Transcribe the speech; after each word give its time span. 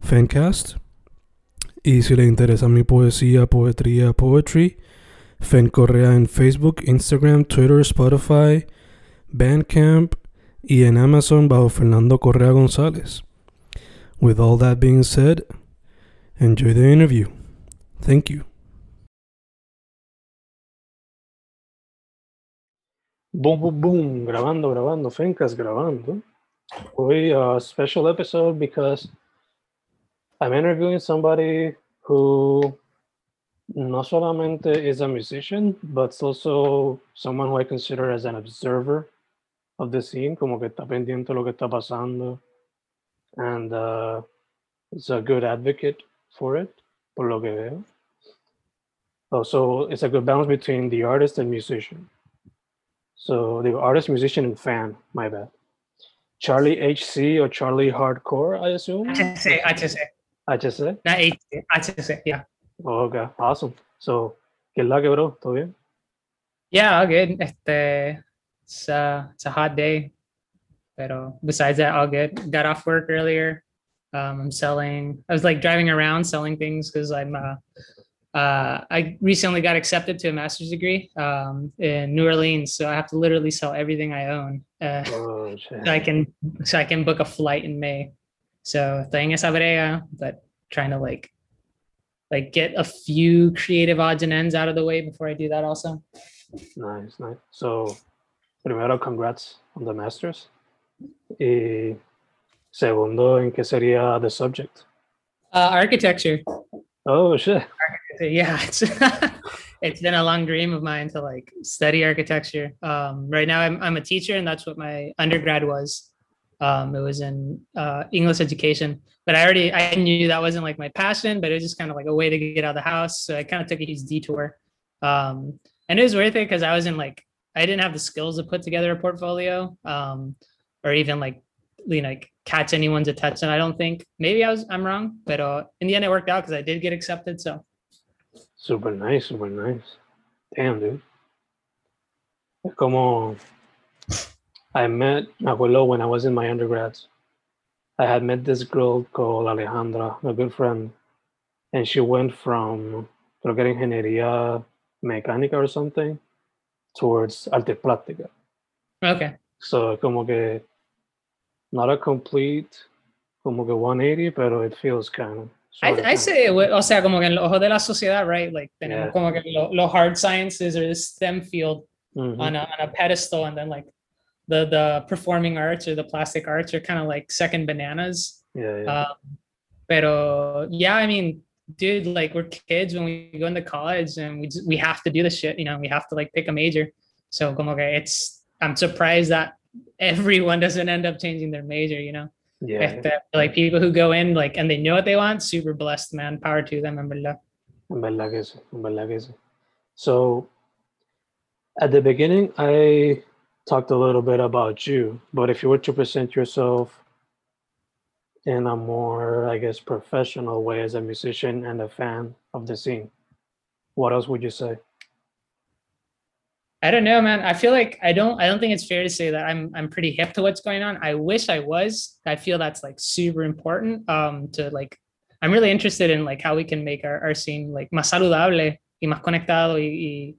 Fencast. 0.00 0.76
Y 1.82 2.02
si 2.02 2.16
le 2.16 2.24
interesa 2.24 2.68
mi 2.68 2.82
poesía, 2.82 3.46
poetría, 3.46 4.12
poetry, 4.12 4.78
Fen 5.40 5.68
Correa 5.68 6.14
en 6.14 6.26
Facebook, 6.26 6.82
Instagram, 6.84 7.44
Twitter, 7.44 7.80
Spotify, 7.80 8.66
Bandcamp 9.28 10.14
y 10.62 10.84
en 10.84 10.98
Amazon 10.98 11.48
bajo 11.48 11.68
Fernando 11.68 12.18
Correa 12.18 12.50
González. 12.50 13.22
With 14.20 14.40
all 14.40 14.58
that 14.58 14.80
being 14.80 15.04
said, 15.04 15.44
enjoy 16.38 16.74
the 16.74 16.92
interview. 16.92 17.28
Thank 18.00 18.30
you. 18.30 18.44
Boom, 23.32 23.60
boom, 23.60 23.80
boom. 23.80 24.26
Grabando, 24.26 24.70
grabando. 24.70 25.10
Fencast 25.10 25.56
grabando. 25.56 26.22
Hoy 26.96 27.30
a 27.30 27.60
special 27.60 28.08
episode 28.08 28.58
because 28.58 29.08
I'm 30.40 30.52
interviewing 30.52 31.00
somebody 31.00 31.74
who 32.02 32.78
no 33.74 34.02
solamente 34.02 34.66
is 34.66 35.00
a 35.00 35.08
musician, 35.08 35.76
but 35.82 36.16
also 36.22 37.00
someone 37.14 37.48
who 37.48 37.58
I 37.58 37.64
consider 37.64 38.10
as 38.10 38.24
an 38.24 38.36
observer 38.36 39.08
of 39.78 39.90
the 39.90 40.00
scene, 40.00 40.36
como 40.36 40.58
que 40.58 40.68
está 40.68 40.86
pendiente 40.86 41.34
lo 41.34 41.44
que 41.44 41.52
está 41.52 41.68
pasando, 41.68 42.38
and 43.36 43.72
uh, 43.72 44.22
is 44.92 45.10
a 45.10 45.20
good 45.20 45.44
advocate 45.44 46.02
for 46.30 46.56
it, 46.56 46.72
por 47.16 47.28
lo 47.28 47.40
que 47.40 47.54
veo. 47.54 47.84
Oh, 49.30 49.42
so 49.42 49.82
it's 49.90 50.02
a 50.04 50.08
good 50.08 50.24
balance 50.24 50.48
between 50.48 50.88
the 50.88 51.02
artist 51.02 51.38
and 51.38 51.50
musician. 51.50 52.08
So 53.14 53.60
the 53.62 53.76
artist, 53.76 54.08
musician, 54.08 54.44
and 54.46 54.58
fan. 54.58 54.96
My 55.12 55.28
bad. 55.28 55.48
Charlie 56.38 56.80
HC 56.80 57.38
or 57.40 57.48
Charlie 57.48 57.90
Hardcore, 57.90 58.58
I 58.58 58.70
assume. 58.70 59.10
HC, 59.10 59.60
HC. 59.64 59.96
Not 61.04 61.18
HC, 61.18 61.64
HC. 61.70 62.22
Yeah. 62.24 62.42
Oh, 62.84 63.00
okay, 63.06 63.28
awesome. 63.38 63.74
So, 63.98 64.36
¿qué 64.74 64.82
es 64.82 64.88
la 64.88 65.00
que, 65.00 65.08
bro? 65.08 65.36
¿Todo 65.40 65.54
bien? 65.54 65.74
Yeah, 66.70 66.98
all 66.98 67.06
good. 67.06 67.36
Este, 67.40 68.22
it's, 68.62 68.88
uh, 68.88 69.26
it's 69.34 69.46
a 69.46 69.50
hot 69.50 69.76
day. 69.76 70.12
Pero 70.96 71.38
besides 71.44 71.78
that, 71.78 71.94
all 71.94 72.06
good. 72.06 72.50
Got 72.50 72.66
off 72.66 72.86
work 72.86 73.06
earlier. 73.08 73.62
Um, 74.12 74.40
I'm 74.40 74.50
selling, 74.50 75.22
I 75.28 75.32
was 75.32 75.44
like 75.44 75.60
driving 75.60 75.90
around 75.90 76.24
selling 76.24 76.56
things 76.56 76.90
because 76.90 77.12
I'm, 77.12 77.36
uh, 77.36 77.56
uh, 78.34 78.84
I 78.90 79.16
recently 79.20 79.60
got 79.60 79.76
accepted 79.76 80.18
to 80.20 80.28
a 80.28 80.32
master's 80.32 80.70
degree 80.70 81.10
um, 81.16 81.72
in 81.78 82.14
New 82.14 82.24
Orleans, 82.26 82.74
so 82.74 82.88
I 82.88 82.94
have 82.94 83.06
to 83.08 83.16
literally 83.18 83.50
sell 83.50 83.72
everything 83.72 84.12
I 84.12 84.26
own. 84.26 84.64
Uh, 84.80 85.04
Oh, 85.08 85.56
so 85.68 85.90
I 85.90 85.98
can 85.98 86.32
so 86.64 86.78
I 86.78 86.84
can 86.84 87.04
book 87.04 87.20
a 87.20 87.24
flight 87.24 87.64
in 87.64 87.80
May. 87.80 88.12
So 88.68 89.06
thing 89.10 89.32
esa 89.32 89.50
brea, 89.50 90.02
but 90.12 90.44
trying 90.70 90.90
to 90.90 90.98
like 90.98 91.32
like 92.30 92.52
get 92.52 92.74
a 92.76 92.84
few 92.84 93.54
creative 93.54 93.98
odds 93.98 94.22
and 94.22 94.30
ends 94.30 94.54
out 94.54 94.68
of 94.68 94.74
the 94.74 94.84
way 94.84 95.00
before 95.00 95.26
I 95.26 95.32
do 95.32 95.48
that 95.48 95.64
also. 95.64 96.02
Nice, 96.76 97.18
nice. 97.18 97.38
So, 97.50 97.96
primero, 98.62 98.98
congrats 98.98 99.56
on 99.74 99.86
the 99.86 99.94
masters. 99.94 100.48
Y 101.40 101.96
segundo, 102.70 103.38
¿en 103.38 103.52
qué 103.52 103.64
sería 103.64 104.20
the 104.20 104.28
subject? 104.28 104.84
Uh, 105.50 105.70
architecture. 105.72 106.40
Oh, 107.06 107.38
shit. 107.38 107.64
Yeah, 108.20 108.58
it's 108.68 108.82
it's 109.80 110.02
been 110.02 110.14
a 110.14 110.24
long 110.24 110.44
dream 110.44 110.74
of 110.74 110.82
mine 110.82 111.08
to 111.10 111.22
like 111.22 111.50
study 111.62 112.04
architecture. 112.04 112.74
Um, 112.82 113.30
right 113.30 113.48
now 113.48 113.60
I'm 113.60 113.82
I'm 113.82 113.96
a 113.96 114.02
teacher 114.02 114.36
and 114.36 114.46
that's 114.46 114.66
what 114.66 114.76
my 114.76 115.12
undergrad 115.16 115.64
was. 115.64 116.07
Um, 116.60 116.94
it 116.94 117.00
was 117.00 117.20
in 117.20 117.60
uh, 117.76 118.04
English 118.12 118.40
education, 118.40 119.00
but 119.26 119.34
I 119.34 119.44
already 119.44 119.72
I 119.72 119.94
knew 119.94 120.28
that 120.28 120.40
wasn't 120.40 120.64
like 120.64 120.78
my 120.78 120.88
passion, 120.88 121.40
but 121.40 121.50
it 121.50 121.54
was 121.54 121.62
just 121.62 121.78
kind 121.78 121.90
of 121.90 121.96
like 121.96 122.06
a 122.06 122.14
way 122.14 122.30
to 122.30 122.38
get 122.38 122.64
out 122.64 122.70
of 122.70 122.74
the 122.76 122.90
house. 122.90 123.22
So 123.22 123.36
I 123.36 123.44
kind 123.44 123.62
of 123.62 123.68
took 123.68 123.80
a 123.80 123.84
huge 123.84 124.04
detour, 124.04 124.56
um, 125.02 125.60
and 125.88 126.00
it 126.00 126.02
was 126.02 126.14
worth 126.14 126.34
it 126.34 126.48
because 126.48 126.62
I 126.62 126.72
wasn't 126.72 126.96
like 126.96 127.22
I 127.54 127.64
didn't 127.66 127.82
have 127.82 127.92
the 127.92 127.98
skills 127.98 128.38
to 128.38 128.44
put 128.44 128.62
together 128.62 128.92
a 128.92 128.96
portfolio, 128.96 129.76
um, 129.84 130.34
or 130.82 130.92
even 130.92 131.20
like 131.20 131.42
you 131.86 132.02
know 132.02 132.08
like 132.08 132.30
catch 132.44 132.74
anyone's 132.74 133.08
attention. 133.08 133.48
I 133.48 133.58
don't 133.58 133.78
think 133.78 134.04
maybe 134.18 134.42
I 134.42 134.50
was 134.50 134.66
I'm 134.68 134.84
wrong, 134.84 135.18
but 135.24 135.40
uh, 135.40 135.64
in 135.80 135.86
the 135.86 135.94
end 135.94 136.04
it 136.04 136.10
worked 136.10 136.28
out 136.28 136.42
because 136.42 136.54
I 136.54 136.62
did 136.62 136.82
get 136.82 136.92
accepted. 136.92 137.40
So 137.40 137.64
Super 138.56 138.90
nice, 138.90 139.26
super 139.26 139.48
nice. 139.48 139.96
Damn, 140.54 140.80
dude. 140.80 141.02
Como 142.76 143.36
I 144.74 144.86
met, 144.86 145.24
me 145.40 145.50
acuerdo 145.50 145.86
when 145.86 146.00
I 146.00 146.06
was 146.06 146.24
in 146.24 146.34
my 146.34 146.50
undergrads, 146.50 147.08
I 147.98 148.06
had 148.06 148.22
met 148.22 148.44
this 148.44 148.62
girl 148.64 149.04
called 149.12 149.46
Alejandra, 149.46 150.22
a 150.24 150.32
good 150.32 150.52
friend, 150.54 150.90
and 151.72 151.86
she 151.86 152.00
went 152.00 152.34
from, 152.34 153.08
creo 153.44 153.54
que 153.56 153.64
era 153.64 153.74
ingeniería 153.74 154.64
mecánica 155.04 155.54
or 155.54 155.66
something, 155.66 156.18
towards 156.96 157.48
arte 157.48 157.74
plástica. 157.74 158.28
okay. 159.02 159.36
So, 159.60 159.96
como 159.96 160.24
que, 160.24 160.62
not 161.72 161.90
a 161.90 161.96
complete, 161.96 162.78
como 163.42 163.64
que 163.64 163.74
180, 163.74 164.30
pero 164.36 164.62
it 164.62 164.76
feels 164.76 165.08
kind 165.10 165.38
of. 165.40 165.48
I, 165.82 166.12
I 166.12 166.14
say, 166.16 166.48
o 166.48 166.80
sea, 166.80 167.02
como 167.02 167.18
que 167.20 167.26
en 167.26 167.34
los 167.34 167.44
ojos 167.44 167.60
de 167.60 167.68
la 167.68 167.78
sociedad, 167.78 168.26
right? 168.26 168.52
Like, 168.52 168.70
tenemos 168.80 169.06
Yeah. 169.06 169.12
como 169.12 169.32
que 169.32 169.42
lo- 169.46 169.88
hard 169.88 170.16
sciences 170.18 170.76
or 170.76 170.86
the 170.86 170.94
STEM 170.94 171.40
field 171.42 171.84
Mhm. 172.16 172.38
on, 172.40 172.56
a, 172.56 172.60
on 172.60 172.80
a 172.80 172.88
pedestal, 172.88 173.44
and 173.46 173.56
then 173.56 173.68
like 173.68 173.84
the 174.48 174.66
the 174.66 175.04
performing 175.08 175.58
arts 175.58 175.86
or 175.86 175.94
the 175.94 176.04
plastic 176.04 176.48
arts 176.48 176.74
are 176.74 176.80
kind 176.80 177.00
of 177.00 177.06
like 177.06 177.30
second 177.30 177.66
bananas. 177.66 178.42
Yeah, 178.54 178.82
yeah. 178.82 179.00
Um, 179.00 179.16
pero 179.88 180.66
yeah, 180.70 180.96
I 180.96 181.06
mean, 181.06 181.42
dude, 181.76 182.06
like 182.06 182.34
we're 182.34 182.44
kids 182.44 182.94
when 182.94 183.04
we 183.04 183.30
go 183.38 183.46
into 183.46 183.62
college 183.62 184.16
and 184.16 184.40
we 184.40 184.48
just, 184.48 184.66
we 184.66 184.76
have 184.76 185.02
to 185.02 185.10
do 185.10 185.22
the 185.22 185.30
shit, 185.30 185.58
you 185.58 185.64
know, 185.64 185.78
we 185.78 185.88
have 185.88 186.08
to 186.08 186.14
like 186.14 186.32
pick 186.32 186.48
a 186.48 186.52
major. 186.52 186.88
So 187.30 187.54
como 187.54 187.74
que 187.74 187.84
it's 187.84 188.42
I'm 188.60 188.74
surprised 188.74 189.30
that 189.30 189.54
everyone 190.00 190.60
doesn't 190.60 190.88
end 190.88 191.06
up 191.06 191.18
changing 191.18 191.50
their 191.50 191.62
major, 191.62 192.00
you 192.00 192.12
know. 192.12 192.28
yeah. 192.60 192.80
Este, 192.80 193.12
like 193.34 193.54
people 193.54 193.80
who 193.80 193.92
go 193.92 194.12
in 194.12 194.34
like 194.34 194.56
and 194.56 194.70
they 194.70 194.76
know 194.76 194.94
what 194.94 195.04
they 195.04 195.16
want, 195.16 195.42
super 195.42 195.72
blessed, 195.72 196.14
man. 196.14 196.38
Power 196.38 196.62
to 196.62 196.80
them, 196.80 196.98
en 196.98 197.08
verdad. 197.08 197.38
En 197.90 198.00
verdad 198.00 198.30
que 198.30 198.44
sí, 198.44 198.58
en 198.72 198.82
verdad 198.82 199.08
que 199.08 199.20
sí. 199.20 199.34
So, 199.94 200.48
at 201.80 201.90
the 201.90 202.00
beginning, 202.00 202.52
I 202.58 203.22
talked 203.68 203.90
a 203.90 203.96
little 203.96 204.22
bit 204.22 204.40
about 204.40 204.86
you, 204.86 205.20
but 205.32 205.50
if 205.50 205.62
you 205.62 205.68
were 205.68 205.78
to 205.78 205.92
present 205.92 206.34
yourself 206.34 207.04
in 208.46 208.66
a 208.66 208.74
more, 208.74 209.48
I 209.48 209.58
guess, 209.58 209.78
professional 209.78 210.62
way 210.62 210.80
as 210.80 210.94
a 210.94 211.00
musician 211.00 211.66
and 211.66 211.82
a 211.82 211.88
fan 211.88 212.34
of 212.54 212.66
the 212.66 212.76
scene, 212.76 213.10
what 213.94 214.12
else 214.12 214.26
would 214.28 214.42
you 214.42 214.50
say? 214.50 214.78
I 216.80 216.92
don't 216.92 217.04
know, 217.04 217.20
man. 217.20 217.40
I 217.40 217.54
feel 217.54 217.72
like 217.72 217.98
I 218.02 218.12
don't 218.12 218.40
I 218.40 218.46
don't 218.46 218.60
think 218.60 218.72
it's 218.72 218.86
fair 218.86 219.02
to 219.02 219.10
say 219.10 219.30
that 219.30 219.44
I'm 219.46 219.72
I'm 219.74 219.88
pretty 219.88 220.12
hip 220.12 220.32
to 220.34 220.42
what's 220.42 220.60
going 220.60 220.82
on. 220.84 220.98
I 221.02 221.14
wish 221.14 221.48
I 221.48 221.58
was. 221.58 222.18
I 222.24 222.36
feel 222.36 222.56
that's 222.56 222.84
like 222.84 223.00
super 223.00 223.42
important. 223.42 224.08
Um 224.08 224.48
to 224.52 224.70
like 224.70 224.96
I'm 225.42 225.50
really 225.50 225.72
interested 225.72 226.10
in 226.10 226.24
like 226.24 226.40
how 226.40 226.54
we 226.54 226.62
can 226.62 226.84
make 226.84 227.04
our, 227.04 227.20
our 227.20 227.34
scene 227.34 227.72
like 227.72 227.90
más 227.90 228.10
saludable 228.10 228.78
y 229.02 229.08
más 229.08 229.22
conectado 229.22 229.74
y, 229.74 229.86
y, 229.86 230.34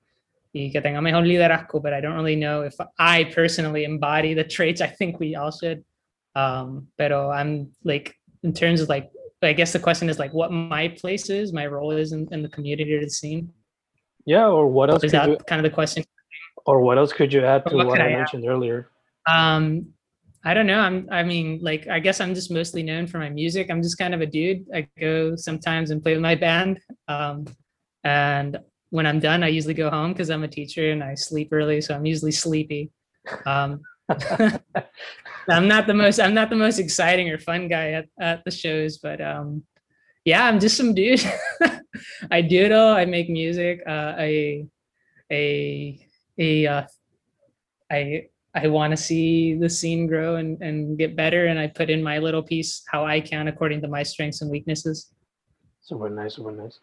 y 0.53 0.71
que 0.71 0.81
tenga 0.81 1.01
mejor 1.01 1.23
liderazgo, 1.23 1.81
but 1.81 1.93
I 1.93 2.01
don't 2.01 2.15
really 2.15 2.35
know 2.35 2.61
if 2.61 2.75
I 2.97 3.25
personally 3.25 3.83
embody 3.83 4.33
the 4.33 4.43
traits 4.43 4.81
I 4.81 4.87
think 4.87 5.19
we 5.19 5.35
all 5.35 5.51
should. 5.51 5.83
Um, 6.35 6.87
pero 6.97 7.29
I'm 7.29 7.71
like 7.83 8.15
in 8.43 8.53
terms 8.53 8.81
of 8.81 8.89
like 8.89 9.11
I 9.41 9.53
guess 9.53 9.73
the 9.73 9.79
question 9.79 10.09
is 10.09 10.19
like 10.19 10.33
what 10.33 10.51
my 10.51 10.89
place 10.89 11.29
is, 11.29 11.53
my 11.53 11.65
role 11.65 11.91
is 11.91 12.11
in, 12.11 12.27
in 12.31 12.43
the 12.43 12.49
community 12.49 12.93
or 12.93 13.01
the 13.01 13.09
scene. 13.09 13.51
Yeah, 14.25 14.47
or 14.47 14.67
what 14.67 14.89
else 14.89 15.03
Is 15.03 15.11
could 15.11 15.19
that 15.19 15.29
you 15.29 15.37
kind 15.47 15.65
of 15.65 15.69
the 15.69 15.73
question? 15.73 16.03
or 16.65 16.81
what 16.81 16.97
else 16.97 17.13
could 17.13 17.33
you 17.33 17.43
add 17.43 17.65
to 17.65 17.75
what 17.75 17.87
what 17.87 18.01
I 18.01 18.09
I 18.09 18.15
mentioned 18.15 18.45
earlier? 18.47 18.89
Um, 19.27 19.87
I 20.45 20.53
don't 20.53 20.67
know. 20.67 20.79
I'm. 20.79 21.07
I 21.11 21.23
mean, 21.23 21.59
like, 21.61 21.87
I 21.87 21.99
guess 21.99 22.21
I'm 22.21 22.33
just 22.33 22.51
mostly 22.51 22.83
known 22.83 23.07
for 23.07 23.17
my 23.17 23.29
music. 23.29 23.69
I'm 23.69 23.81
just 23.81 23.97
kind 23.97 24.13
of 24.13 24.21
a 24.21 24.25
dude. 24.25 24.65
I 24.73 24.87
go 24.99 25.35
sometimes 25.35 25.91
and 25.91 26.01
play 26.01 26.13
with 26.13 26.21
my 26.21 26.35
band. 26.35 26.79
Um, 27.07 27.45
and 28.03 28.57
when 28.89 29.05
I'm 29.05 29.19
done, 29.19 29.43
I 29.43 29.47
usually 29.47 29.73
go 29.73 29.89
home 29.89 30.13
because 30.13 30.29
I'm 30.29 30.43
a 30.43 30.47
teacher 30.47 30.91
and 30.91 31.03
I 31.03 31.15
sleep 31.15 31.49
early, 31.51 31.81
so 31.81 31.95
I'm 31.95 32.05
usually 32.05 32.31
sleepy. 32.31 32.91
Um, 33.45 33.81
I'm 35.49 35.67
not 35.67 35.87
the 35.87 35.93
most. 35.93 36.19
I'm 36.19 36.33
not 36.33 36.49
the 36.49 36.55
most 36.55 36.79
exciting 36.79 37.29
or 37.29 37.37
fun 37.37 37.67
guy 37.67 37.91
at, 37.91 38.05
at 38.19 38.43
the 38.45 38.51
shows, 38.51 38.97
but 38.97 39.21
um, 39.21 39.63
yeah, 40.25 40.45
I'm 40.45 40.59
just 40.59 40.77
some 40.77 40.93
dude. 40.93 41.21
I 42.31 42.41
doodle. 42.41 42.87
I 42.87 43.05
make 43.05 43.29
music. 43.29 43.81
Uh, 43.87 44.13
I, 44.17 44.65
a, 45.31 45.99
a, 46.37 46.67
uh, 46.67 46.87
I 47.91 48.29
I 48.55 48.67
want 48.67 48.91
to 48.91 48.97
see 48.97 49.53
the 49.53 49.69
scene 49.69 50.07
grow 50.07 50.37
and, 50.37 50.61
and 50.61 50.97
get 50.97 51.15
better. 51.15 51.47
And 51.47 51.59
I 51.59 51.67
put 51.67 51.89
in 51.89 52.01
my 52.01 52.17
little 52.17 52.41
piece 52.41 52.83
how 52.91 53.05
I 53.05 53.21
can 53.21 53.47
according 53.47 53.81
to 53.81 53.87
my 53.87 54.03
strengths 54.03 54.41
and 54.41 54.49
weaknesses. 54.49 55.13
Super 55.81 56.09
nice, 56.09 56.35
super 56.35 56.51
nice. 56.51 56.79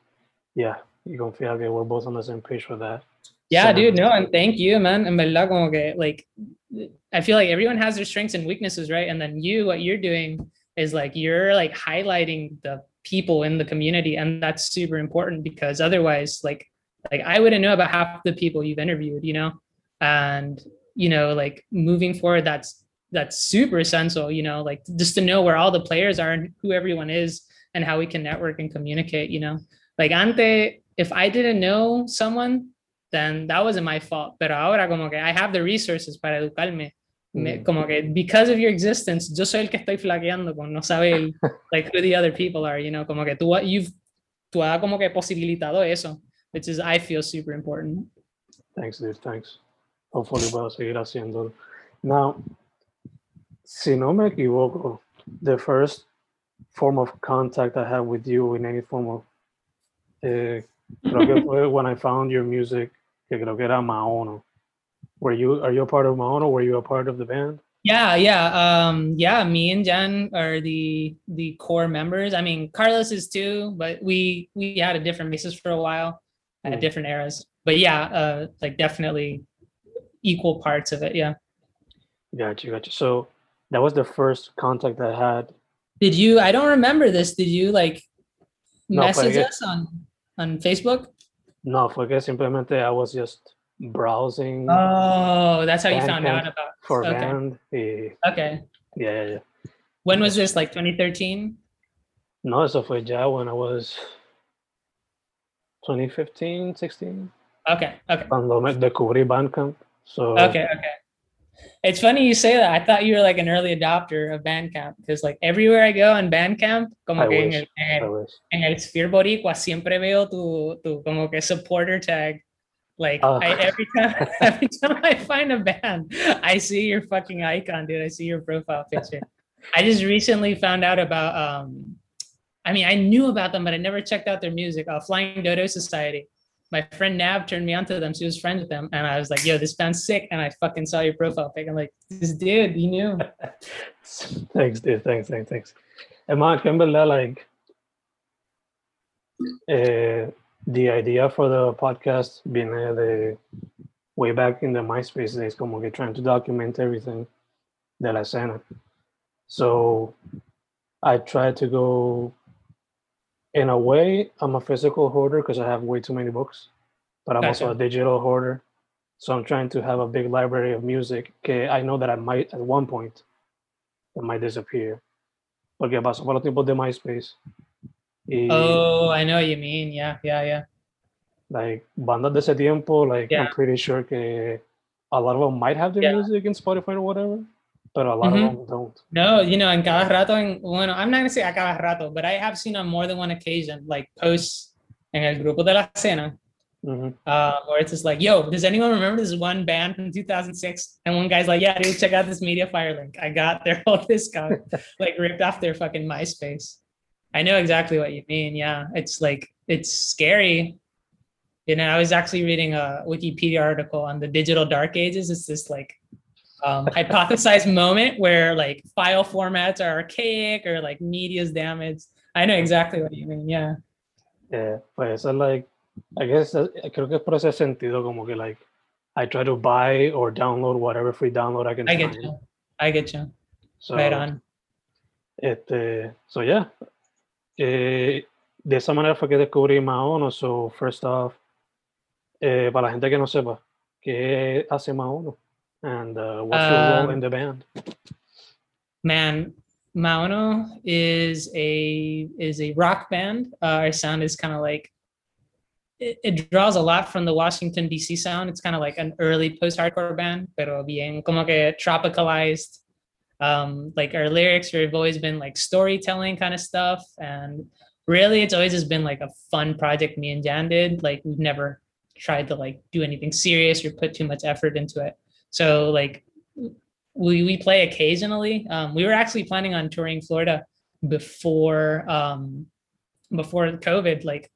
Yeah, 0.55 0.77
you 1.07 1.17
gonna 1.19 1.33
feel 1.33 1.51
okay. 1.51 1.69
we're 1.69 1.85
both 1.85 2.07
on 2.07 2.15
the 2.15 2.23
same 2.23 2.41
page 2.43 2.65
for 2.65 2.77
that. 2.77 3.03
Yeah, 3.49 3.71
So- 3.71 3.77
dude. 3.77 3.97
No, 3.97 4.11
and 4.11 4.31
thank 4.33 4.59
you, 4.59 4.79
man. 4.79 5.07
En 5.07 5.17
verdad, 5.17 5.49
como 5.49 5.71
que, 5.71 5.95
like, 5.97 6.27
I 7.13 7.21
feel 7.21 7.37
like 7.37 7.49
everyone 7.49 7.79
has 7.79 7.97
their 7.97 8.05
strengths 8.05 8.35
and 8.35 8.47
weaknesses, 8.47 8.91
right? 8.91 9.09
And 9.09 9.21
then 9.21 9.41
you, 9.43 9.67
what 9.67 9.81
you're 9.81 9.99
doing 9.99 10.51
is 10.77 10.93
like 10.93 11.13
you're 11.15 11.55
like 11.55 11.75
highlighting 11.75 12.61
the 12.63 12.83
people 13.05 13.45
in 13.45 13.57
the 13.57 13.65
community, 13.65 14.17
and 14.17 14.43
that's 14.43 14.73
super 14.73 14.99
important 14.99 15.45
because 15.45 15.81
otherwise, 15.81 16.41
like, 16.43 16.67
like 17.11 17.23
I 17.25 17.39
wouldn't 17.39 17.63
know 17.63 17.73
about 17.73 17.91
half 17.91 18.23
the 18.25 18.33
people 18.33 18.65
you've 18.65 18.81
interviewed, 18.81 19.25
you 19.25 19.33
know, 19.33 19.53
and 20.01 20.61
you 20.97 21.09
know, 21.09 21.33
like 21.35 21.65
moving 21.71 22.15
forward, 22.15 22.45
that's 22.45 22.83
that's 23.13 23.39
super 23.39 23.79
essential, 23.79 24.31
you 24.31 24.43
know, 24.43 24.63
like 24.63 24.83
just 24.97 25.15
to 25.15 25.21
know 25.21 25.43
where 25.43 25.57
all 25.57 25.71
the 25.71 25.81
players 25.81 26.19
are 26.19 26.33
and 26.33 26.53
who 26.61 26.73
everyone 26.73 27.09
is 27.11 27.43
and 27.75 27.85
how 27.85 27.99
we 27.99 28.07
can 28.07 28.23
network 28.23 28.59
and 28.59 28.73
communicate, 28.73 29.31
you 29.31 29.39
know, 29.39 29.59
like 29.99 30.11
ante, 30.11 30.83
if 30.97 31.13
I 31.13 31.29
didn't 31.31 31.61
know 31.61 32.07
someone 32.07 32.71
then 33.13 33.47
that 33.47 33.63
wasn't 33.65 33.85
my 33.85 34.01
fault. 34.01 34.35
Pero 34.39 34.57
ahora 34.57 34.89
como 34.89 35.09
que 35.09 35.17
I 35.19 35.31
have 35.33 35.53
the 35.53 35.63
resources 35.63 36.19
para 36.19 36.39
educarme. 36.39 36.95
Me- 37.33 37.59
Mm. 37.59 37.65
como 37.65 37.87
que 37.87 38.03
because 38.03 38.51
of 38.51 38.59
your 38.59 38.71
existence, 38.71 39.29
yo 39.37 39.45
soy 39.45 39.61
el 39.61 39.69
que 39.69 39.77
estoy 39.77 39.97
flaqueando 39.99 40.55
con 40.57 40.73
no 40.73 40.81
saber 40.83 41.31
like 41.73 41.91
who 41.95 42.01
the 42.01 42.17
other 42.17 42.33
people 42.33 42.65
are, 42.67 42.79
you 42.81 42.91
know, 42.91 43.05
como 43.07 43.25
que 43.27 43.37
tú, 43.37 43.55
you've, 43.63 43.93
tú 44.51 44.63
has 44.63 44.81
como 44.81 44.99
que 44.99 45.11
posibilitado 45.11 45.83
eso, 45.85 46.21
which 46.53 46.67
is, 46.67 46.81
I 46.81 46.99
feel 46.99 47.23
super 47.23 47.53
important. 47.55 48.09
Thanks, 48.75 48.99
dude. 48.99 49.19
Thanks. 49.23 49.59
Hopefully 50.13 50.49
voy 50.51 50.67
a 50.67 50.71
seguir 50.71 50.97
haciéndolo. 50.97 51.53
Now, 52.03 52.37
si 53.65 53.97
no 53.97 54.13
me 54.15 54.29
equivoco, 54.31 55.01
the 55.43 55.59
first 55.59 56.07
form 56.73 56.99
of 56.99 57.11
contact 57.21 57.77
I 57.77 57.85
had 57.89 58.01
with 58.01 58.27
you 58.27 58.55
in 58.55 58.65
any 58.65 58.81
form 58.81 59.09
of, 59.09 59.23
eh, 60.23 60.63
creo 61.05 61.27
que 61.27 61.43
fue 61.43 61.69
when 61.69 61.87
I 61.87 61.95
found 61.95 62.31
your 62.31 62.45
music, 62.45 62.91
que 63.29 63.39
creo 63.39 63.57
que 63.57 63.65
era 63.65 63.81
Maono. 63.81 64.43
Were 65.21 65.33
you, 65.33 65.63
are 65.63 65.73
you 65.73 65.83
a 65.83 65.87
part 65.87 66.07
of 66.07 66.17
Maono? 66.17 66.51
Were 66.51 66.63
you 66.63 66.77
a 66.77 66.83
part 66.83 67.09
of 67.09 67.19
the 67.19 67.25
band? 67.25 67.61
Yeah, 67.83 68.17
yeah, 68.17 68.89
um, 68.89 69.15
yeah. 69.17 69.45
Me 69.45 69.71
and 69.71 69.85
Jen 69.85 70.31
are 70.35 70.61
the 70.61 71.15
the 71.29 71.55
core 71.61 71.87
members. 71.87 72.35
I 72.35 72.43
mean, 72.43 72.69
Carlos 72.73 73.13
is 73.13 73.29
too, 73.29 73.75
but 73.77 74.03
we 74.03 74.51
we 74.55 74.79
had 74.79 74.97
a 74.97 75.01
different 75.01 75.31
basis 75.31 75.55
for 75.55 75.71
a 75.71 75.77
while 75.81 76.21
at 76.65 76.73
Mm. 76.73 76.81
different 76.81 77.09
eras. 77.09 77.47
But 77.65 77.79
yeah, 77.79 78.03
uh, 78.07 78.47
like 78.61 78.77
definitely 78.77 79.45
equal 80.25 80.61
parts 80.61 80.91
of 80.91 81.05
it. 81.05 81.15
Yeah. 81.15 81.35
Gotcha, 82.37 82.71
gotcha. 82.71 82.91
So 82.91 83.29
that 83.71 83.81
was 83.81 83.95
the 83.95 84.05
first 84.05 84.51
contact 84.57 85.01
I 85.01 85.15
had. 85.15 85.55
Did 86.01 86.15
you? 86.15 86.41
I 86.41 86.51
don't 86.51 86.69
remember 86.69 87.13
this. 87.13 87.35
Did 87.37 87.49
you 87.49 87.71
like 87.71 88.03
No, 88.89 89.03
message 89.03 89.37
us 89.37 89.63
on 89.63 90.06
on 90.39 90.59
Facebook? 90.59 91.09
No, 91.65 91.89
fue 91.89 92.07
que 92.07 92.21
simplemente 92.21 92.81
I 92.81 92.91
was 92.91 93.13
just 93.13 93.55
browsing 93.81 94.67
Oh, 94.71 95.65
that's 95.67 95.83
how 95.83 95.91
you 95.91 96.01
found 96.01 96.27
out 96.27 96.47
about. 96.47 96.75
for 96.83 97.05
okay. 97.05 97.19
band. 97.19 97.59
y- 97.73 98.17
Okay. 98.29 98.63
yeah, 98.97 99.13
yeah, 99.13 99.23
yeah. 99.33 99.39
When 100.05 100.21
was 100.21 100.37
this? 100.37 100.55
Like 100.55 100.71
2013? 100.73 101.57
No, 102.45 102.63
eso 102.63 102.83
fue 102.83 103.01
ya 103.05 103.29
when 103.29 103.49
I 103.49 103.53
was 103.53 103.99
2015, 105.87 106.75
16, 106.77 107.31
Okay. 107.69 107.95
Okay. 108.09 108.27
cuando 108.29 108.61
me 108.61 108.73
descubrí 108.75 109.25
Bandcamp. 109.25 109.75
So 110.05 110.39
Okay. 110.39 110.65
Okay. 110.65 110.95
It's 111.83 112.01
funny 112.01 112.27
you 112.27 112.35
say 112.35 112.57
that. 112.57 112.71
I 112.73 112.85
thought 112.85 113.05
you 113.05 113.15
were 113.15 113.23
like 113.23 113.39
an 113.39 113.49
early 113.49 113.75
adopter 113.75 114.35
of 114.35 114.43
Bandcamp 114.43 114.95
because 114.99 115.23
like 115.23 115.39
everywhere 115.43 115.83
I 115.85 115.93
go 115.93 116.13
on 116.13 116.31
Bandcamp, 116.31 116.89
como 117.07 117.23
I 117.23 117.29
que 117.29 117.45
wish. 117.47 117.55
en, 117.79 118.03
el, 118.03 118.27
en 118.53 118.65
el 118.65 118.79
Sphere 118.79 119.09
Boricua 119.09 119.55
siempre 119.57 119.99
veo 119.99 120.27
tu, 120.29 120.79
tu 120.85 121.03
como 121.05 121.29
que 121.29 121.41
supporter 121.41 122.01
tag. 122.01 122.43
Like 122.99 123.21
Oh. 123.23 123.39
I, 123.43 123.49
every 123.61 123.87
time 123.97 124.15
every 124.41 124.69
time 124.69 125.01
I 125.03 125.15
find 125.15 125.53
a 125.53 125.59
band, 125.61 126.15
I 126.43 126.57
see 126.59 126.87
your 126.87 127.03
fucking 127.03 127.43
icon, 127.45 127.87
dude. 127.87 128.03
I 128.03 128.09
see 128.09 128.25
your 128.25 128.41
profile 128.41 128.85
picture. 128.91 129.21
I 129.75 129.83
just 129.83 130.03
recently 130.03 130.55
found 130.55 130.83
out 130.83 130.99
about 130.99 131.37
um 131.37 131.97
I 132.65 132.73
mean 132.73 132.87
I 132.87 132.95
knew 132.95 133.27
about 133.27 133.53
them, 133.53 133.65
but 133.65 133.75
I 133.75 133.77
never 133.77 134.01
checked 134.01 134.29
out 134.29 134.41
their 134.41 134.51
music. 134.51 134.89
Uh, 134.89 134.99
Flying 135.01 135.43
Dodo 135.43 135.67
Society. 135.67 136.27
My 136.73 136.83
friend 136.97 137.17
Nav 137.17 137.47
turned 137.47 137.65
me 137.65 137.75
onto 137.75 138.01
them. 138.01 138.13
She 138.13 138.25
was 138.25 138.41
friends 138.41 138.61
with 138.61 138.69
them, 138.69 138.89
and 138.93 139.07
I 139.07 139.19
was 139.19 139.31
like, 139.31 139.45
"Yo, 139.45 139.59
this 139.59 139.75
band's 139.75 140.05
sick." 140.05 140.29
And 140.31 140.41
I 140.41 140.51
fucking 140.61 140.87
saw 140.87 141.01
your 141.01 141.15
profile 141.15 141.51
pic. 141.51 141.69
I'm 141.69 141.75
like, 141.75 141.93
"This 142.11 142.33
dude, 142.33 142.77
you 142.77 142.89
knew." 142.89 143.19
Thanks, 144.03 144.81
dude. 144.81 145.05
Thanks, 145.05 145.29
thanks, 145.29 145.49
thanks. 145.49 145.75
And 146.29 146.41
que 146.61 146.71
en 146.71 146.79
verdad, 146.79 147.09
like, 147.09 147.47
eh, 149.69 150.27
the 150.67 150.91
idea 150.91 151.29
for 151.31 151.49
the 151.49 151.73
podcast 151.75 152.43
viene 152.45 152.95
the 152.95 153.37
way 154.17 154.33
back 154.33 154.63
in 154.63 154.73
the 154.73 154.81
MySpace 154.81 155.37
days, 155.37 155.55
como 155.55 155.81
que 155.81 155.91
trying 155.91 156.15
to 156.15 156.23
document 156.23 156.79
everything 156.79 157.27
de 158.01 158.13
la 158.13 158.21
escena. 158.21 158.61
So 159.47 160.15
I 161.03 161.19
tried 161.19 161.57
to 161.59 161.69
go, 161.69 162.35
in 163.57 163.69
a 163.71 163.79
way, 163.79 164.31
I'm 164.41 164.55
a 164.55 164.61
physical 164.61 165.09
hoarder 165.09 165.39
because 165.41 165.59
I 165.59 165.67
have 165.67 165.83
way 165.83 165.99
too 166.01 166.13
many 166.13 166.31
books, 166.31 166.69
but 167.25 167.37
I'm 167.37 167.45
also 167.45 167.71
a 167.71 167.75
digital 167.75 168.21
hoarder. 168.21 168.61
So 169.19 169.35
I'm 169.35 169.45
trying 169.45 169.71
to 169.71 169.81
have 169.83 169.99
a 169.99 170.07
big 170.07 170.31
library 170.31 170.75
of 170.75 170.85
music. 170.85 171.33
Que 171.43 171.67
I 171.67 171.81
know 171.83 171.97
that 171.97 172.11
I 172.11 172.17
might 172.17 172.53
at 172.53 172.61
one 172.61 172.87
point 172.87 173.23
it 174.15 174.23
might 174.23 174.41
disappear. 174.43 175.01
Porque 175.79 176.01
pasó 176.03 176.25
por 176.25 176.35
los 176.35 176.43
tiempos 176.43 176.67
de 176.67 176.75
MySpace. 176.75 177.33
Y 178.29 178.49
Oh, 178.51 179.09
I 179.11 179.25
know 179.25 179.37
what 179.37 179.47
you 179.49 179.57
mean. 179.57 179.93
Yeah, 179.93 180.19
yeah, 180.23 180.43
yeah. 180.45 180.65
like 181.49 181.87
bandas 181.97 182.33
de 182.35 182.41
ese 182.41 182.57
tiempo, 182.57 183.03
like 183.07 183.31
Yeah. 183.31 183.45
I'm 183.45 183.53
pretty 183.55 183.77
sure 183.77 184.03
que 184.03 184.61
a 185.13 185.21
lot 185.21 185.37
of 185.37 185.41
them 185.41 185.59
might 185.59 185.77
have 185.77 185.95
their 185.95 186.03
Yeah. 186.03 186.15
music 186.15 186.45
in 186.45 186.53
Spotify 186.55 186.95
or 186.97 187.01
whatever, 187.03 187.39
but 187.97 188.07
a 188.07 188.15
lot 188.15 188.33
Mhm. 188.33 188.45
of 188.47 188.57
them 188.57 188.67
don't. 188.67 188.97
No, 189.11 189.41
you 189.41 189.57
know, 189.57 189.71
en 189.71 189.83
cada 189.83 190.07
rato, 190.09 190.35
en, 190.37 190.61
bueno, 190.61 190.93
I'm 190.93 191.11
not 191.11 191.19
gonna 191.21 191.31
say 191.31 191.43
a 191.43 191.53
cada 191.53 191.83
rato, 191.83 192.11
but 192.11 192.25
I 192.27 192.35
have 192.45 192.57
seen 192.59 192.77
on 192.77 192.87
more 192.87 193.07
than 193.09 193.17
one 193.17 193.31
occasion, 193.33 193.85
like 193.89 194.07
posts 194.23 194.75
en 195.15 195.25
el 195.25 195.37
grupo 195.43 195.65
de 195.65 195.73
la 195.73 195.89
cena, 195.97 196.37
Mhm. 196.85 197.15
uh, 197.27 197.57
where 197.67 197.81
it's 197.81 197.91
just 197.91 198.05
like, 198.05 198.21
yo, 198.21 198.51
does 198.51 198.65
anyone 198.65 198.91
remember 198.91 199.21
this 199.23 199.35
one 199.35 199.65
band 199.65 199.97
from 199.97 200.13
2006? 200.13 201.01
And 201.07 201.17
one 201.17 201.29
guy's 201.29 201.49
like, 201.49 201.63
yeah, 201.63 201.79
dude, 201.79 201.99
check 201.99 202.13
out 202.13 202.27
this 202.27 202.43
Media 202.43 202.67
Fire 202.67 202.95
link. 202.95 203.17
I 203.19 203.31
got 203.31 203.65
their 203.65 203.83
whole 203.87 204.05
discount, 204.07 204.61
like 205.01 205.19
ripped 205.19 205.41
off 205.41 205.61
their 205.61 205.75
fucking 205.75 206.07
MySpace. 206.07 206.77
I 207.33 207.43
know 207.43 207.57
exactly 207.57 207.99
what 207.99 208.13
you 208.13 208.23
mean. 208.29 208.55
Yeah, 208.55 208.85
it's 208.95 209.21
like, 209.23 209.49
it's 209.69 209.91
scary. 209.91 210.77
You 211.67 211.77
know, 211.77 211.89
I 211.89 211.99
was 211.99 212.13
actually 212.13 212.45
reading 212.45 212.75
a 212.75 213.03
Wikipedia 213.07 213.61
article 213.61 214.03
on 214.03 214.21
the 214.21 214.29
digital 214.29 214.65
dark 214.67 214.97
ages. 214.97 215.31
It's 215.31 215.47
this 215.47 215.69
like 215.71 215.95
um, 216.65 216.87
hypothesized 216.87 217.73
moment 217.73 218.19
where 218.19 218.55
like 218.55 218.83
file 218.95 219.25
formats 219.25 219.81
are 219.81 219.99
archaic 219.99 220.67
or 220.67 220.81
like 220.81 221.01
media's 221.01 221.53
damaged. 221.53 222.07
I 222.35 222.45
know 222.47 222.57
exactly 222.57 223.03
what 223.03 223.13
you 223.13 223.27
mean. 223.27 223.49
Yeah. 223.49 223.77
Yeah, 224.51 224.79
pues 224.95 225.25
es 225.25 225.35
like, 225.35 225.69
I 226.19 226.27
guess 226.27 226.55
uh, 226.55 226.69
creo 226.95 227.09
que 227.09 227.17
es 227.17 227.23
por 227.23 227.35
ese 227.35 227.53
sentido 227.53 228.03
como 228.03 228.25
que 228.27 228.37
like 228.37 228.59
I 229.17 229.27
try 229.27 229.45
to 229.45 229.57
buy 229.57 230.11
or 230.11 230.31
download 230.31 230.79
whatever 230.79 231.13
free 231.13 231.31
download 231.31 231.67
I 231.67 231.75
can 231.75 231.89
I 231.89 231.97
get 231.97 232.13
find. 232.13 232.23
you. 232.23 232.39
I 232.79 232.91
get 232.91 233.13
you. 233.13 233.31
So, 233.79 233.97
Right 233.97 234.13
on. 234.13 234.41
Este, 235.43 236.15
so 236.27 236.43
yeah. 236.43 236.67
Eh, 237.59 238.25
de 238.63 238.77
esa 238.77 238.93
manera 238.93 239.15
fue 239.15 239.29
que 239.29 239.39
descubrí 239.39 239.81
Maono. 239.81 240.31
So 240.31 240.71
first 240.79 241.05
off, 241.05 241.35
eh, 242.41 242.71
para 242.73 242.87
la 242.89 242.93
gente 242.93 243.09
que 243.09 243.19
no 243.19 243.27
sepa, 243.27 243.61
¿qué 244.01 244.67
hace 244.71 244.93
Maono? 244.93 245.39
And 245.87 246.19
uh, 246.19 246.43
what's 246.43 246.69
your 246.69 246.81
role 246.91 247.05
Um, 247.05 247.11
in 247.11 247.21
the 247.21 247.31
band? 247.31 247.65
Man, 249.05 249.55
Maono 249.97 250.81
is 250.85 251.49
a 251.55 252.29
is 252.41 252.61
a 252.61 252.73
rock 252.73 253.09
band. 253.09 253.55
Uh, 253.63 253.87
our 253.87 253.93
sound 253.93 254.25
is 254.25 254.35
kind 254.35 254.53
of 254.53 254.61
like 254.63 254.91
it, 256.01 256.19
it, 256.25 256.51
draws 256.51 256.75
a 256.75 256.83
lot 256.83 257.09
from 257.13 257.25
the 257.25 257.33
Washington 257.33 257.87
D.C. 257.89 258.17
sound. 258.17 258.51
It's 258.51 258.61
kind 258.61 258.75
of 258.75 258.81
like 258.81 258.99
an 258.99 259.15
early 259.21 259.57
post-hardcore 259.59 260.17
band, 260.17 260.49
pero 260.57 260.83
bien 260.83 261.23
como 261.23 261.45
que 261.45 261.73
tropicalized. 261.81 262.81
Um, 263.39 263.93
like 263.97 264.13
our 264.15 264.29
lyrics 264.29 264.73
have 264.73 264.95
always 264.95 265.19
been 265.19 265.39
like 265.39 265.57
storytelling 265.57 266.37
kind 266.37 266.53
of 266.53 266.59
stuff, 266.59 267.05
and 267.19 267.65
really, 268.09 268.43
it's 268.43 268.55
always 268.55 268.73
just 268.73 268.89
been 268.89 269.05
like 269.05 269.21
a 269.21 269.31
fun 269.53 269.79
project 269.79 270.19
me 270.19 270.33
and 270.33 270.43
Jan 270.43 270.69
did. 270.69 271.05
Like 271.05 271.23
we've 271.25 271.39
never 271.39 271.81
tried 272.17 272.49
to 272.49 272.57
like 272.57 272.83
do 272.91 273.05
anything 273.05 273.31
serious 273.31 273.85
or 273.85 273.93
put 273.93 274.15
too 274.15 274.27
much 274.27 274.43
effort 274.43 274.77
into 274.77 275.01
it. 275.07 275.17
So 275.57 275.91
like 275.91 276.23
we 277.15 277.43
we 277.43 277.57
play 277.57 277.89
occasionally. 277.89 278.67
Um, 278.69 278.95
we 278.95 279.05
were 279.05 279.13
actually 279.13 279.45
planning 279.45 279.73
on 279.73 279.89
touring 279.89 280.21
Florida 280.21 280.67
before 281.09 282.05
um, 282.11 282.67
before 283.35 283.67
COVID. 283.73 284.23
Like 284.25 284.51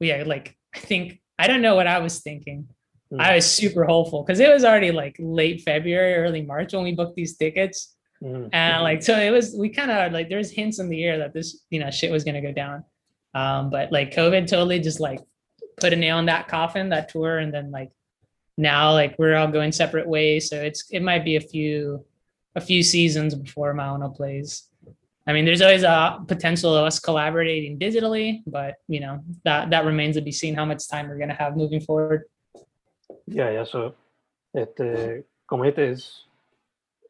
we 0.00 0.08
had 0.08 0.26
like 0.26 0.56
I 0.74 0.78
think 0.78 1.20
I 1.38 1.46
don't 1.46 1.60
know 1.60 1.74
what 1.74 1.86
I 1.86 1.98
was 1.98 2.20
thinking. 2.20 2.68
Mm. 3.12 3.20
I 3.20 3.34
was 3.34 3.44
super 3.44 3.84
hopeful 3.84 4.22
because 4.22 4.40
it 4.40 4.50
was 4.50 4.64
already 4.64 4.92
like 4.92 5.16
late 5.18 5.60
February, 5.60 6.14
early 6.14 6.40
March 6.40 6.72
when 6.72 6.84
we 6.84 6.94
booked 6.94 7.16
these 7.16 7.36
tickets. 7.36 7.94
Mm. 8.22 8.48
And 8.54 8.82
like 8.82 9.02
so 9.02 9.14
it 9.18 9.30
was 9.30 9.54
we 9.54 9.68
kind 9.68 9.90
of 9.90 10.10
like 10.10 10.30
there's 10.30 10.50
hints 10.50 10.78
in 10.78 10.88
the 10.88 11.04
air 11.04 11.18
that 11.18 11.34
this, 11.34 11.64
you 11.68 11.80
know, 11.80 11.90
shit 11.90 12.10
was 12.10 12.24
gonna 12.24 12.40
go 12.40 12.52
down. 12.52 12.82
Um, 13.34 13.68
but 13.68 13.92
like 13.92 14.14
COVID 14.14 14.46
totally 14.48 14.80
just 14.80 15.00
like 15.00 15.20
put 15.76 15.92
a 15.92 15.96
nail 15.96 16.18
in 16.18 16.24
that 16.26 16.48
coffin, 16.48 16.88
that 16.88 17.10
tour, 17.10 17.36
and 17.36 17.52
then 17.52 17.70
like 17.70 17.90
now 18.56 18.92
like 18.92 19.16
we're 19.18 19.36
all 19.36 19.48
going 19.48 19.72
separate 19.72 20.06
ways. 20.06 20.48
So 20.48 20.60
it's 20.60 20.84
it 20.90 21.02
might 21.02 21.24
be 21.24 21.36
a 21.36 21.40
few 21.40 22.04
a 22.54 22.60
few 22.60 22.82
seasons 22.82 23.34
before 23.34 23.74
Maono 23.74 24.14
plays. 24.14 24.68
I 25.26 25.32
mean, 25.32 25.44
there's 25.44 25.60
always 25.60 25.82
a 25.82 26.22
potential 26.26 26.74
of 26.74 26.84
us 26.84 27.00
collaborating 27.00 27.78
digitally, 27.78 28.42
but 28.46 28.76
you 28.86 29.00
know 29.00 29.22
that 29.44 29.70
that 29.70 29.84
remains 29.84 30.16
to 30.16 30.22
be 30.22 30.32
seen 30.32 30.54
how 30.54 30.64
much 30.64 30.88
time 30.88 31.08
we're 31.08 31.18
going 31.18 31.30
to 31.30 31.34
have 31.34 31.56
moving 31.56 31.80
forward. 31.80 32.24
Yeah, 33.26 33.50
yeah. 33.50 33.64
So, 33.64 33.94
este, 34.54 34.80
uh, 34.80 35.22
como 35.48 35.64
is 35.64 36.24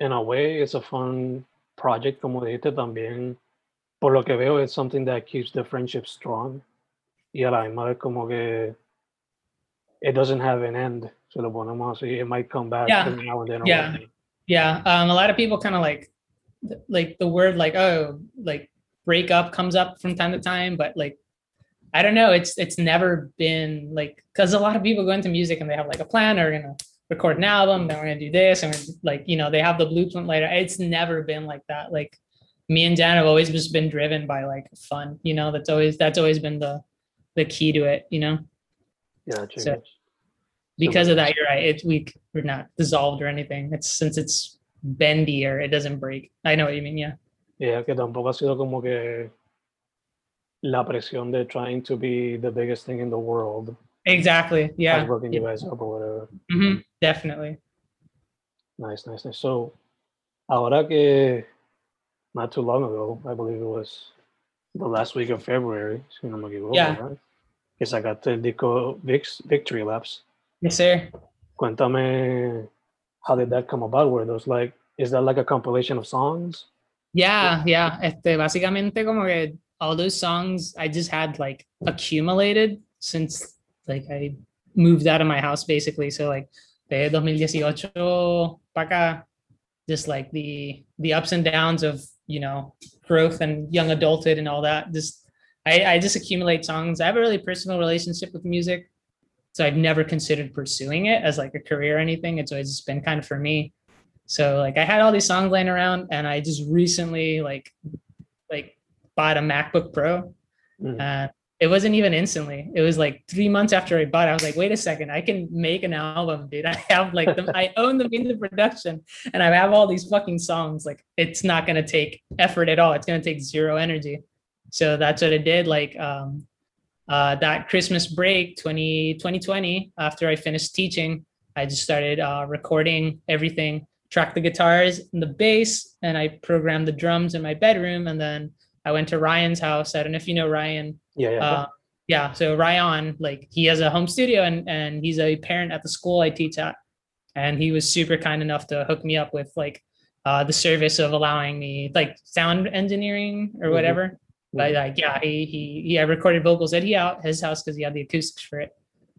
in 0.01 0.13
a 0.13 0.23
way, 0.23 0.63
it's 0.63 0.75
a 0.75 0.81
fun 0.81 1.45
project. 1.77 2.23
Como 2.23 2.41
dijiste 2.41 2.73
también, 2.73 3.37
por 4.01 4.13
lo 4.13 4.23
que 4.23 4.37
veo, 4.37 4.57
it's 4.57 4.73
something 4.73 5.05
that 5.05 5.27
keeps 5.27 5.53
the 5.53 5.65
friendship 5.65 6.07
strong. 6.07 6.63
Y 7.35 7.43
a 7.45 7.51
la 7.51 7.65
misma 7.65 7.99
como 7.99 8.27
que 8.27 8.75
it 10.01 10.13
doesn't 10.13 10.41
have 10.41 10.63
an 10.63 10.75
end. 10.75 11.11
So 11.37 11.43
lo 11.43 11.53
ponemos 11.53 11.99
así. 11.99 12.19
It 12.19 12.27
might 12.27 12.49
come 12.49 12.71
back 12.71 12.89
yeah. 12.89 13.09
now 13.09 13.43
and 13.43 13.51
then. 13.51 13.67
Yeah. 13.67 13.97
Yeah. 14.47 14.83
Um, 14.87 15.11
a 15.11 15.15
lot 15.15 15.29
of 15.29 15.37
people 15.37 15.59
kind 15.59 15.75
of 15.75 15.83
like 15.83 16.11
like 16.89 17.17
the 17.19 17.27
word 17.27 17.57
like 17.57 17.75
oh 17.75 18.21
like 18.37 18.71
break 19.05 19.31
up 19.31 19.53
comes 19.53 19.77
up 19.77 20.01
from 20.01 20.15
time 20.15 20.33
to 20.33 20.39
time 20.39 20.77
but 20.77 20.97
like 20.97 21.19
i 21.95 22.03
don't 22.03 22.15
know 22.15 22.33
it's 22.33 22.59
it's 22.59 22.79
never 22.79 23.31
been 23.39 23.91
like 23.93 24.23
because 24.33 24.53
a 24.53 24.59
lot 24.59 24.77
of 24.77 24.83
people 24.83 25.05
go 25.05 25.13
into 25.13 25.29
music 25.29 25.61
and 25.61 25.71
they 25.71 25.77
have 25.77 25.87
like 25.87 26.01
a 26.01 26.05
plan 26.05 26.39
or 26.39 26.51
gonna 26.51 26.77
record 27.11 27.37
an 27.37 27.45
album 27.45 27.87
then 27.87 27.97
we're 27.99 28.05
gonna 28.05 28.19
do 28.19 28.31
this 28.31 28.63
and 28.63 28.87
like 29.03 29.23
you 29.27 29.37
know 29.37 29.51
they 29.51 29.61
have 29.61 29.79
the 29.79 29.87
blueprint 29.87 30.27
later 30.27 30.49
it's 30.51 30.79
never 30.79 31.23
been 31.23 31.45
like 31.45 31.63
that 31.69 31.93
like 31.93 32.19
me 32.69 32.85
and 32.85 32.97
dan 32.97 33.17
have 33.17 33.27
always 33.27 33.49
just 33.49 33.73
been 33.73 33.89
driven 33.89 34.27
by 34.27 34.45
like 34.45 34.67
fun 34.77 35.19
you 35.23 35.35
know 35.35 35.53
that's 35.53 35.69
always 35.69 35.97
that's 35.97 36.19
always 36.19 36.39
been 36.39 36.59
the 36.59 36.83
the 37.37 37.45
key 37.45 37.71
to 37.71 37.85
it 37.85 38.07
you 38.11 38.19
know 38.19 38.39
yeah 39.27 39.47
so, 39.57 39.81
because 40.79 41.09
of 41.09 41.17
that 41.17 41.35
you're 41.35 41.47
right 41.47 41.65
it's 41.65 41.85
we 41.85 42.07
we're 42.35 42.43
not 42.43 42.67
dissolved 42.77 43.23
or 43.23 43.27
anything 43.27 43.71
it's 43.73 43.91
since 43.91 44.19
it's 44.19 44.57
bendy 44.87 45.47
or 45.47 45.61
it 45.61 45.69
doesn't 45.69 45.99
break. 45.99 46.31
I 46.45 46.55
know 46.55 46.65
what 46.65 46.75
you 46.75 46.83
mean, 46.83 46.99
yeah. 46.99 47.15
Yeah, 47.59 47.83
que 47.83 47.95
tampoco 47.95 48.29
ha 48.29 48.33
sido 48.33 48.57
como 48.57 48.81
que 48.81 49.31
la 50.63 50.85
presión 50.85 51.33
de 51.33 51.45
trying 51.45 51.83
to 51.83 51.97
be 51.97 52.37
the 52.37 52.51
biggest 52.51 52.87
thing 52.87 53.01
in 53.01 53.11
the 53.11 53.19
world. 53.19 53.75
Exactly. 54.05 54.71
Yeah. 54.77 55.05
Broken 55.05 55.33
you 55.33 55.41
guys 55.41 55.65
up 55.65 55.81
or 55.81 55.93
whatever. 55.93 56.29
Mm-hmm. 56.53 56.81
Definitely. 57.01 57.59
Nice, 58.79 59.07
nice, 59.07 59.25
nice. 59.25 59.39
So, 59.39 59.73
ahora 60.49 60.87
que 60.87 61.45
not 62.35 62.53
too 62.53 62.61
long 62.61 62.85
ago, 62.85 63.21
I 63.27 63.35
believe 63.35 63.61
it 63.61 63.65
was 63.65 64.11
the 64.75 64.87
last 64.87 65.15
week 65.15 65.31
of 65.31 65.43
February, 65.43 66.05
si 66.21 66.29
no 66.29 66.37
me 66.37 66.51
equivoco, 66.51 66.75
yeah. 66.75 66.97
right? 66.99 67.19
que 67.79 67.87
sacaste 67.87 68.33
el 68.33 68.43
disco 68.43 68.99
Victory 69.03 69.83
Laps. 69.83 70.26
Yes, 70.61 70.77
sir. 70.77 71.11
Cuéntame 71.59 72.69
how 73.27 73.35
did 73.35 73.51
that 73.51 73.69
come 73.69 73.83
about? 73.83 74.11
Were 74.11 74.25
those 74.25 74.47
like, 74.47 74.73
is 74.99 75.11
that 75.11 75.23
like 75.23 75.37
a 75.37 75.45
compilation 75.45 75.99
of 75.99 76.07
songs? 76.07 76.67
Yeah, 77.13 77.63
yeah. 77.67 77.99
Este, 78.03 78.37
básicamente 78.37 79.05
como 79.05 79.25
que 79.25 79.59
all 79.81 79.97
those 79.97 80.19
songs 80.19 80.75
I 80.79 80.89
just 80.89 81.11
had 81.11 81.39
like 81.39 81.67
accumulated 81.87 82.81
since 83.01 83.57
like 83.89 84.05
I 84.11 84.37
moved 84.75 85.07
out 85.07 85.21
of 85.21 85.27
my 85.27 85.41
house 85.41 85.65
basically. 85.65 86.11
So 86.11 86.29
like 86.29 86.49
de 86.89 87.11
2018 87.11 88.61
para 88.75 88.87
acá, 88.87 89.23
just 89.89 90.09
like 90.09 90.31
the 90.31 90.85
the 90.99 91.15
ups 91.15 91.33
and 91.33 91.45
downs 91.45 91.83
of 91.83 92.01
you 92.27 92.41
know 92.41 92.75
growth 93.09 93.41
and 93.41 93.73
young 93.75 93.91
adulthood 93.91 94.39
and 94.39 94.49
all 94.49 94.63
that. 94.63 94.93
Just 94.93 95.27
I, 95.67 95.85
I 95.85 95.99
just 95.99 96.17
accumulate 96.17 96.65
songs. 96.65 97.01
I 97.01 97.07
have 97.07 97.17
a 97.17 97.21
really 97.21 97.39
personal 97.39 97.79
relationship 97.79 98.33
with 98.33 98.45
music. 98.45 98.89
So 99.57 99.65
I've 99.65 99.79
never 99.79 100.05
considered 100.05 100.53
pursuing 100.53 101.07
it 101.07 101.25
as 101.25 101.39
like 101.39 101.55
a 101.55 101.61
career 101.61 101.97
or 101.97 101.99
anything. 101.99 102.37
It's 102.37 102.53
always 102.53 102.83
been 102.83 103.01
kind 103.01 103.19
of 103.19 103.27
for 103.27 103.39
me. 103.39 103.73
So 104.27 104.59
like 104.59 104.77
I 104.77 104.85
had 104.85 105.01
all 105.01 105.11
these 105.11 105.25
songs 105.25 105.51
laying 105.51 105.71
around 105.71 106.09
and 106.11 106.29
I 106.29 106.41
just 106.41 106.63
recently 106.69 107.41
like 107.41 107.73
like 108.51 108.77
bought 109.17 109.39
a 109.39 109.41
MacBook 109.41 109.95
Pro. 109.95 110.35
Mm. 110.79 111.01
Uh, 111.01 111.29
it 111.59 111.69
wasn't 111.69 111.95
even 111.95 112.13
instantly. 112.13 112.71
It 112.75 112.83
was 112.83 112.99
like 112.99 113.25
three 113.31 113.49
months 113.49 113.73
after 113.73 113.97
I 113.97 114.05
bought 114.05 114.29
it. 114.29 114.33
I 114.33 114.35
was 114.35 114.43
like, 114.43 114.57
wait 114.57 114.73
a 114.73 114.77
second, 114.77 115.11
I 115.11 115.23
can 115.23 115.49
make 115.51 115.85
an 115.85 115.95
album, 115.95 116.51
dude. 116.51 116.67
I 116.67 116.75
have 116.91 117.15
like 117.15 117.35
the, 117.35 117.51
I 117.57 117.73
own 117.79 117.97
the 117.97 118.11
means 118.11 118.31
of 118.31 118.39
production 118.39 119.03
and 119.33 119.43
I 119.43 119.47
have 119.47 119.73
all 119.73 119.87
these 119.87 120.07
fucking 120.07 120.39
songs. 120.39 120.85
Like 120.85 121.03
it's 121.17 121.45
not 121.45 121.67
gonna 121.67 121.87
take 121.87 122.21
effort 122.39 122.69
at 122.69 122.79
all. 122.79 122.93
It's 122.93 123.07
gonna 123.07 123.23
take 123.23 123.41
zero 123.41 123.77
energy. 123.77 124.21
So 124.71 124.99
that's 124.99 125.23
what 125.23 125.33
I 125.33 125.39
did. 125.39 125.67
Like 125.67 125.99
um 125.99 126.47
uh, 127.09 127.37
that 127.37 127.69
Christmas 127.69 128.07
break 128.07 128.57
20, 128.57 129.15
2020, 129.15 129.93
after 129.99 130.29
I 130.29 130.37
finished 130.37 130.75
teaching, 130.75 131.25
I 131.55 131.65
just 131.65 131.83
started 131.83 132.21
uh, 132.21 132.45
recording 132.49 133.21
everything, 133.29 133.87
tracked 134.11 134.35
the 134.35 134.41
guitars 134.41 135.01
and 135.13 135.23
the 135.23 135.27
bass, 135.27 135.97
and 136.03 136.19
I 136.19 136.29
programmed 136.43 136.87
the 136.87 136.93
drums 136.93 137.35
in 137.35 137.43
my 137.43 137.55
bedroom. 137.55 138.09
And 138.09 138.21
then 138.21 138.53
I 138.85 138.93
went 138.93 139.09
to 139.09 139.19
Ryan's 139.19 139.61
house. 139.61 139.95
I 139.95 140.03
don't 140.03 140.13
know 140.13 140.17
if 140.17 140.29
you 140.29 140.35
know 140.35 140.49
Ryan. 140.49 141.01
Yeah, 141.17 141.31
yeah. 141.31 141.45
Uh, 141.45 141.67
yeah. 142.09 142.33
So 142.33 142.57
Ryan, 142.57 143.17
like 143.19 143.49
he 143.51 143.65
has 143.67 143.81
a 143.81 143.91
home 143.91 144.07
studio 144.07 144.43
and 144.43 144.69
and 144.69 145.03
he's 145.05 145.19
a 145.19 145.37
parent 145.37 145.73
at 145.73 145.83
the 145.83 145.89
school 145.89 146.21
I 146.21 146.31
teach 146.31 146.59
at. 146.59 146.77
And 147.35 147.61
he 147.61 147.73
was 147.73 147.89
super 147.89 148.17
kind 148.17 148.43
enough 148.43 148.67
to 148.69 148.85
hook 148.85 149.05
me 149.05 149.17
up 149.17 149.35
with 149.35 149.51
like 149.57 149.83
uh, 150.25 150.45
the 150.45 150.53
service 150.53 150.99
of 150.99 151.13
allowing 151.13 151.59
me 151.59 151.91
like 151.95 152.17
sound 152.25 152.69
engineering 152.69 153.53
or 153.57 153.67
mm-hmm. 153.67 153.75
whatever. 153.75 154.19
But 154.57 154.73
like, 154.73 154.99
yeah, 154.99 155.19
he 155.21 155.45
he 155.45 155.83
he 155.87 155.99
I 155.99 156.03
recorded 156.03 156.43
vocals 156.43 156.73
at 156.73 156.83
he 156.83 156.95
out 156.95 157.23
his 157.23 157.41
house 157.41 157.63
because 157.63 157.77
he 157.77 157.83
had 157.83 157.95
the 157.95 158.03
acoustics 158.03 158.43
for 158.43 158.61
it. 158.61 158.75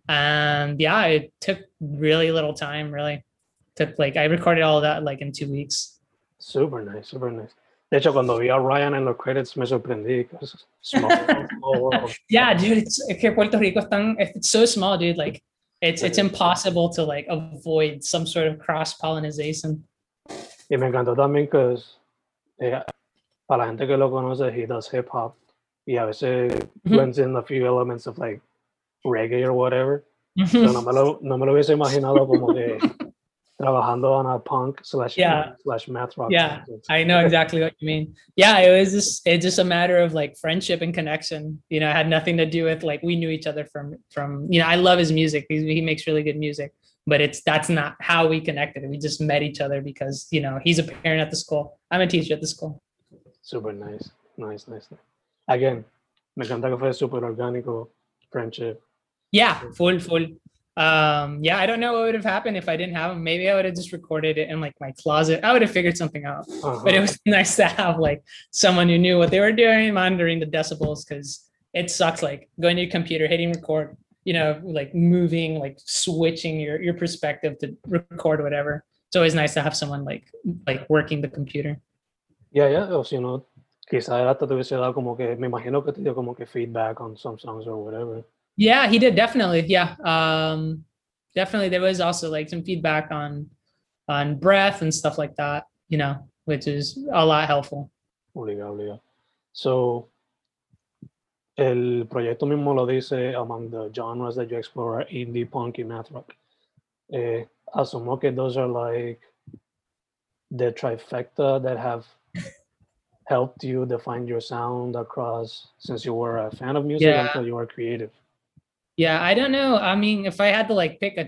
And 0.10 0.80
yeah, 0.80 1.06
it 1.06 1.34
took 1.42 1.60
really 1.80 2.32
little 2.32 2.54
time. 2.54 2.92
Really 2.92 3.24
took 3.76 3.98
like 4.00 4.18
I 4.18 4.26
recorded 4.26 4.64
all 4.64 4.82
that 4.82 5.04
like 5.04 5.22
in 5.22 5.32
two 5.32 5.52
weeks. 5.52 6.00
Super 6.40 6.82
nice, 6.82 7.08
super 7.08 7.32
nice. 7.32 7.54
De 7.90 7.98
hecho, 7.98 8.12
cuando 8.12 8.38
vi 8.38 8.50
a 8.50 8.60
Ryan 8.60 8.96
en 8.96 9.06
los 9.06 9.16
credits 9.18 9.56
me 9.56 9.66
sorprendí. 9.66 10.28
Small, 10.82 11.10
small 11.10 12.10
yeah, 12.30 12.54
dude, 12.54 12.80
it's 12.80 13.02
que 13.20 13.32
Puerto 13.32 13.58
Rico 13.58 13.80
es 13.80 13.88
tan 13.88 14.16
it's 14.20 14.50
so 14.50 14.66
small, 14.66 14.98
dude. 14.98 15.18
Like 15.18 15.42
it's 15.82 16.04
it's 16.04 16.18
impossible 16.18 16.90
to 16.90 17.04
like 17.04 17.26
avoid 17.30 18.04
some 18.04 18.26
sort 18.26 18.48
of 18.48 18.60
cross 18.60 18.94
pollination. 18.96 19.84
Y 20.70 20.76
me 20.76 20.88
encantó 20.88 21.16
también 21.16 21.50
que 21.50 21.78
eh, 22.60 22.84
para 23.48 23.64
la 23.64 23.70
gente 23.70 23.88
que 23.88 23.98
lo 23.98 24.12
conoce, 24.12 24.52
he 24.54 24.66
does 24.68 24.94
hip 24.94 25.08
hop 25.12 25.36
y 25.86 25.96
a 25.98 26.06
veces 26.06 26.54
blends 26.84 27.18
in 27.18 27.36
a 27.36 27.42
few 27.42 27.66
elements 27.66 28.08
of 28.08 28.18
like 28.18 28.42
reggae 29.06 29.44
or 29.44 29.54
whatever. 29.54 30.04
So 30.46 30.72
no, 30.72 30.82
me 30.82 30.92
lo, 30.92 31.20
no 31.22 31.38
me 31.38 31.48
lo 31.48 31.54
hubiese 31.54 31.72
imaginado 31.72 32.28
como 32.28 32.54
que 32.54 32.78
trabajando 33.60 34.12
on 34.12 34.28
a 34.28 34.38
punk 34.38 34.82
slash 34.84 35.18
yeah. 35.18 35.54
slash 35.64 35.88
math 35.88 36.16
rock. 36.18 36.30
Yeah, 36.30 36.64
I 36.90 37.04
know 37.04 37.26
exactly 37.26 37.60
what 37.60 37.74
you 37.80 37.88
mean. 37.88 38.16
Yeah, 38.36 38.60
it 38.60 38.78
was 38.80 38.92
just 38.92 39.26
it's 39.26 39.44
just 39.44 39.58
a 39.58 39.64
matter 39.64 39.98
of 39.98 40.14
like 40.14 40.38
friendship 40.38 40.82
and 40.82 40.94
connection. 40.94 41.64
You 41.70 41.80
know, 41.80 41.90
it 41.90 41.96
had 41.96 42.08
nothing 42.08 42.38
to 42.38 42.46
do 42.46 42.66
with 42.66 42.84
like 42.84 43.02
we 43.02 43.16
knew 43.16 43.30
each 43.30 43.48
other 43.48 43.66
from 43.66 43.96
from 44.12 44.46
you 44.52 44.60
know 44.60 44.68
I 44.68 44.76
love 44.76 45.00
his 45.00 45.12
music. 45.12 45.48
He, 45.50 45.74
he 45.74 45.82
makes 45.82 46.06
really 46.06 46.22
good 46.22 46.38
music, 46.38 46.74
but 47.08 47.20
it's 47.20 47.42
that's 47.42 47.70
not 47.70 47.96
how 48.00 48.28
we 48.28 48.42
connected. 48.42 48.88
We 48.88 49.00
just 49.00 49.20
met 49.20 49.42
each 49.42 49.60
other 49.60 49.82
because 49.82 50.28
you 50.30 50.42
know 50.42 50.60
he's 50.64 50.78
a 50.78 50.84
parent 50.84 51.22
at 51.22 51.32
the 51.32 51.38
school. 51.38 51.80
I'm 51.90 52.02
a 52.02 52.08
teacher 52.08 52.36
at 52.36 52.42
the 52.42 52.48
school. 52.48 52.84
Super 53.48 53.72
nice, 53.72 54.12
nice, 54.36 54.68
nice. 54.68 54.92
nice. 54.92 55.00
Again, 55.48 55.86
me 56.36 56.44
encanta 56.44 56.68
que 56.70 56.78
fue 56.78 56.94
super 56.94 57.24
orgánico, 57.24 57.92
friendship. 58.30 58.82
Yeah, 59.32 59.62
full, 59.74 60.02
full. 60.02 60.26
Um, 60.76 61.42
yeah, 61.42 61.58
I 61.58 61.66
don't 61.66 61.80
know 61.80 61.94
what 61.94 62.04
would 62.04 62.16
have 62.16 62.26
happened 62.26 62.58
if 62.58 62.68
I 62.68 62.76
didn't 62.76 62.96
have 62.96 63.12
them. 63.12 63.24
Maybe 63.24 63.50
I 63.50 63.56
would 63.56 63.64
have 63.64 63.74
just 63.74 63.94
recorded 63.94 64.38
it 64.38 64.50
in 64.50 64.60
like 64.60 64.74
my 64.82 64.92
closet. 65.02 65.46
I 65.46 65.54
would 65.54 65.62
have 65.62 65.72
figured 65.72 65.98
something 65.98 66.26
out. 66.26 66.46
Uh-huh. 66.62 66.82
But 66.84 66.94
it 66.94 67.00
was 67.00 67.18
nice 67.26 67.56
to 67.56 67.68
have 67.68 68.00
like 68.00 68.22
someone 68.52 68.90
who 68.90 68.98
knew 68.98 69.18
what 69.18 69.32
they 69.32 69.40
were 69.40 69.54
doing, 69.54 69.94
monitoring 69.94 70.42
the 70.42 70.46
decibels, 70.46 71.08
because 71.08 71.48
it 71.74 71.90
sucks 71.90 72.22
like 72.22 72.50
going 72.60 72.76
to 72.76 72.82
your 72.82 72.92
computer, 72.92 73.28
hitting 73.28 73.54
record, 73.54 73.96
you 74.26 74.34
know, 74.34 74.60
like 74.62 74.94
moving, 74.94 75.58
like 75.58 75.78
switching 75.86 76.60
your 76.60 76.82
your 76.82 76.96
perspective 76.96 77.58
to 77.60 77.78
record 77.88 78.44
whatever. 78.44 78.84
It's 79.08 79.16
always 79.16 79.36
nice 79.36 79.54
to 79.54 79.62
have 79.62 79.74
someone 79.74 80.04
like 80.04 80.26
like 80.68 80.90
working 80.90 81.22
the 81.22 81.30
computer. 81.30 81.80
Yeah, 82.52 82.70
yeah, 82.70 82.98
o 82.98 83.04
si 83.04 83.20
no, 83.20 83.46
quizás 83.90 84.20
él 84.20 84.28
hasta 84.28 84.48
te 84.48 84.54
hubiese 84.54 84.76
dado 84.76 84.94
como 84.94 85.16
que, 85.16 85.36
me 85.36 85.48
imagino 85.48 85.84
que 85.84 85.92
te 85.94 86.02
dio 86.02 86.16
como 86.16 86.36
que 86.36 86.46
feedback 86.46 87.00
on 87.02 87.18
some 87.18 87.38
songs 87.38 87.68
or 87.68 87.78
whatever. 87.78 88.24
Yeah, 88.56 88.88
he 88.90 89.00
did 89.00 89.16
definitely. 89.16 89.66
Yeah. 89.68 89.96
Um 90.04 90.84
definitely 91.36 91.70
there 91.70 91.82
was 91.82 92.02
also 92.02 92.32
like 92.32 92.50
some 92.50 92.64
feedback 92.64 93.12
on 93.12 93.50
on 94.08 94.40
breath 94.40 94.82
and 94.82 94.94
stuff 94.94 95.18
like 95.18 95.36
that, 95.36 95.68
you 95.90 95.98
know, 95.98 96.16
which 96.46 96.68
is 96.68 96.98
a 97.14 97.26
lot 97.26 97.48
helpful. 97.48 97.92
Obligado, 98.36 98.72
obligado. 98.72 99.02
So, 99.54 100.10
el 101.58 102.06
proyecto 102.08 102.46
mismo 102.46 102.74
lo 102.76 102.86
dice 102.86 103.34
among 103.36 103.70
the 103.70 103.92
genres 103.94 104.36
that 104.36 104.50
you 104.50 104.58
explore 104.58 105.02
are 105.02 105.06
indie, 105.06 105.50
punk, 105.50 105.78
y 105.80 105.84
math 105.84 106.12
rock. 106.12 106.34
Eh, 107.12 107.46
asumo 107.76 108.20
que 108.20 108.32
those 108.32 108.58
are 108.58 108.68
like 108.68 109.20
the 110.52 110.72
trifecta 110.72 111.62
that 111.62 111.78
have 111.78 112.06
helped 113.28 113.64
you 113.64 113.86
define 113.86 114.26
your 114.28 114.40
sound 114.42 114.96
across 114.96 115.68
since 115.80 116.06
you 116.06 116.14
were 116.14 116.38
a 116.48 116.52
fan 116.52 116.76
of 116.76 116.86
music 116.86 117.08
Yeah. 117.08 117.26
until 117.28 117.46
you 117.46 117.56
were 117.56 117.66
creative. 117.68 118.12
Yeah, 118.96 119.22
I 119.22 119.34
don't 119.34 119.52
know. 119.52 119.78
I 119.78 119.96
mean, 119.96 120.26
if 120.26 120.40
I 120.40 120.48
had 120.48 120.68
to 120.70 120.74
like 120.74 121.00
pick 121.00 121.18
a 121.18 121.26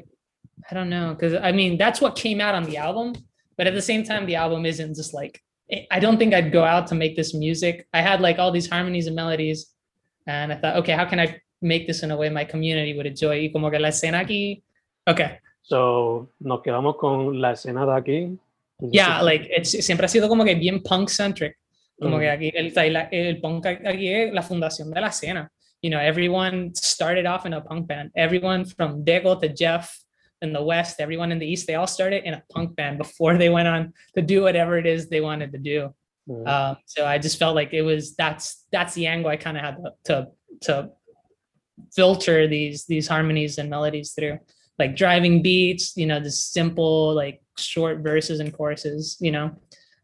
I 0.69 0.73
don't 0.73 0.89
know 0.89 1.15
cuz 1.19 1.33
I 1.33 1.51
mean, 1.51 1.77
that's 1.77 1.99
what 2.01 2.15
came 2.15 2.39
out 2.41 2.55
on 2.55 2.63
the 2.69 2.77
album, 2.77 3.13
but 3.57 3.67
at 3.67 3.73
the 3.73 3.81
same 3.91 4.03
time 4.03 4.25
the 4.25 4.35
album 4.35 4.65
isn't 4.65 4.95
just 4.95 5.13
like 5.13 5.41
I- 5.71 5.85
I 5.91 5.99
don't 5.99 6.17
think 6.17 6.33
I'd 6.33 6.51
go 6.51 6.63
out 6.63 6.87
to 6.87 6.95
make 6.95 7.15
this 7.15 7.33
music. 7.33 7.85
I 7.93 8.01
had 8.01 8.21
like 8.21 8.39
all 8.39 8.51
these 8.51 8.69
harmonies 8.69 9.05
and 9.07 9.15
melodies 9.15 9.59
and 10.25 10.51
I 10.53 10.55
thought, 10.55 10.75
okay, 10.77 10.93
how 10.93 11.05
can 11.05 11.19
I 11.19 11.27
make 11.61 11.85
this 11.85 12.01
in 12.03 12.11
a 12.11 12.17
way 12.17 12.29
my 12.29 12.45
community 12.45 12.93
would 12.95 13.07
enjoy? 13.07 13.35
Y 13.43 13.49
como 13.53 13.69
que 13.69 13.79
la 13.79 13.89
escena 13.89 14.19
aquí 14.25 14.61
Okay. 15.07 15.37
So, 15.63 16.29
nos 16.39 16.61
quedamos 16.61 16.97
con 16.97 17.39
la 17.41 17.51
escena 17.53 17.85
de 17.85 17.91
aquí. 18.01 18.37
Yeah, 18.81 19.21
like 19.21 19.43
it's 19.49 19.71
siempre 19.85 20.05
ha 20.05 20.09
sido 20.09 20.27
como 20.29 20.43
que 20.45 20.55
bien 20.55 20.81
punk 20.81 21.09
centric. 21.09 21.55
Como 22.01 22.17
Mm. 22.17 22.19
que 22.19 22.29
aquí 22.29 22.51
el, 22.55 22.73
el, 23.11 23.41
punk 23.41 23.65
aquí 23.65 24.13
es 24.13 24.33
la 24.33 24.41
fundación 24.41 24.91
de 24.91 25.01
la 25.01 25.07
escena. 25.07 25.49
You 25.81 25.89
know, 25.89 25.99
everyone 25.99 26.73
started 26.75 27.25
off 27.25 27.45
in 27.45 27.53
a 27.53 27.61
punk 27.61 27.87
band. 27.87 28.11
Everyone 28.15 28.65
from 28.65 29.03
Diego 29.03 29.39
to 29.39 29.49
Jeff 29.49 29.97
in 30.41 30.53
the 30.53 30.61
West, 30.61 30.99
everyone 30.99 31.31
in 31.31 31.39
the 31.39 31.45
East, 31.45 31.67
they 31.67 31.75
all 31.75 31.87
started 31.87 32.23
in 32.25 32.33
a 32.33 32.43
punk 32.49 32.75
band 32.75 32.97
before 32.97 33.37
they 33.37 33.49
went 33.49 33.67
on 33.67 33.93
to 34.15 34.21
do 34.21 34.41
whatever 34.41 34.77
it 34.77 34.85
is 34.85 35.09
they 35.09 35.21
wanted 35.21 35.51
to 35.51 35.57
do. 35.57 35.93
Mm. 36.29 36.47
Um, 36.47 36.77
so 36.85 37.05
I 37.05 37.17
just 37.17 37.37
felt 37.37 37.55
like 37.55 37.73
it 37.73 37.81
was 37.81 38.15
that's 38.15 38.65
that's 38.71 38.93
the 38.93 39.07
angle 39.07 39.29
I 39.29 39.37
kind 39.37 39.57
of 39.57 39.63
had 39.63 39.77
to, 39.77 39.93
to 40.05 40.27
to 40.61 40.89
filter 41.93 42.47
these 42.47 42.85
these 42.85 43.07
harmonies 43.07 43.57
and 43.57 43.69
melodies 43.69 44.11
through, 44.11 44.39
like 44.77 44.95
driving 44.95 45.41
beats, 45.41 45.95
you 45.97 46.05
know, 46.05 46.19
the 46.19 46.31
simple 46.31 47.13
like 47.13 47.41
short 47.57 47.99
verses 47.99 48.39
and 48.39 48.53
choruses, 48.53 49.17
you 49.19 49.31
know. 49.31 49.51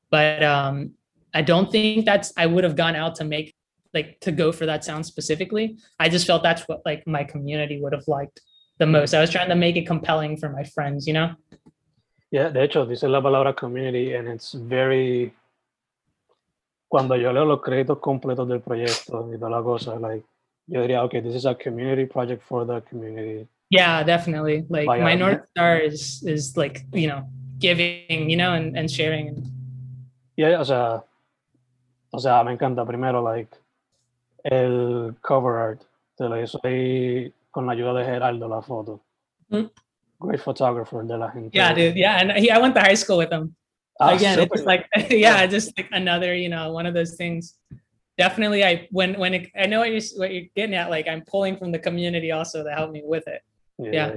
But 0.10 0.44
um, 0.44 0.92
I 1.36 1.42
don't 1.42 1.72
think 1.72 2.06
that's 2.06 2.34
I 2.38 2.46
would 2.48 2.64
have 2.64 2.76
gone 2.76 2.96
out 2.96 3.16
to 3.16 3.26
make 3.26 3.54
like 3.94 4.20
to 4.22 4.32
go 4.32 4.52
for 4.52 4.66
that 4.66 4.84
sound 4.84 5.06
specifically. 5.06 5.78
I 6.00 6.10
just 6.10 6.26
felt 6.26 6.42
that's 6.42 6.64
what 6.68 6.82
like 6.86 7.06
my 7.06 7.24
community 7.24 7.80
would 7.82 7.94
have 7.94 8.08
liked 8.08 8.42
the 8.80 8.86
most. 8.86 9.14
I 9.14 9.22
was 9.22 9.30
trying 9.30 9.50
to 9.50 9.56
make 9.56 9.76
it 9.76 9.86
compelling 9.86 10.38
for 10.38 10.50
my 10.50 10.64
friends, 10.64 11.06
you 11.06 11.14
know. 11.14 11.36
Yeah, 12.32 12.50
de 12.50 12.62
hecho, 12.64 12.86
dice 12.86 13.04
la 13.04 13.22
palabra 13.22 13.56
community 13.56 14.14
and 14.14 14.28
it's 14.28 14.54
very... 14.54 15.34
Cuando 16.90 17.16
yo 17.16 17.32
leo 17.32 17.46
los 17.46 17.62
créditos 17.62 18.00
completos 18.00 18.48
del 18.48 18.62
proyecto 18.62 19.30
y 19.32 19.38
toda 19.38 19.50
la 19.50 19.62
cosa, 19.62 19.96
like, 19.96 20.26
yo 20.68 20.82
diría, 20.82 21.04
okay, 21.04 21.20
this 21.22 21.36
is 21.36 21.46
a 21.46 21.56
community 21.56 22.06
project 22.06 22.44
for 22.44 22.66
the 22.66 22.82
community. 22.82 23.48
Yeah, 23.70 24.04
definitely. 24.04 24.66
Like 24.70 24.88
Vaya, 24.88 25.04
my 25.04 25.16
north 25.16 25.42
star 25.52 25.78
is 25.78 26.24
is 26.24 26.56
like 26.56 26.86
you 26.94 27.08
know 27.08 27.28
giving, 27.60 28.30
you 28.30 28.38
know, 28.38 28.54
and, 28.54 28.78
and 28.78 28.90
sharing. 28.90 29.52
Yeah, 30.38 30.60
o 30.60 30.64
sea, 30.64 31.04
o 32.16 32.20
sea, 32.20 32.44
me 32.44 32.54
encanta 32.54 32.86
primero, 32.86 33.22
like, 33.22 33.56
el 34.44 35.16
cover 35.22 35.56
art, 35.58 35.82
te 36.18 36.28
lo 36.30 36.42
hizo 36.42 36.60
ahí 36.64 37.32
con 37.52 37.66
la 37.66 37.74
ayuda 37.74 37.94
de 37.94 38.06
Geraldo 38.06 38.48
la 38.48 38.62
foto. 38.62 39.02
Mm. 39.50 39.70
Great 40.20 40.42
photographer 40.42 41.04
de 41.04 41.18
la 41.18 41.30
gente. 41.32 41.56
Yeah, 41.58 41.74
dude. 41.74 41.96
Yeah, 41.96 42.18
and 42.20 42.32
he, 42.32 42.50
I 42.50 42.58
went 42.58 42.74
to 42.76 42.82
high 42.82 42.96
school 42.96 43.18
with 43.18 43.32
him. 43.32 43.56
Ah, 44.00 44.16
Again, 44.16 44.38
súper. 44.40 44.56
it's 44.56 44.66
like 44.66 44.86
yeah, 45.10 45.46
just 45.46 45.78
like 45.78 45.90
another 45.92 46.34
you 46.34 46.50
know 46.50 46.72
one 46.72 46.86
of 46.86 46.94
those 46.94 47.16
things. 47.16 47.56
Definitely, 48.18 48.64
I 48.64 48.88
when 48.92 49.20
when 49.20 49.34
it, 49.34 49.52
I 49.58 49.68
know 49.68 49.80
what 49.80 49.92
you're 49.92 50.02
what 50.18 50.34
you're 50.34 50.50
getting 50.56 50.76
at. 50.76 50.90
Like 50.90 51.08
I'm 51.08 51.22
pulling 51.22 51.58
from 51.58 51.72
the 51.72 51.80
community 51.80 52.32
also 52.32 52.64
to 52.64 52.72
help 52.72 52.92
me 52.92 53.04
with 53.06 53.28
it. 53.28 53.42
yeah. 53.78 54.16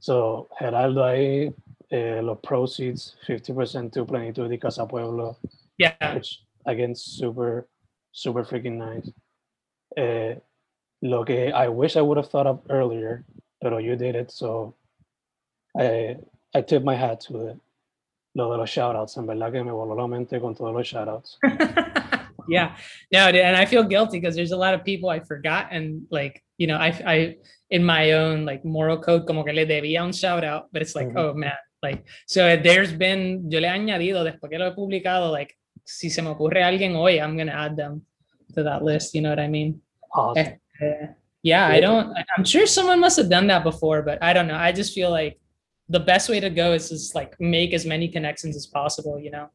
So, 0.00 0.48
Geraldo 0.60 1.04
ahí, 1.04 1.54
eh, 1.90 2.20
los 2.22 2.38
proceeds, 2.40 3.16
50% 3.26 3.92
to 3.92 4.04
Plenitud 4.04 4.50
y 4.50 4.58
Casa 4.58 4.86
Pueblo, 4.86 5.38
Yeah, 5.78 6.14
which, 6.14 6.43
again, 6.66 6.94
super, 6.94 7.68
super 8.12 8.44
freaking 8.44 8.78
nice. 8.78 9.10
Eh, 9.96 10.34
lo 11.02 11.24
que 11.24 11.50
I 11.54 11.68
wish 11.68 11.96
I 11.96 12.00
would 12.02 12.16
have 12.16 12.28
thought 12.30 12.46
of 12.46 12.60
earlier, 12.70 13.24
pero 13.62 13.78
you 13.78 13.96
did 13.96 14.14
it, 14.16 14.30
so 14.30 14.74
I, 15.78 16.16
I 16.54 16.60
tip 16.62 16.82
my 16.82 16.94
hat 16.94 17.20
to 17.28 17.48
it. 17.48 17.56
Lo 18.34 18.50
de 18.50 18.58
los 18.58 18.70
shoutouts, 18.70 19.16
en 19.16 19.26
verdad 19.26 19.52
que 19.52 19.62
me 19.62 19.70
voló 19.70 19.94
la 19.96 20.06
mente 20.08 20.40
con 20.40 20.54
todos 20.54 20.74
los 20.74 20.86
shoutouts. 20.86 21.38
yeah 22.46 22.76
no 23.10 23.20
and 23.28 23.56
i 23.56 23.64
feel 23.64 23.82
guilty 23.82 24.20
because 24.20 24.34
there's 24.36 24.52
a 24.52 24.56
lot 24.56 24.74
of 24.74 24.84
people 24.84 25.08
i 25.08 25.18
forgot 25.18 25.68
and 25.70 26.02
like 26.10 26.42
you 26.58 26.66
know 26.66 26.76
i 26.76 26.88
i 27.06 27.36
in 27.70 27.82
my 27.82 28.12
own 28.12 28.44
like 28.44 28.62
moral 28.66 28.98
code 28.98 29.26
como 29.26 29.42
que 29.44 29.52
le 29.54 29.64
debía 29.64 30.02
un 30.04 30.12
shout 30.12 30.44
out 30.44 30.64
but 30.70 30.82
it's 30.82 30.94
like 30.94 31.08
Mhm. 31.08 31.16
oh 31.16 31.32
man 31.32 31.56
like 31.82 32.04
so 32.26 32.54
there's 32.54 32.92
been 32.92 33.50
yo 33.50 33.60
le 33.60 33.66
he 33.68 33.70
añadido 33.72 34.22
después 34.24 34.50
que 34.50 34.58
lo 34.58 34.66
he 34.66 34.72
publicado 34.74 35.32
like 35.32 35.56
si 35.84 36.10
se 36.10 36.22
me 36.22 36.30
ocurre 36.30 36.62
alguien 36.62 36.94
hoy 36.94 37.20
i'm 37.20 37.36
gonna 37.36 37.52
add 37.52 37.76
them 37.76 38.02
to 38.54 38.62
that 38.62 38.82
list 38.82 39.14
you 39.14 39.20
know 39.20 39.30
what 39.30 39.38
i 39.38 39.48
mean? 39.48 39.80
Awesome. 40.12 40.58
Uh, 40.80 41.06
yeah 41.42 41.66
i 41.66 41.80
don't 41.80 42.14
i'm 42.36 42.44
sure 42.44 42.66
someone 42.66 43.00
must 43.00 43.16
have 43.16 43.28
done 43.28 43.46
that 43.46 43.62
before 43.62 44.02
but 44.02 44.18
i 44.22 44.32
don't 44.32 44.48
know 44.48 44.56
i 44.56 44.72
just 44.72 44.94
feel 44.94 45.10
like 45.10 45.38
the 45.88 46.00
best 46.00 46.28
way 46.28 46.40
to 46.40 46.48
go 46.50 46.72
is 46.72 46.88
just 46.88 47.14
like 47.14 47.36
make 47.38 47.74
as 47.74 47.84
many 47.84 48.08
connections 48.08 48.56
as 48.56 48.66
possible 48.66 49.20
you 49.20 49.30
know? 49.30 49.48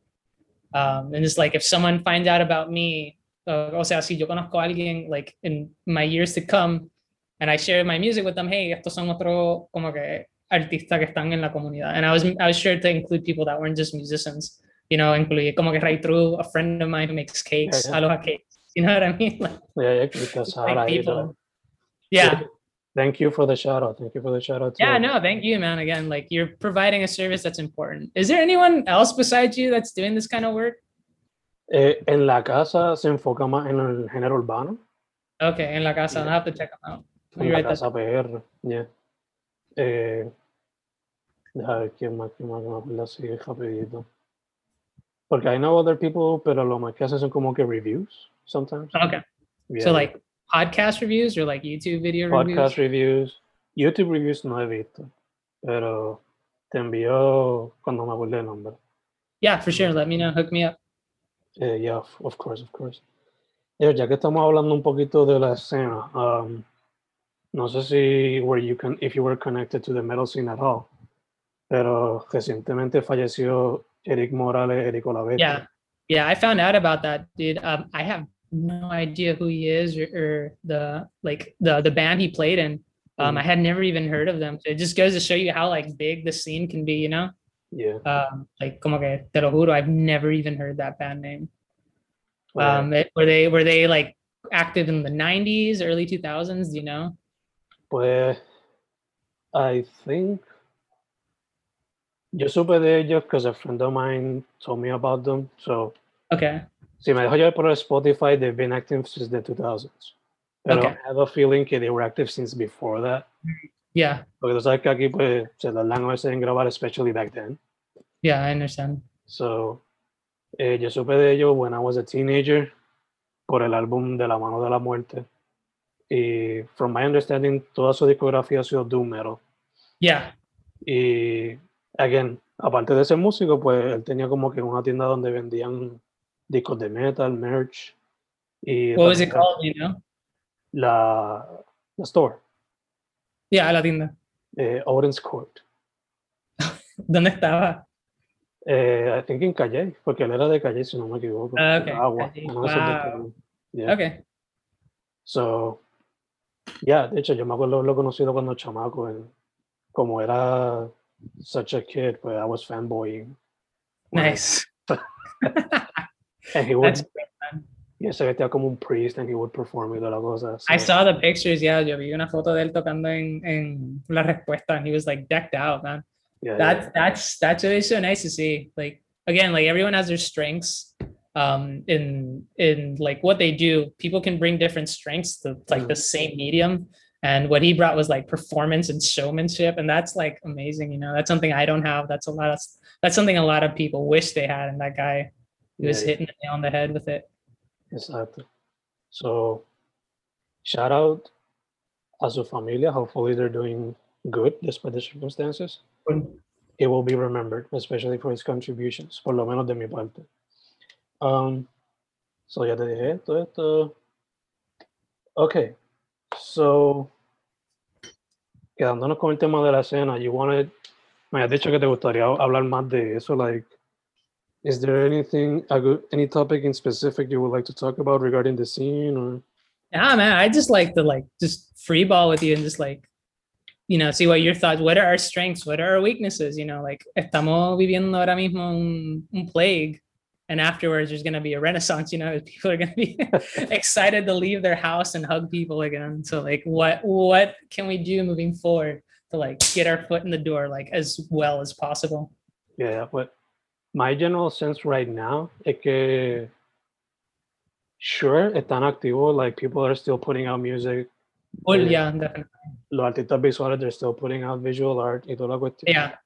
Um, 0.72 1.16
and 1.16 1.26
it's 1.26 1.40
like 1.40 1.56
if 1.56 1.64
someone 1.64 2.04
finds 2.04 2.28
out 2.28 2.42
about 2.42 2.72
me 2.72 3.18
uh, 3.48 3.72
o 3.74 3.84
sea 3.84 4.02
si 4.02 4.16
yo 4.16 4.28
conozco 4.28 4.60
a 4.60 4.68
alguien 4.68 5.10
like 5.10 5.36
in 5.42 5.72
my 5.88 6.04
years 6.04 6.34
to 6.34 6.42
come 6.42 6.92
and 7.40 7.50
i 7.50 7.58
share 7.58 7.84
my 7.84 7.98
music 7.98 8.24
with 8.24 8.36
them 8.36 8.48
hey 8.48 8.72
estos 8.72 8.94
son 8.94 9.10
otro 9.10 9.68
como 9.74 9.92
que 9.92 10.28
artistas 10.52 11.00
que 11.00 11.06
están 11.06 11.32
en 11.34 11.42
la 11.42 11.52
comunidad. 11.52 11.96
And 11.96 12.06
i 12.06 12.12
was 12.12 12.24
i 12.24 12.48
was 12.48 12.58
sure 12.58 12.80
to 12.80 12.90
include 12.90 13.24
people 13.24 13.46
that 13.46 13.60
weren't 13.60 13.78
just 13.78 13.94
musicians 13.94 14.60
you 14.90 14.98
know 14.98 15.14
incluye 15.16 15.54
como 15.56 15.72
que 15.72 15.80
Ray 15.80 16.00
True, 16.02 16.36
a 16.40 16.44
friend 16.44 16.82
of 16.82 16.90
mine 16.90 17.08
who 17.10 17.14
makes 17.16 17.42
cakes 17.44 17.86
Yeah, 17.86 17.92
yeah. 17.92 17.98
aloha 17.98 18.18
cakes 18.22 18.58
you 18.76 18.84
know 18.84 18.94
what 18.94 19.04
i 19.04 19.12
mean 19.14 19.38
like, 19.40 19.60
Yeah, 19.76 19.94
yeah, 19.94 20.06
because 20.08 20.56
like 20.58 20.88
people. 20.88 21.14
so- 21.14 21.36
yeah 22.12 22.42
Thank 22.96 23.20
you 23.22 23.30
for 23.32 23.46
the 23.46 23.56
shout 23.56 23.84
out. 23.84 23.98
Thank 24.00 24.16
you 24.16 24.22
for 24.22 24.32
the 24.32 24.42
shout 24.42 24.62
out. 24.64 24.76
Yeah, 24.80 24.98
no, 24.98 25.22
thank 25.22 25.44
you, 25.44 25.60
man. 25.60 25.78
Again, 25.78 26.10
like 26.10 26.26
you're 26.32 26.48
providing 26.60 27.04
a 27.04 27.08
service 27.08 27.44
that's 27.44 27.60
important. 27.60 28.12
Is 28.16 28.28
there 28.28 28.42
anyone 28.42 28.84
else 28.88 29.14
besides 29.14 29.58
you 29.58 29.70
that's 29.70 29.94
doing 29.94 30.16
this 30.16 30.28
kind 30.28 30.44
of 30.44 30.54
work? 30.56 30.74
Eh, 31.72 32.02
en 32.08 32.26
la 32.26 32.42
casa 32.44 32.98
se 32.98 33.08
enfoca 33.10 33.46
más 33.48 33.70
en 33.70 33.80
el 33.80 34.10
género 34.10 34.34
urbano. 34.36 34.80
Okay, 35.42 35.76
in 35.76 35.84
La 35.84 35.94
Casa, 35.94 36.20
I'll 36.22 36.28
have 36.30 36.44
to 36.46 36.52
check 36.52 36.72
them 36.72 36.80
out. 36.92 37.06
Let 37.38 37.46
En 37.46 37.52
la 37.54 37.62
casa 37.70 37.92
PR. 37.92 38.42
Yeah. 38.64 38.86
Eh, 39.78 40.26
deja 41.54 41.78
ver 41.80 41.92
quién 41.92 42.18
más, 42.18 42.32
quién 42.36 42.50
más 42.50 42.62
me 42.64 42.76
acuerdo 42.76 43.04
así 43.04 43.28
rapidito. 43.38 44.06
Porque 45.30 45.48
I 45.48 45.58
know 45.58 45.78
other 45.78 45.96
people, 45.98 46.42
pero 46.44 46.66
lo 46.66 46.80
más 46.80 46.94
que 46.96 47.06
hacen 47.06 47.20
son 47.20 47.30
como 47.30 47.54
que 47.54 47.64
reviews 47.64 48.30
sometimes. 48.46 48.90
Okay, 48.96 49.22
Yeah. 49.70 49.84
so 49.84 49.92
like 49.94 50.20
podcast 50.52 51.00
reviews 51.02 51.38
or 51.38 51.46
like 51.46 51.64
YouTube 51.64 52.02
video 52.02 52.28
podcast 52.30 52.76
reviews? 52.78 52.78
reviews. 52.78 53.42
YouTube 53.78 54.10
reviews 54.12 54.44
no 54.44 54.60
he 54.60 54.66
visto, 54.66 55.04
pero 55.62 56.20
te 56.72 56.80
envío 56.80 57.72
cuando 57.84 58.06
me 58.06 58.14
acuerde 58.14 58.40
el 58.40 58.46
nombre. 58.48 58.74
Yeah, 59.42 59.60
for 59.62 59.72
sure. 59.72 59.94
Let 59.94 60.08
me 60.08 60.18
know. 60.18 60.32
Hook 60.32 60.52
me 60.52 60.66
up. 60.68 60.78
Eh, 61.62 61.78
yeah, 61.80 61.98
of, 61.98 62.38
course, 62.38 62.62
of 62.64 62.72
course. 62.72 63.02
Eh, 63.80 63.94
ya 63.96 64.08
que 64.08 64.16
estamos 64.16 64.44
hablando 64.44 64.74
un 64.74 64.82
poquito 64.82 65.26
de 65.26 65.40
la 65.40 65.54
escena, 65.54 66.10
um, 66.14 66.64
no 67.54 67.68
sé 67.70 67.84
si 67.84 68.40
were 68.42 68.60
you 68.62 68.76
con- 68.76 68.98
if 69.02 69.14
you 69.16 69.24
were 69.24 69.38
connected 69.38 69.82
to 69.84 69.94
the 69.94 70.02
metal 70.02 70.26
scene 70.28 70.50
at 70.50 70.60
all, 70.60 70.88
pero 71.68 72.26
recientemente 72.32 73.02
falleció 73.02 73.86
Eric 74.08 74.32
Morales, 74.34 74.86
Eric 74.86 75.04
Olavete. 75.06 75.40
Yeah, 75.40 75.66
yeah. 76.08 76.28
I 76.28 76.36
found 76.36 76.60
out 76.60 76.76
about 76.76 77.04
that, 77.04 77.28
dude. 77.38 77.60
Um, 77.64 77.90
I 77.94 78.04
have 78.04 78.26
no 78.52 78.90
idea 78.90 79.36
who 79.36 79.48
he 79.48 79.70
is 79.70 79.98
or, 79.98 80.08
or 80.16 80.54
the 80.64 81.08
like 81.24 81.56
the 81.60 81.82
the 81.82 81.92
band 81.92 82.22
he 82.22 82.30
played 82.30 82.60
in. 82.60 82.80
Um, 83.18 83.38
I 83.38 83.42
Mhm. 83.42 83.46
had 83.46 83.60
never 83.60 83.84
even 83.84 84.08
heard 84.08 84.30
of 84.30 84.40
them. 84.40 84.60
So 84.64 84.72
it 84.72 84.76
just 84.76 84.96
goes 84.96 85.14
to 85.14 85.20
show 85.20 85.36
you 85.36 85.52
how 85.52 85.68
like 85.70 85.98
big 85.98 86.24
the 86.26 86.32
scene 86.32 86.70
can 86.70 86.86
be, 86.86 86.94
you 86.94 87.10
know? 87.10 87.30
Yeah. 87.72 87.98
Um, 88.06 88.48
like 88.62 88.80
como 88.80 88.98
que 88.98 89.26
te 89.34 89.42
lo 89.42 89.52
juro, 89.52 89.72
I've 89.74 89.90
never 89.90 90.32
even 90.32 90.56
heard 90.56 90.78
that 90.78 90.98
band 90.98 91.22
name. 91.22 91.50
Pues, 92.56 92.66
Um, 92.66 92.94
it- 92.94 93.12
were 93.16 93.26
they 93.26 93.48
were 93.50 93.64
they 93.66 93.88
like 93.88 94.16
active 94.54 94.88
in 94.88 95.04
the 95.04 95.10
90s, 95.12 95.82
early 95.82 96.06
2000s? 96.06 96.70
Do 96.72 96.78
you 96.78 96.84
know? 96.84 97.18
pues, 97.92 98.38
I 99.54 99.84
think 100.06 100.42
yo 102.32 102.48
supe 102.50 102.80
de 102.80 103.00
ellos 103.00 103.24
because 103.24 103.46
a 103.48 103.54
friend 103.54 103.82
of 103.82 103.94
mine 103.94 104.44
told 104.64 104.80
me 104.80 104.90
about 104.92 105.24
them. 105.24 105.50
So, 105.58 105.94
Okay. 106.32 106.62
si 107.00 107.14
me 107.14 107.22
dejo 107.24 107.36
llevar 107.36 107.54
por 107.56 107.66
Spotify, 107.76 108.38
they've 108.40 108.56
been 108.56 108.72
active 108.74 109.08
since 109.08 109.30
the 109.30 109.42
2000s. 109.42 110.14
Pero 110.64 110.80
Okay. 110.80 110.90
I 110.92 111.08
have 111.08 111.18
a 111.18 111.26
feeling 111.26 111.66
que 111.66 111.80
they 111.80 111.90
were 111.90 112.04
active 112.06 112.30
since 112.30 112.54
before 112.56 113.02
that. 113.02 113.28
Yeah. 113.94 114.26
Porque 114.40 114.54
tú 114.54 114.62
sabes 114.62 114.82
que 114.82 114.90
aquí 114.90 115.10
pues 115.10 115.50
se 115.58 115.72
tardan 115.72 116.04
a 116.04 116.08
veces 116.08 116.32
en 116.32 116.40
grabar, 116.40 116.68
especially 116.68 117.12
back 117.12 117.32
then. 117.34 117.58
Yeah, 118.22 118.48
I 118.48 118.52
understand. 118.52 119.02
So, 119.26 119.82
eh, 120.58 120.78
yo 120.80 120.90
supe 120.92 121.14
de 121.16 121.32
ellos 121.32 121.56
when 121.56 121.74
I 121.74 121.80
was 121.80 121.98
a 121.98 122.04
teenager 122.04 122.72
por 123.48 123.64
el 123.64 123.74
álbum 123.74 124.18
De 124.18 124.28
la 124.28 124.38
mano 124.38 124.62
de 124.62 124.70
la 124.70 124.78
muerte. 124.80 125.26
Y 126.10 126.64
from 126.76 126.94
my 126.94 127.06
understanding, 127.06 127.62
toda 127.74 127.94
su 127.94 128.06
discografía 128.06 128.60
ha 128.60 128.64
sido 128.64 128.84
doom 128.84 129.10
metal. 129.10 129.38
Yeah. 130.00 130.36
Y, 130.86 131.58
again, 132.00 132.40
aparte 132.58 132.94
de 132.96 133.06
ser 133.06 133.18
músico, 133.18 133.60
pues 133.60 133.94
él 133.94 134.04
tenía 134.04 134.28
como 134.28 134.52
que 134.52 134.62
una 134.62 134.82
tienda 134.82 135.06
donde 135.06 135.32
vendían 135.32 136.02
discos 136.48 136.80
de 136.80 136.90
metal, 136.90 137.34
merch. 137.34 137.96
Y 138.62 138.96
What 138.96 139.08
was 139.10 139.22
it 139.22 139.32
called? 139.32 139.62
You 139.62 139.74
know? 139.74 140.02
La, 140.72 141.46
la 141.98 142.04
store, 142.04 142.36
Yeah, 143.50 143.72
la 143.72 143.82
tienda. 143.82 144.16
eh, 144.56 144.84
Court. 145.24 145.60
¿Dónde 146.98 147.32
estaba? 147.32 147.88
Eh, 148.66 149.20
I 149.20 149.26
think 149.26 149.42
en 149.42 149.54
Calle, 149.54 149.96
porque 150.04 150.24
él 150.24 150.32
era 150.32 150.48
de 150.48 150.62
Calle, 150.62 150.84
si 150.84 150.98
no 150.98 151.08
me 151.08 151.18
equivoco. 151.18 151.56
Ah, 151.58 151.80
ok, 151.82 151.88
Agua. 151.88 152.32
Wow. 152.46 153.34
Yeah. 153.72 153.94
Okay. 153.94 154.24
So, 155.24 155.82
yeah, 156.82 157.08
de 157.08 157.20
hecho, 157.20 157.34
yo 157.34 157.46
me 157.46 157.54
acuerdo 157.54 157.78
haberlo 157.78 157.96
conocido 157.96 158.34
cuando 158.34 158.54
chamaco, 158.56 159.12
como 159.92 160.22
era 160.22 160.88
such 161.42 161.74
a 161.74 161.82
kid, 161.82 162.22
pues 162.22 162.38
I 162.38 162.46
was 162.46 162.66
fanboying. 162.66 163.36
Nice. 164.12 164.66
And 166.56 166.68
he 166.68 166.76
would, 166.76 166.96
That's 166.96 167.04
y 168.00 168.08
él 168.08 168.14
se 168.14 168.26
vestía 168.26 168.50
como 168.50 168.68
un 168.68 168.78
priest 168.78 169.18
and 169.18 169.28
he 169.28 169.36
would 169.36 169.52
perform 169.52 169.94
y 169.94 170.00
toda 170.00 170.12
la 170.12 170.22
cosa. 170.22 170.58
I 170.70 170.78
saw 170.78 171.04
the 171.04 171.16
pictures, 171.16 171.62
yeah. 171.62 171.82
Yo 171.82 171.98
vi 171.98 172.14
una 172.14 172.30
foto 172.30 172.54
de 172.54 172.62
él 172.62 172.72
tocando 172.72 173.10
en, 173.10 173.42
en 173.46 174.04
La 174.08 174.24
Respuesta 174.24 174.78
and 174.78 174.88
he 174.88 174.94
was 174.94 175.06
like 175.06 175.28
decked 175.28 175.54
out, 175.54 175.84
man. 175.84 176.04
yeah, 176.42 176.52
yeah. 176.52 176.58
That's 176.58 176.92
that's 176.94 177.38
that's 177.40 177.64
really 177.64 177.82
so 177.82 178.00
nice 178.00 178.22
to 178.22 178.30
see. 178.30 178.72
Like 178.78 179.04
again, 179.28 179.52
like 179.52 179.68
everyone 179.68 179.94
has 179.94 180.08
their 180.08 180.18
strengths 180.18 180.96
um 181.36 181.84
in 181.88 182.46
in 182.58 182.96
like 183.00 183.22
what 183.22 183.38
they 183.38 183.52
do. 183.52 183.92
People 183.98 184.22
can 184.22 184.40
bring 184.40 184.58
different 184.58 184.90
strengths 184.90 185.42
to 185.42 185.58
like 185.70 185.88
the 185.88 185.96
same 185.96 186.38
medium. 186.38 186.88
And 187.22 187.50
what 187.50 187.62
he 187.62 187.74
brought 187.74 187.98
was 187.98 188.08
like 188.08 188.28
performance 188.28 188.90
and 188.90 189.04
showmanship. 189.04 189.78
And 189.78 189.90
that's 189.90 190.16
like 190.16 190.40
amazing, 190.46 190.92
you 190.92 190.98
know. 190.98 191.14
That's 191.14 191.28
something 191.28 191.52
I 191.52 191.66
don't 191.66 191.86
have. 191.86 192.08
That's 192.08 192.28
a 192.28 192.32
lot 192.32 192.52
of 192.52 192.60
that's 193.02 193.16
something 193.16 193.38
a 193.38 193.46
lot 193.46 193.64
of 193.64 193.76
people 193.76 194.08
wish 194.08 194.32
they 194.34 194.48
had. 194.48 194.70
And 194.70 194.80
that 194.80 194.96
guy 194.96 195.32
he 195.78 195.88
was 195.88 196.02
Yeah, 196.02 196.08
hitting 196.10 196.28
the 196.28 196.34
nail 196.44 196.54
on 196.54 196.62
the 196.62 196.70
head 196.70 196.94
with 196.94 197.08
it. 197.08 197.30
Exacto. 197.92 198.44
So, 199.10 199.64
shout 200.64 200.92
out 200.92 201.30
a 202.22 202.44
familia. 202.44 202.92
Hopefully, 202.92 203.34
they're 203.34 203.50
doing 203.50 203.96
good 204.30 204.54
despite 204.62 204.94
the 204.94 205.02
circumstances. 205.02 205.80
it 206.78 206.88
will 206.88 207.04
be 207.04 207.16
remembered, 207.16 207.68
especially 207.74 208.18
for 208.18 208.32
his 208.32 208.44
contributions, 208.44 209.20
por 209.24 209.34
lo 209.34 209.46
menos 209.46 209.68
de 209.68 209.76
mi 209.76 209.88
parte. 209.88 210.22
Um, 211.22 211.68
so, 212.48 212.64
ya 212.66 212.76
te 212.76 212.84
dije 212.84 213.16
esto, 213.16 213.42
esto. 213.42 213.96
Okay, 215.36 215.76
so, 216.40 217.10
quedándonos 218.78 219.18
con 219.18 219.32
el 219.32 219.38
tema 219.38 219.64
de 219.66 219.72
la 219.72 219.82
escena, 219.82 220.18
you 220.18 220.32
wanted, 220.32 220.70
me 221.32 221.44
has 221.44 221.50
dicho 221.50 221.70
que 221.70 221.80
te 221.80 221.86
gustaría 221.86 222.26
hablar 222.26 222.64
más 222.64 222.90
de 222.90 223.18
eso, 223.18 223.36
like, 223.36 223.66
is 224.64 224.80
there 224.80 225.06
anything, 225.06 225.64
a 225.70 225.80
good, 225.80 226.04
any 226.12 226.28
topic 226.28 226.64
in 226.64 226.74
specific 226.74 227.30
you 227.30 227.42
would 227.42 227.52
like 227.52 227.66
to 227.66 227.74
talk 227.74 227.98
about 228.00 228.22
regarding 228.22 228.56
the 228.56 228.66
scene 228.66 229.16
or? 229.16 229.42
Man. 229.92 230.20
I 230.20 230.50
just 230.50 230.70
like 230.70 230.94
to 230.96 231.04
like 231.04 231.26
just 231.40 231.72
free 231.80 232.04
ball 232.04 232.30
with 232.30 232.44
you 232.44 232.54
and 232.54 232.64
just 232.64 232.80
like, 232.80 233.10
you 233.88 233.98
know, 233.98 234.12
see 234.12 234.28
what 234.28 234.42
your 234.42 234.54
thoughts. 234.54 234.82
What 234.82 234.98
are 234.98 235.06
our 235.06 235.18
strengths? 235.18 235.66
What 235.66 235.80
are 235.80 235.96
our 235.96 236.02
weaknesses? 236.02 236.58
You 236.58 236.66
know, 236.66 236.84
like 236.84 237.04
estamos 237.18 237.78
viviendo 237.80 238.18
ahora 238.18 238.36
mismo 238.36 238.70
un, 238.70 239.28
un 239.34 239.48
plague, 239.48 240.02
and 240.50 240.60
afterwards 240.60 241.10
there's 241.10 241.24
gonna 241.24 241.40
be 241.42 241.54
a 241.54 241.60
renaissance. 241.60 242.12
You 242.12 242.20
know, 242.20 242.40
people 242.46 242.72
are 242.72 242.78
gonna 242.78 242.94
be 242.96 243.18
excited 243.72 244.26
to 244.26 244.34
leave 244.34 244.62
their 244.62 244.76
house 244.76 245.16
and 245.16 245.26
hug 245.26 245.50
people 245.50 245.82
again. 245.84 246.24
So 246.24 246.42
like, 246.42 246.64
what 246.66 247.00
what 247.04 247.56
can 247.70 247.88
we 247.88 247.98
do 247.98 248.24
moving 248.24 248.54
forward 248.56 249.02
to 249.32 249.38
like 249.38 249.60
get 249.74 249.88
our 249.88 250.04
foot 250.08 250.24
in 250.24 250.32
the 250.32 250.38
door 250.38 250.68
like 250.68 250.90
as 250.92 251.20
well 251.30 251.62
as 251.62 251.74
possible? 251.74 252.32
Yeah, 252.78 253.06
but 253.12 253.36
my 253.94 254.16
general 254.16 254.50
sense 254.50 254.86
right 254.86 255.08
now 255.08 255.50
es 255.66 255.76
que 255.84 256.50
sure 257.98 258.52
están 258.52 258.84
activos, 258.84 259.36
like 259.36 259.56
people 259.58 259.86
are 259.86 259.96
still 259.96 260.18
putting 260.18 260.46
out 260.48 260.60
music, 260.62 261.10
Well, 261.64 261.80
Yeah. 261.80 261.90
yeah, 261.90 262.12
definitely. 262.12 262.44
los 262.92 263.06
artistas 263.06 263.42
visuales 263.42 263.80
they're 263.80 263.92
still 263.92 264.14
putting 264.14 264.44
out 264.44 264.62
visual 264.62 265.00
art 265.00 265.26
y 265.28 265.36
toda 265.36 265.56
la 265.56 265.60
cuestión. 265.60 265.88
Yeah, 265.94 266.20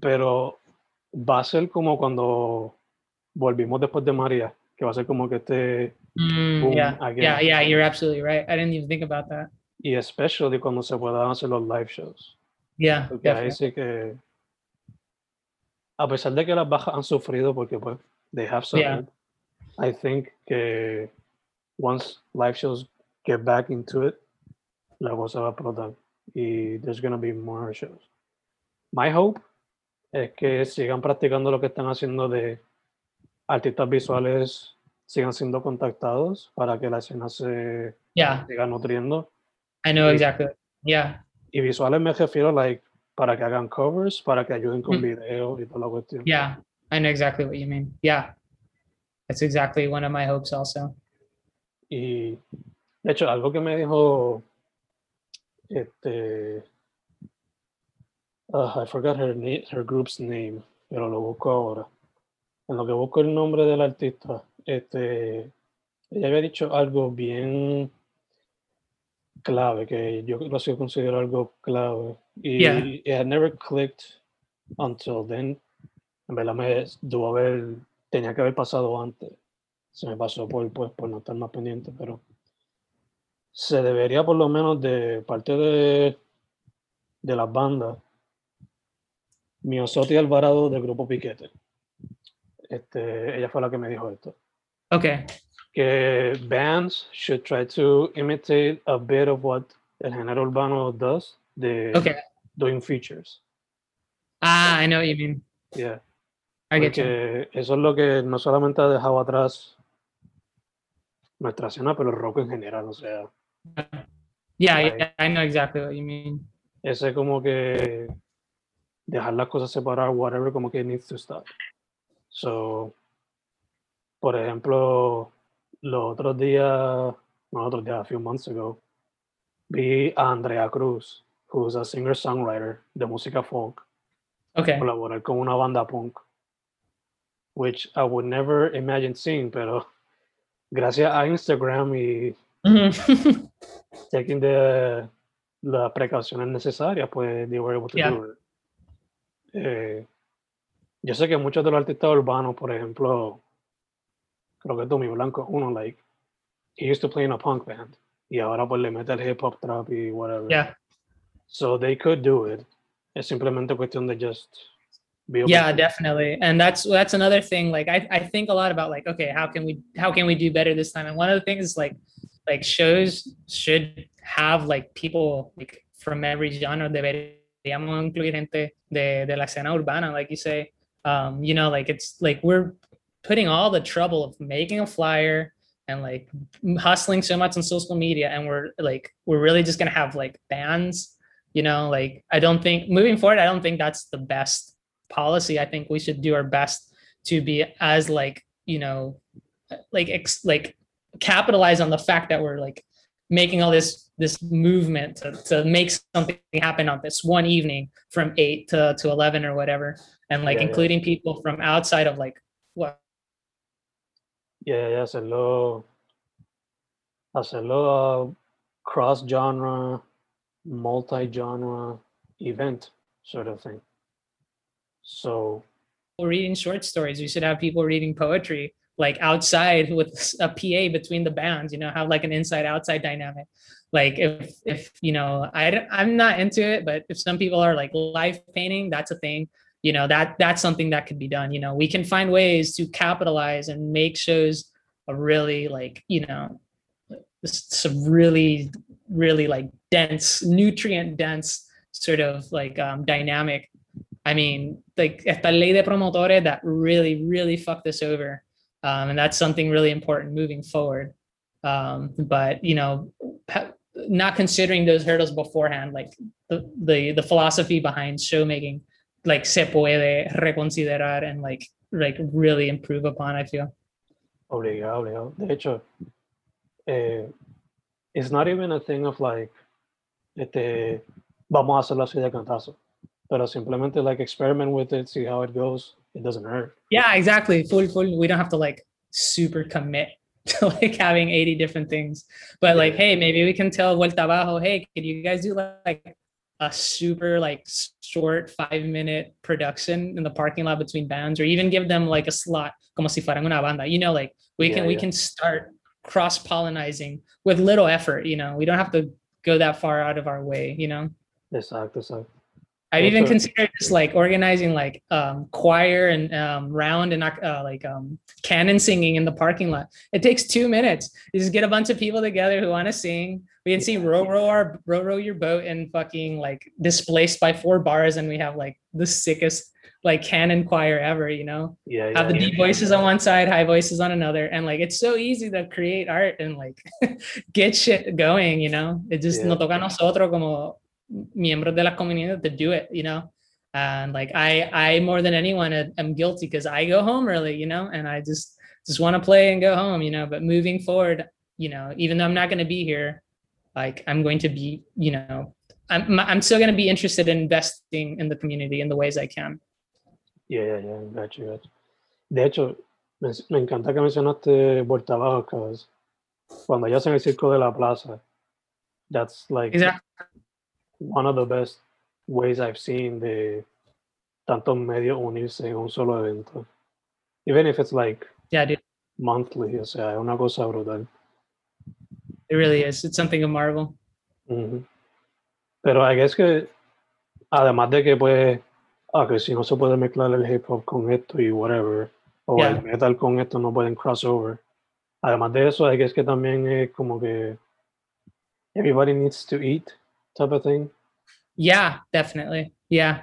Pero 0.00 0.58
va 1.14 1.40
a 1.40 1.44
ser 1.44 1.68
como 1.68 1.96
cuando 1.98 2.75
volvimos 3.36 3.80
después 3.80 4.04
de 4.04 4.12
María, 4.12 4.54
que 4.76 4.84
va 4.84 4.90
a 4.90 4.94
ser 4.94 5.06
como 5.06 5.28
que 5.28 5.36
este 5.36 5.94
Mm, 6.18 6.62
Boom, 6.62 6.72
yeah, 6.74 6.96
again. 7.02 7.22
yeah, 7.22 7.40
yeah. 7.42 7.60
You're 7.62 7.82
absolutely 7.84 8.22
right. 8.22 8.48
I 8.48 8.56
didn't 8.56 8.72
even 8.72 8.88
think 8.88 9.02
about 9.02 9.28
that. 9.28 9.50
y 9.78 9.94
especially 9.94 10.58
cuando 10.58 10.82
se 10.82 10.96
puedan 10.96 11.30
hacer 11.30 11.50
los 11.50 11.62
live 11.62 11.88
shows. 11.90 12.38
Yeah, 12.78 13.06
Porque 13.08 13.28
ahí 13.28 13.48
definitely. 13.48 13.50
sí 13.68 13.72
que 13.74 14.16
a 15.98 16.08
pesar 16.08 16.32
de 16.32 16.44
que 16.46 16.54
las 16.54 16.66
bajas 16.68 16.94
han 16.94 17.02
sufrido 17.02 17.54
porque 17.54 17.78
pues 17.78 17.98
they 18.34 18.46
have 18.46 18.64
Yeah. 18.72 19.02
suffered, 19.02 19.08
I 19.78 19.92
think 19.92 20.28
que 20.46 21.10
once 21.78 22.18
live 22.32 22.54
shows 22.56 22.86
get 23.26 23.44
back 23.44 23.68
into 23.70 24.06
it, 24.08 24.14
la 24.98 25.10
cosa 25.14 25.40
va 25.40 25.48
a 25.48 25.50
explotar 25.50 25.92
y 26.34 26.78
there's 26.78 27.00
gonna 27.02 27.18
be 27.18 27.32
more 27.34 27.72
shows. 27.74 28.10
My 28.92 29.10
hope 29.10 29.40
es 30.12 30.32
que 30.32 30.64
sigan 30.64 31.02
practicando 31.02 31.50
lo 31.50 31.60
que 31.60 31.66
están 31.66 31.86
haciendo 31.88 32.28
de 32.28 32.58
artistas 33.48 33.88
visuales 33.88 34.76
sigan 35.06 35.32
siendo 35.32 35.62
contactados 35.62 36.50
para 36.54 36.78
que 36.80 36.90
la 36.90 36.98
escena 36.98 37.28
se 37.28 37.94
Yeah, 38.14 38.44
siga 38.46 38.66
nutriendo 38.66 39.30
I 39.84 39.92
know 39.92 40.08
exactly. 40.10 40.46
Yeah, 40.82 41.24
y 41.52 41.60
visuales 41.60 42.00
me 42.00 42.12
refiero 42.12 42.50
like 42.52 42.82
para 43.14 43.36
que 43.36 43.44
hagan 43.44 43.68
covers, 43.68 44.20
para 44.22 44.46
que 44.46 44.52
ayuden 44.54 44.82
con 44.82 44.98
Mm. 44.98 45.02
videos 45.02 45.60
y 45.60 45.66
toda 45.66 45.80
la 45.80 45.88
cuestión. 45.88 46.22
yeah, 46.24 46.60
I 46.90 46.98
know 46.98 47.08
exactly 47.10 47.44
what 47.44 47.54
you 47.56 47.66
mean. 47.66 47.96
Yeah, 48.02 48.34
that's 49.28 49.42
exactly 49.42 49.86
one 49.88 50.04
of 50.04 50.12
my 50.12 50.26
hopes 50.26 50.52
also. 50.52 50.94
Y 51.88 52.38
de 53.02 53.12
hecho, 53.12 53.28
algo 53.28 53.52
que 53.52 53.60
me 53.60 53.76
dijo 53.76 54.42
este 55.68 56.64
ah, 58.52 58.82
I 58.82 58.86
forgot 58.86 59.16
her 59.18 59.34
name, 59.34 59.64
her 59.70 59.84
group's 59.84 60.18
name, 60.20 60.62
pero 60.88 61.08
lo 61.08 61.20
busco 61.20 61.50
ahora. 61.50 61.86
En 62.68 62.76
lo 62.76 62.86
que 62.86 62.92
busco 62.92 63.20
el 63.20 63.34
nombre 63.34 63.64
del 63.64 63.80
artista, 63.80 64.42
este 64.64 65.52
ella 66.10 66.28
había 66.28 66.40
dicho 66.40 66.74
algo 66.74 67.10
bien 67.10 67.90
clave, 69.42 69.86
que 69.86 70.24
yo 70.24 70.38
lo 70.38 70.58
sí 70.58 70.74
considero 70.76 71.18
algo 71.18 71.54
clave. 71.60 72.16
Y 72.42 72.58
Yeah. 72.62 72.78
it 72.84 73.08
had 73.08 73.26
never 73.26 73.56
clicked 73.56 74.20
until 74.78 75.24
then. 75.26 75.58
En 76.28 76.34
verdad 76.34 76.54
me 76.54 76.84
tuvo 77.08 77.28
haber, 77.28 77.76
tenía 78.10 78.34
que 78.34 78.40
haber 78.40 78.54
pasado 78.54 79.00
antes. 79.00 79.30
Se 79.92 80.06
me 80.06 80.16
pasó 80.16 80.48
por, 80.48 80.68
pues, 80.72 80.90
por 80.92 81.08
no 81.08 81.18
estar 81.18 81.34
más 81.36 81.50
pendiente, 81.50 81.92
pero 81.96 82.20
se 83.52 83.80
debería 83.82 84.24
por 84.24 84.36
lo 84.36 84.48
menos 84.48 84.80
de 84.80 85.22
parte 85.22 85.56
de, 85.56 86.18
de 87.22 87.36
las 87.36 87.50
bandas, 87.50 87.96
Miosotti 89.62 90.16
Alvarado 90.16 90.68
del 90.68 90.82
grupo 90.82 91.08
Piquete. 91.08 91.50
Este, 92.68 93.36
ella 93.38 93.48
fue 93.48 93.60
la 93.60 93.70
que 93.70 93.78
me 93.78 93.88
dijo 93.88 94.10
esto. 94.10 94.36
Okay. 94.90 95.24
que 95.72 96.32
bands 96.48 97.08
should 97.12 97.42
try 97.44 97.66
to 97.66 98.10
imitate 98.14 98.80
a 98.86 98.96
bit 98.96 99.28
of 99.28 99.44
what 99.44 99.64
el 100.00 100.12
género 100.14 100.42
urbano 100.42 100.90
does 100.90 101.38
de 101.54 101.92
Okay. 101.94 102.14
doing 102.56 102.80
features. 102.80 103.42
Ah, 104.40 104.78
I 104.82 104.86
know 104.86 104.98
what 105.00 105.06
you 105.06 105.16
mean. 105.16 105.42
Yeah. 105.74 105.98
I 106.70 106.80
get 106.80 106.96
you. 106.96 107.04
Eso 107.52 107.74
es 107.74 107.78
lo 107.78 107.94
que 107.94 108.22
no 108.22 108.38
solamente 108.38 108.80
ha 108.80 108.88
dejado 108.88 109.20
atrás 109.20 109.76
nuestra 111.38 111.68
escena, 111.68 111.94
pero 111.96 112.08
el 112.10 112.16
rock 112.16 112.38
en 112.38 112.48
general. 112.50 112.86
O 112.88 112.92
sea, 112.94 113.28
Yeah, 114.58 114.76
Like- 114.76 114.96
yeah, 114.98 115.12
I 115.18 115.28
know 115.28 115.42
exactly 115.42 115.82
what 115.82 115.90
you 115.92 116.02
mean. 116.02 116.40
Ese 116.82 117.12
como 117.12 117.42
que 117.42 118.08
dejar 119.06 119.34
las 119.34 119.48
cosas 119.48 119.70
separadas, 119.70 120.14
whatever, 120.14 120.50
como 120.52 120.70
que 120.70 120.82
needs 120.82 121.06
to 121.08 121.16
stop. 121.16 121.44
So, 122.36 122.92
por 124.20 124.36
ejemplo, 124.36 125.32
los 125.80 126.12
otros 126.12 126.36
días, 126.36 127.14
no 127.50 127.64
otros 127.66 127.82
días, 127.82 127.98
a 127.98 128.04
few 128.04 128.20
months 128.20 128.46
ago, 128.48 128.78
vi 129.70 130.12
a 130.14 130.32
Andrea 130.32 130.68
Cruz, 130.68 131.24
who's 131.50 131.76
a 131.76 131.84
singer-songwriter 131.84 132.80
de 132.94 133.06
música 133.06 133.42
folk, 133.42 133.82
Okay. 134.54 134.78
colaborar 134.78 135.22
con 135.22 135.38
una 135.38 135.54
banda 135.54 135.86
punk, 135.86 136.18
which 137.54 137.90
I 137.96 138.02
would 138.02 138.26
never 138.26 138.74
imagine 138.74 139.14
seeing, 139.14 139.50
pero 139.50 139.86
gracias 140.70 141.10
a 141.14 141.26
Instagram 141.26 141.94
y 141.94 142.34
Mhm. 142.64 143.50
taking 144.10 144.40
the, 144.40 145.08
las 145.62 145.92
precauciones 145.92 146.48
necesarias, 146.48 147.08
pues 147.10 147.48
they 147.48 147.58
were 147.60 147.74
able 147.76 147.88
to 147.88 147.96
Yeah. 147.98 148.10
do 148.10 148.24
it. 148.30 148.38
Eh, 149.54 150.06
yo 151.06 151.14
sé 151.14 151.28
que 151.28 151.36
muchos 151.36 151.64
de 151.64 151.70
los 151.70 151.78
artistas 151.78 152.10
urbanos, 152.10 152.56
por 152.56 152.74
ejemplo, 152.74 153.40
creo 154.58 154.76
que 154.76 154.86
Tommy 154.86 155.06
Blanco, 155.06 155.46
uno, 155.48 155.70
like, 155.70 156.02
he 156.76 156.90
used 156.90 157.00
to 157.00 157.08
play 157.08 157.24
in 157.24 157.30
a 157.30 157.38
punk 157.38 157.64
band, 157.64 157.96
y 158.28 158.40
ahora 158.40 158.66
pues 158.66 158.80
le 158.80 158.90
mete 158.90 159.12
el 159.12 159.20
hip 159.20 159.40
hop 159.40 159.60
trap 159.60 159.88
y 159.88 160.10
whatever. 160.10 160.48
yeah. 160.50 160.74
So 161.46 161.78
they 161.78 161.96
could 161.96 162.22
do 162.22 162.46
it. 162.46 162.66
Es 163.14 163.28
simplemente 163.28 163.76
cuestión 163.76 164.08
de 164.08 164.16
just 164.16 164.48
be 165.28 165.44
yeah 165.46 165.70
to 165.70 165.76
definitely 165.76 166.38
and 166.40 166.60
that's 166.60 166.84
that's 166.84 167.14
another 167.14 167.40
thing 167.40 167.70
like 167.70 167.88
I, 167.88 168.06
I 168.10 168.20
think 168.20 168.48
a 168.48 168.54
lot 168.54 168.70
about 168.70 168.90
like 168.90 169.06
okay 169.06 169.28
how 169.28 169.46
can 169.46 169.64
we 169.64 169.80
how 169.96 170.12
can 170.12 170.26
we 170.26 170.34
do 170.34 170.52
better 170.52 170.74
this 170.74 170.92
time 170.92 171.06
and 171.06 171.16
one 171.16 171.30
of 171.30 171.34
the 171.38 171.44
things 171.44 171.64
is 171.64 171.76
like 171.76 171.96
like 172.46 172.62
shows 172.62 173.26
should 173.48 174.08
have 174.22 174.66
like 174.66 174.94
people 174.94 175.52
like 175.56 175.84
from 175.98 176.22
every 176.24 176.50
genre 176.50 176.88
deberíamos 176.88 178.04
incluir 178.04 178.32
gente 178.34 178.74
de, 178.90 179.26
de 179.26 179.36
la 179.36 179.44
escena 179.44 179.74
urbana 179.74 180.12
like 180.12 180.30
you 180.30 180.36
say 180.36 180.70
um 181.06 181.42
you 181.42 181.54
know 181.54 181.70
like 181.70 181.88
it's 181.88 182.16
like 182.20 182.38
we're 182.42 182.74
putting 183.24 183.48
all 183.48 183.70
the 183.70 183.80
trouble 183.80 184.22
of 184.22 184.38
making 184.38 184.80
a 184.80 184.86
flyer 184.86 185.54
and 185.88 186.02
like 186.02 186.28
hustling 186.78 187.22
so 187.22 187.36
much 187.36 187.56
on 187.56 187.62
social 187.62 187.96
media 187.96 188.28
and 188.28 188.46
we're 188.46 188.68
like 188.78 189.14
we're 189.24 189.40
really 189.40 189.62
just 189.62 189.78
gonna 189.78 189.90
have 189.90 190.14
like 190.14 190.38
bands 190.50 191.14
you 191.54 191.62
know? 191.62 191.88
Like 191.88 192.22
i 192.30 192.38
don't 192.38 192.62
think 192.62 192.90
moving 192.90 193.16
forward 193.16 193.38
i 193.38 193.46
don't 193.46 193.62
think 193.62 193.78
that's 193.78 194.04
the 194.10 194.18
best 194.18 194.76
policy. 195.08 195.58
I 195.58 195.64
think 195.64 195.88
we 195.90 195.98
should 195.98 196.20
do 196.20 196.34
our 196.34 196.44
best 196.44 196.94
to 197.26 197.40
be 197.40 197.64
as 197.80 198.08
like 198.08 198.42
you 198.66 198.78
know 198.78 199.20
like 199.92 200.08
ex- 200.08 200.44
like 200.44 200.76
capitalize 201.20 201.80
on 201.80 201.90
the 201.90 201.98
fact 201.98 202.28
that 202.30 202.42
we're 202.42 202.58
like 202.58 202.84
making 203.30 203.62
all 203.62 203.70
this 203.70 204.10
this 204.18 204.40
movement 204.42 205.16
to, 205.16 205.32
to 205.32 205.64
make 205.64 205.90
something 206.14 206.38
happen 206.54 206.88
on 206.88 207.00
this 207.02 207.22
one 207.22 207.44
evening 207.44 207.90
from 208.10 208.32
8 208.38 208.68
to, 208.68 208.96
to 208.98 209.10
11 209.10 209.44
or 209.44 209.54
whatever 209.54 209.96
and 210.30 210.42
like 210.42 210.54
Yeah, 210.56 210.62
yeah. 210.62 210.68
including 210.68 211.02
people 211.02 211.42
from 211.42 211.60
outside 211.60 212.06
of 212.06 212.16
like 212.16 212.42
what 212.74 212.98
Yeah, 214.64 214.88
yeah, 214.88 215.02
hacerlo, 215.02 215.84
hacerlo 217.36 218.30
uh, 218.30 218.34
cross 218.84 219.22
genre, 219.28 220.00
multi 220.64 221.30
genre 221.30 221.98
event 222.40 222.90
sort 223.22 223.48
of 223.48 223.60
thing. 223.60 223.80
So 225.02 225.62
reading 226.18 226.54
short 226.54 226.84
stories. 226.84 227.20
We 227.20 227.28
should 227.28 227.42
have 227.42 227.58
people 227.60 227.84
reading 227.84 228.14
poetry 228.14 228.74
like 228.98 229.18
outside 229.20 229.92
with 229.92 230.34
a 230.40 230.48
PA 230.48 230.92
between 230.92 231.24
the 231.24 231.30
bands, 231.30 231.72
you 231.72 231.78
know, 231.78 231.90
have 231.90 232.08
like 232.08 232.24
an 232.24 232.32
inside 232.32 232.66
outside 232.66 233.02
dynamic. 233.02 233.46
Like 233.92 234.18
if 234.18 234.54
if 234.64 234.90
you 235.00 235.12
know, 235.12 235.48
I 235.54 235.86
I'm 235.90 236.16
not 236.16 236.40
into 236.40 236.62
it, 236.62 236.84
but 236.84 237.04
if 237.08 237.18
some 237.18 237.38
people 237.38 237.60
are 237.60 237.74
like 237.74 237.90
live 237.94 238.40
painting, 238.54 238.90
that's 238.90 239.10
a 239.10 239.16
thing. 239.16 239.48
You 239.82 239.92
know, 239.92 240.08
that 240.08 240.36
that's 240.38 240.60
something 240.60 240.90
that 240.90 241.06
could 241.06 241.18
be 241.18 241.28
done. 241.28 241.52
You 241.52 241.60
know, 241.60 241.74
we 241.74 241.88
can 241.88 242.04
find 242.04 242.32
ways 242.32 242.74
to 242.76 242.86
capitalize 242.86 243.68
and 243.68 243.92
make 243.92 244.16
shows 244.16 244.70
a 245.08 245.14
really 245.14 245.68
like, 245.68 246.02
you 246.08 246.26
know, 246.26 246.60
some 247.44 248.04
really, 248.04 248.72
really 249.08 249.46
like 249.46 249.70
dense, 249.92 250.42
nutrient 250.42 251.16
dense 251.16 251.64
sort 251.92 252.18
of 252.18 252.50
like 252.50 252.78
um, 252.80 253.04
dynamic 253.04 253.70
I 254.26 254.34
mean, 254.34 254.82
like 254.96 255.22
esta 255.24 255.52
ley 255.52 255.72
de 255.72 255.84
promotores 255.84 256.42
that 256.42 256.60
really, 256.64 257.22
really 257.22 257.56
fucked 257.56 257.86
us 257.86 258.02
over. 258.02 258.42
Um, 258.82 259.10
and 259.10 259.18
that's 259.18 259.36
something 259.36 259.70
really 259.70 259.90
important 259.90 260.34
moving 260.34 260.62
forward. 260.62 261.14
Um, 261.64 262.14
but 262.18 262.62
you 262.62 262.74
know, 262.74 263.12
pa- 263.48 263.72
not 263.94 264.36
considering 264.36 264.84
those 264.84 265.04
hurdles 265.04 265.32
beforehand, 265.32 265.92
like 265.92 266.12
the, 266.48 266.70
the 266.84 267.12
the 267.12 267.22
philosophy 267.22 267.80
behind 267.80 268.20
show 268.20 268.44
making, 268.44 268.82
like 269.24 269.46
se 269.46 269.66
puede 269.66 270.30
reconsiderar 270.36 271.24
and 271.24 271.42
like 271.42 271.66
like 271.90 272.16
really 272.32 272.68
improve 272.68 273.04
upon. 273.04 273.34
I 273.34 273.44
feel. 273.44 273.74
obligado. 274.48 275.34
De 275.36 275.52
hecho, 275.52 275.82
eh, 276.86 277.26
it's 278.14 278.30
not 278.30 278.48
even 278.48 278.72
a 278.72 278.80
thing 278.80 279.06
of 279.06 279.18
like, 279.20 279.50
este, 280.36 281.02
vamos 281.50 281.76
a 281.76 281.80
hacerlo 281.80 282.04
así 282.04 282.20
de 282.20 282.30
cantazo. 282.30 282.76
Pero 283.28 283.46
simplemente 283.46 284.02
like 284.02 284.20
experiment 284.20 284.70
with 284.70 284.92
it, 284.92 285.08
see 285.08 285.24
how 285.24 285.42
it 285.42 285.52
goes. 285.52 285.94
It 286.16 286.24
doesn't 286.24 286.44
hurt. 286.44 286.76
Yeah, 286.90 287.14
exactly. 287.14 287.64
Full, 287.64 287.86
full. 287.88 288.18
We 288.18 288.26
don't 288.26 288.38
have 288.38 288.48
to 288.50 288.56
like 288.56 288.82
super 289.10 289.64
commit 289.64 290.08
to 290.46 290.68
like 290.68 290.96
having 290.96 291.30
80 291.30 291.54
different 291.56 291.90
things. 291.90 292.24
But 292.60 292.76
like, 292.76 292.94
hey, 292.94 293.16
maybe 293.16 293.44
we 293.44 293.52
can 293.52 293.70
tell 293.70 293.94
Vuelta 293.96 294.24
Abajo, 294.24 294.58
hey, 294.58 294.86
could 294.94 295.04
you 295.04 295.22
guys 295.22 295.42
do 295.42 295.54
like 295.54 296.16
a 296.60 296.72
super 296.72 297.38
like 297.38 297.66
short 298.00 298.50
five 298.50 298.84
minute 298.84 299.34
production 299.42 300.16
in 300.16 300.22
the 300.22 300.30
parking 300.30 300.64
lot 300.64 300.78
between 300.78 301.06
bands, 301.06 301.38
or 301.38 301.44
even 301.44 301.68
give 301.68 301.88
them 301.88 302.06
like 302.06 302.26
a 302.26 302.32
slot, 302.32 302.72
como 302.94 303.08
si 303.08 303.20
fueran 303.20 303.44
una 303.44 303.60
banda. 303.60 303.86
You 303.86 303.98
know, 303.98 304.12
like 304.12 304.32
we 304.58 304.70
can 304.70 304.84
Yeah, 304.84 304.88
we 304.88 304.96
can 304.96 305.12
start 305.12 305.72
cross 306.04 306.38
pollinizing 306.38 307.20
with 307.44 307.60
little 307.60 307.86
effort. 307.86 308.26
You 308.26 308.36
know, 308.36 308.56
we 308.56 308.64
don't 308.64 308.78
have 308.78 308.92
to 308.92 309.12
go 309.44 309.58
that 309.58 309.80
far 309.80 310.00
out 310.00 310.16
of 310.16 310.26
our 310.26 310.42
way. 310.42 310.74
You 310.78 310.88
know. 310.88 311.10
Exacto, 311.52 311.96
exacto. 311.96 312.26
I've 312.96 313.04
Yeah, 313.04 313.10
even 313.10 313.24
considered 313.26 313.70
just 313.78 313.90
like 313.90 314.14
organizing 314.14 314.72
like 314.74 315.02
um, 315.10 315.46
choir 315.52 316.08
and 316.08 316.32
um, 316.34 316.68
round 316.72 317.12
and 317.12 317.22
uh, 317.22 317.60
like 317.64 317.84
um, 317.84 318.18
canon 318.42 318.78
singing 318.78 319.16
in 319.16 319.24
the 319.24 319.32
parking 319.32 319.70
lot. 319.70 319.86
It 320.12 320.22
takes 320.22 320.44
two 320.46 320.68
minutes. 320.68 321.10
You 321.32 321.40
just 321.40 321.52
get 321.52 321.64
a 321.64 321.68
bunch 321.68 321.90
of 321.90 321.98
people 321.98 322.20
together 322.20 322.60
who 322.60 322.68
want 322.68 322.86
to 322.88 322.92
sing. 322.92 323.42
We 323.64 323.72
can 323.72 323.80
see 323.80 323.94
Yeah. 323.94 324.04
row 324.04 324.24
row 324.28 324.46
our 324.46 324.80
row 324.86 325.02
row 325.02 325.16
your 325.16 325.34
boat 325.34 325.64
and 325.64 325.90
fucking 325.92 326.38
like 326.38 326.62
displaced 326.80 327.40
by 327.40 327.52
four 327.52 327.78
bars, 327.80 328.16
and 328.16 328.28
we 328.28 328.38
have 328.38 328.54
like 328.56 328.76
the 328.94 329.06
sickest 329.06 329.72
like 330.04 330.22
canon 330.22 330.62
choir 330.64 330.98
ever. 331.00 331.28
You 331.28 331.42
know, 331.44 331.76
Yeah, 331.84 332.12
have 332.14 332.28
the 332.28 332.34
yeah. 332.34 332.40
deep 332.46 332.56
voices 332.56 332.92
on 332.92 333.02
one 333.02 333.18
side, 333.18 333.48
high 333.48 333.64
voices 333.64 333.98
on 333.98 334.12
another, 334.12 334.46
and 334.46 334.64
like 334.66 334.78
it's 334.80 335.00
so 335.00 335.16
easy 335.16 335.50
to 335.50 335.66
create 335.66 336.08
art 336.08 336.36
and 336.38 336.56
like 336.56 336.78
get 337.52 337.74
shit 337.74 338.14
going. 338.16 338.60
You 338.60 338.68
know, 338.70 339.02
it 339.10 339.18
just 339.20 339.40
Yeah. 339.42 339.48
nos 339.48 339.58
toca 339.58 339.74
a 339.74 339.78
nosotros 339.78 340.30
como 340.30 340.78
miembros 341.34 341.74
de 341.74 341.84
la 341.84 341.96
comunidad 341.96 342.42
to 342.42 342.50
do 342.50 342.72
it, 342.72 342.88
you 342.90 343.02
know. 343.02 343.30
And 343.74 344.12
like 344.12 344.30
I, 344.34 344.70
I 344.72 345.00
more 345.00 345.22
than 345.22 345.34
anyone 345.34 345.72
am- 345.72 346.14
guilty 346.14 346.46
because 346.46 346.66
I 346.66 346.86
go 346.86 347.02
home 347.02 347.28
early, 347.28 347.54
you 347.56 347.66
know, 347.66 347.90
and 347.92 348.08
I 348.08 348.20
just 348.20 348.56
just 348.86 349.00
want 349.00 349.14
to 349.14 349.20
play 349.20 349.52
and 349.52 349.60
go 349.60 349.74
home, 349.76 350.00
you 350.02 350.10
know. 350.10 350.26
But 350.26 350.42
moving 350.42 350.80
forward, 350.80 351.28
you 351.58 351.68
know, 351.68 351.92
even 351.96 352.16
though 352.16 352.24
I'm 352.24 352.34
not 352.34 352.48
going 352.48 352.58
to 352.58 352.64
be 352.64 352.84
here, 352.84 353.22
like 353.74 354.02
I'm 354.06 354.22
going 354.22 354.38
to 354.40 354.48
be, 354.48 354.82
you 354.96 355.12
know, 355.12 355.54
I'm 355.90 356.18
I'm 356.18 356.40
still 356.40 356.58
going 356.58 356.70
to 356.70 356.76
be 356.76 356.88
interested 356.88 357.28
in 357.28 357.38
investing 357.38 358.18
in 358.18 358.28
the 358.28 358.36
community 358.36 358.80
in 358.80 358.88
the 358.88 358.96
ways 358.96 359.18
I 359.18 359.26
can. 359.26 359.60
Yeah, 360.48 360.64
yeah, 360.64 360.78
yeah, 360.78 361.00
got 361.14 361.36
you, 361.36 361.46
got 361.46 361.64
you. 361.64 361.70
De 362.32 362.44
hecho, 362.44 362.76
me, 363.20 363.30
me 363.50 363.58
encanta 363.60 363.92
que 363.92 364.00
mencionaste 364.00 364.82
Vuelta 364.82 365.14
Abajo, 365.14 365.42
because 365.42 365.86
cuando 366.66 366.86
ellos 366.86 367.02
hacen 367.02 367.12
el 367.12 367.20
circo 367.20 367.52
de 367.52 367.58
la 367.58 367.72
plaza, 367.72 368.20
that's 369.10 369.44
like 369.50 369.74
Exactly. 369.74 370.00
One 370.98 371.26
of 371.26 371.36
the 371.36 371.44
best 371.44 371.78
ways 372.26 372.58
I've 372.60 372.78
seen 372.78 373.20
de 373.20 373.64
tantos 374.46 374.76
medios 374.76 375.18
unirse 375.20 375.68
en 375.68 375.76
un 375.76 375.88
solo 375.88 376.18
evento. 376.24 376.66
Even 377.46 377.66
if 377.66 377.78
it's 377.78 377.92
like 377.92 378.26
Yeah, 378.50 378.64
dude, 378.64 378.80
monthly, 379.18 379.78
o 379.78 379.84
sea, 379.84 380.12
es 380.12 380.18
una 380.18 380.36
cosa 380.36 380.66
brutal. 380.66 381.06
it 382.48 382.54
really 382.56 382.82
is. 382.84 383.04
It's 383.04 383.16
something 383.16 383.40
to 383.40 383.48
marvel. 383.48 383.92
Pero 385.82 386.02
I 386.04 386.14
guess 386.16 386.34
que, 386.34 386.68
además 387.50 387.90
de 387.90 388.02
que 388.04 388.16
pues, 388.16 388.60
ah, 389.12 389.26
que 389.28 389.38
si 389.40 389.54
no 389.54 389.62
se 389.64 389.76
puede 389.76 389.96
mezclar 389.96 390.32
el 390.32 390.48
hip 390.50 390.64
hop 390.68 390.84
con 390.84 391.12
esto 391.12 391.40
y 391.40 391.50
whatever, 391.50 392.10
o 392.46 392.56
Yeah. 392.58 392.70
el 392.76 392.82
metal 392.82 393.16
con 393.16 393.40
esto 393.40 393.58
no 393.58 393.72
pueden 393.72 393.94
crossover. 393.96 394.58
Además 395.22 395.52
de 395.52 395.68
eso, 395.68 395.92
I 395.92 395.96
guess 395.96 396.12
que 396.14 396.22
también 396.22 396.66
es 396.68 396.90
como 396.92 397.18
que 397.20 397.56
everybody 398.74 399.12
needs 399.14 399.44
to 399.46 399.56
eat 399.56 399.90
type 400.36 400.52
of 400.52 400.62
thing. 400.62 400.90
Yeah, 401.56 401.98
definitely. 402.12 402.72
Yeah. 402.88 403.22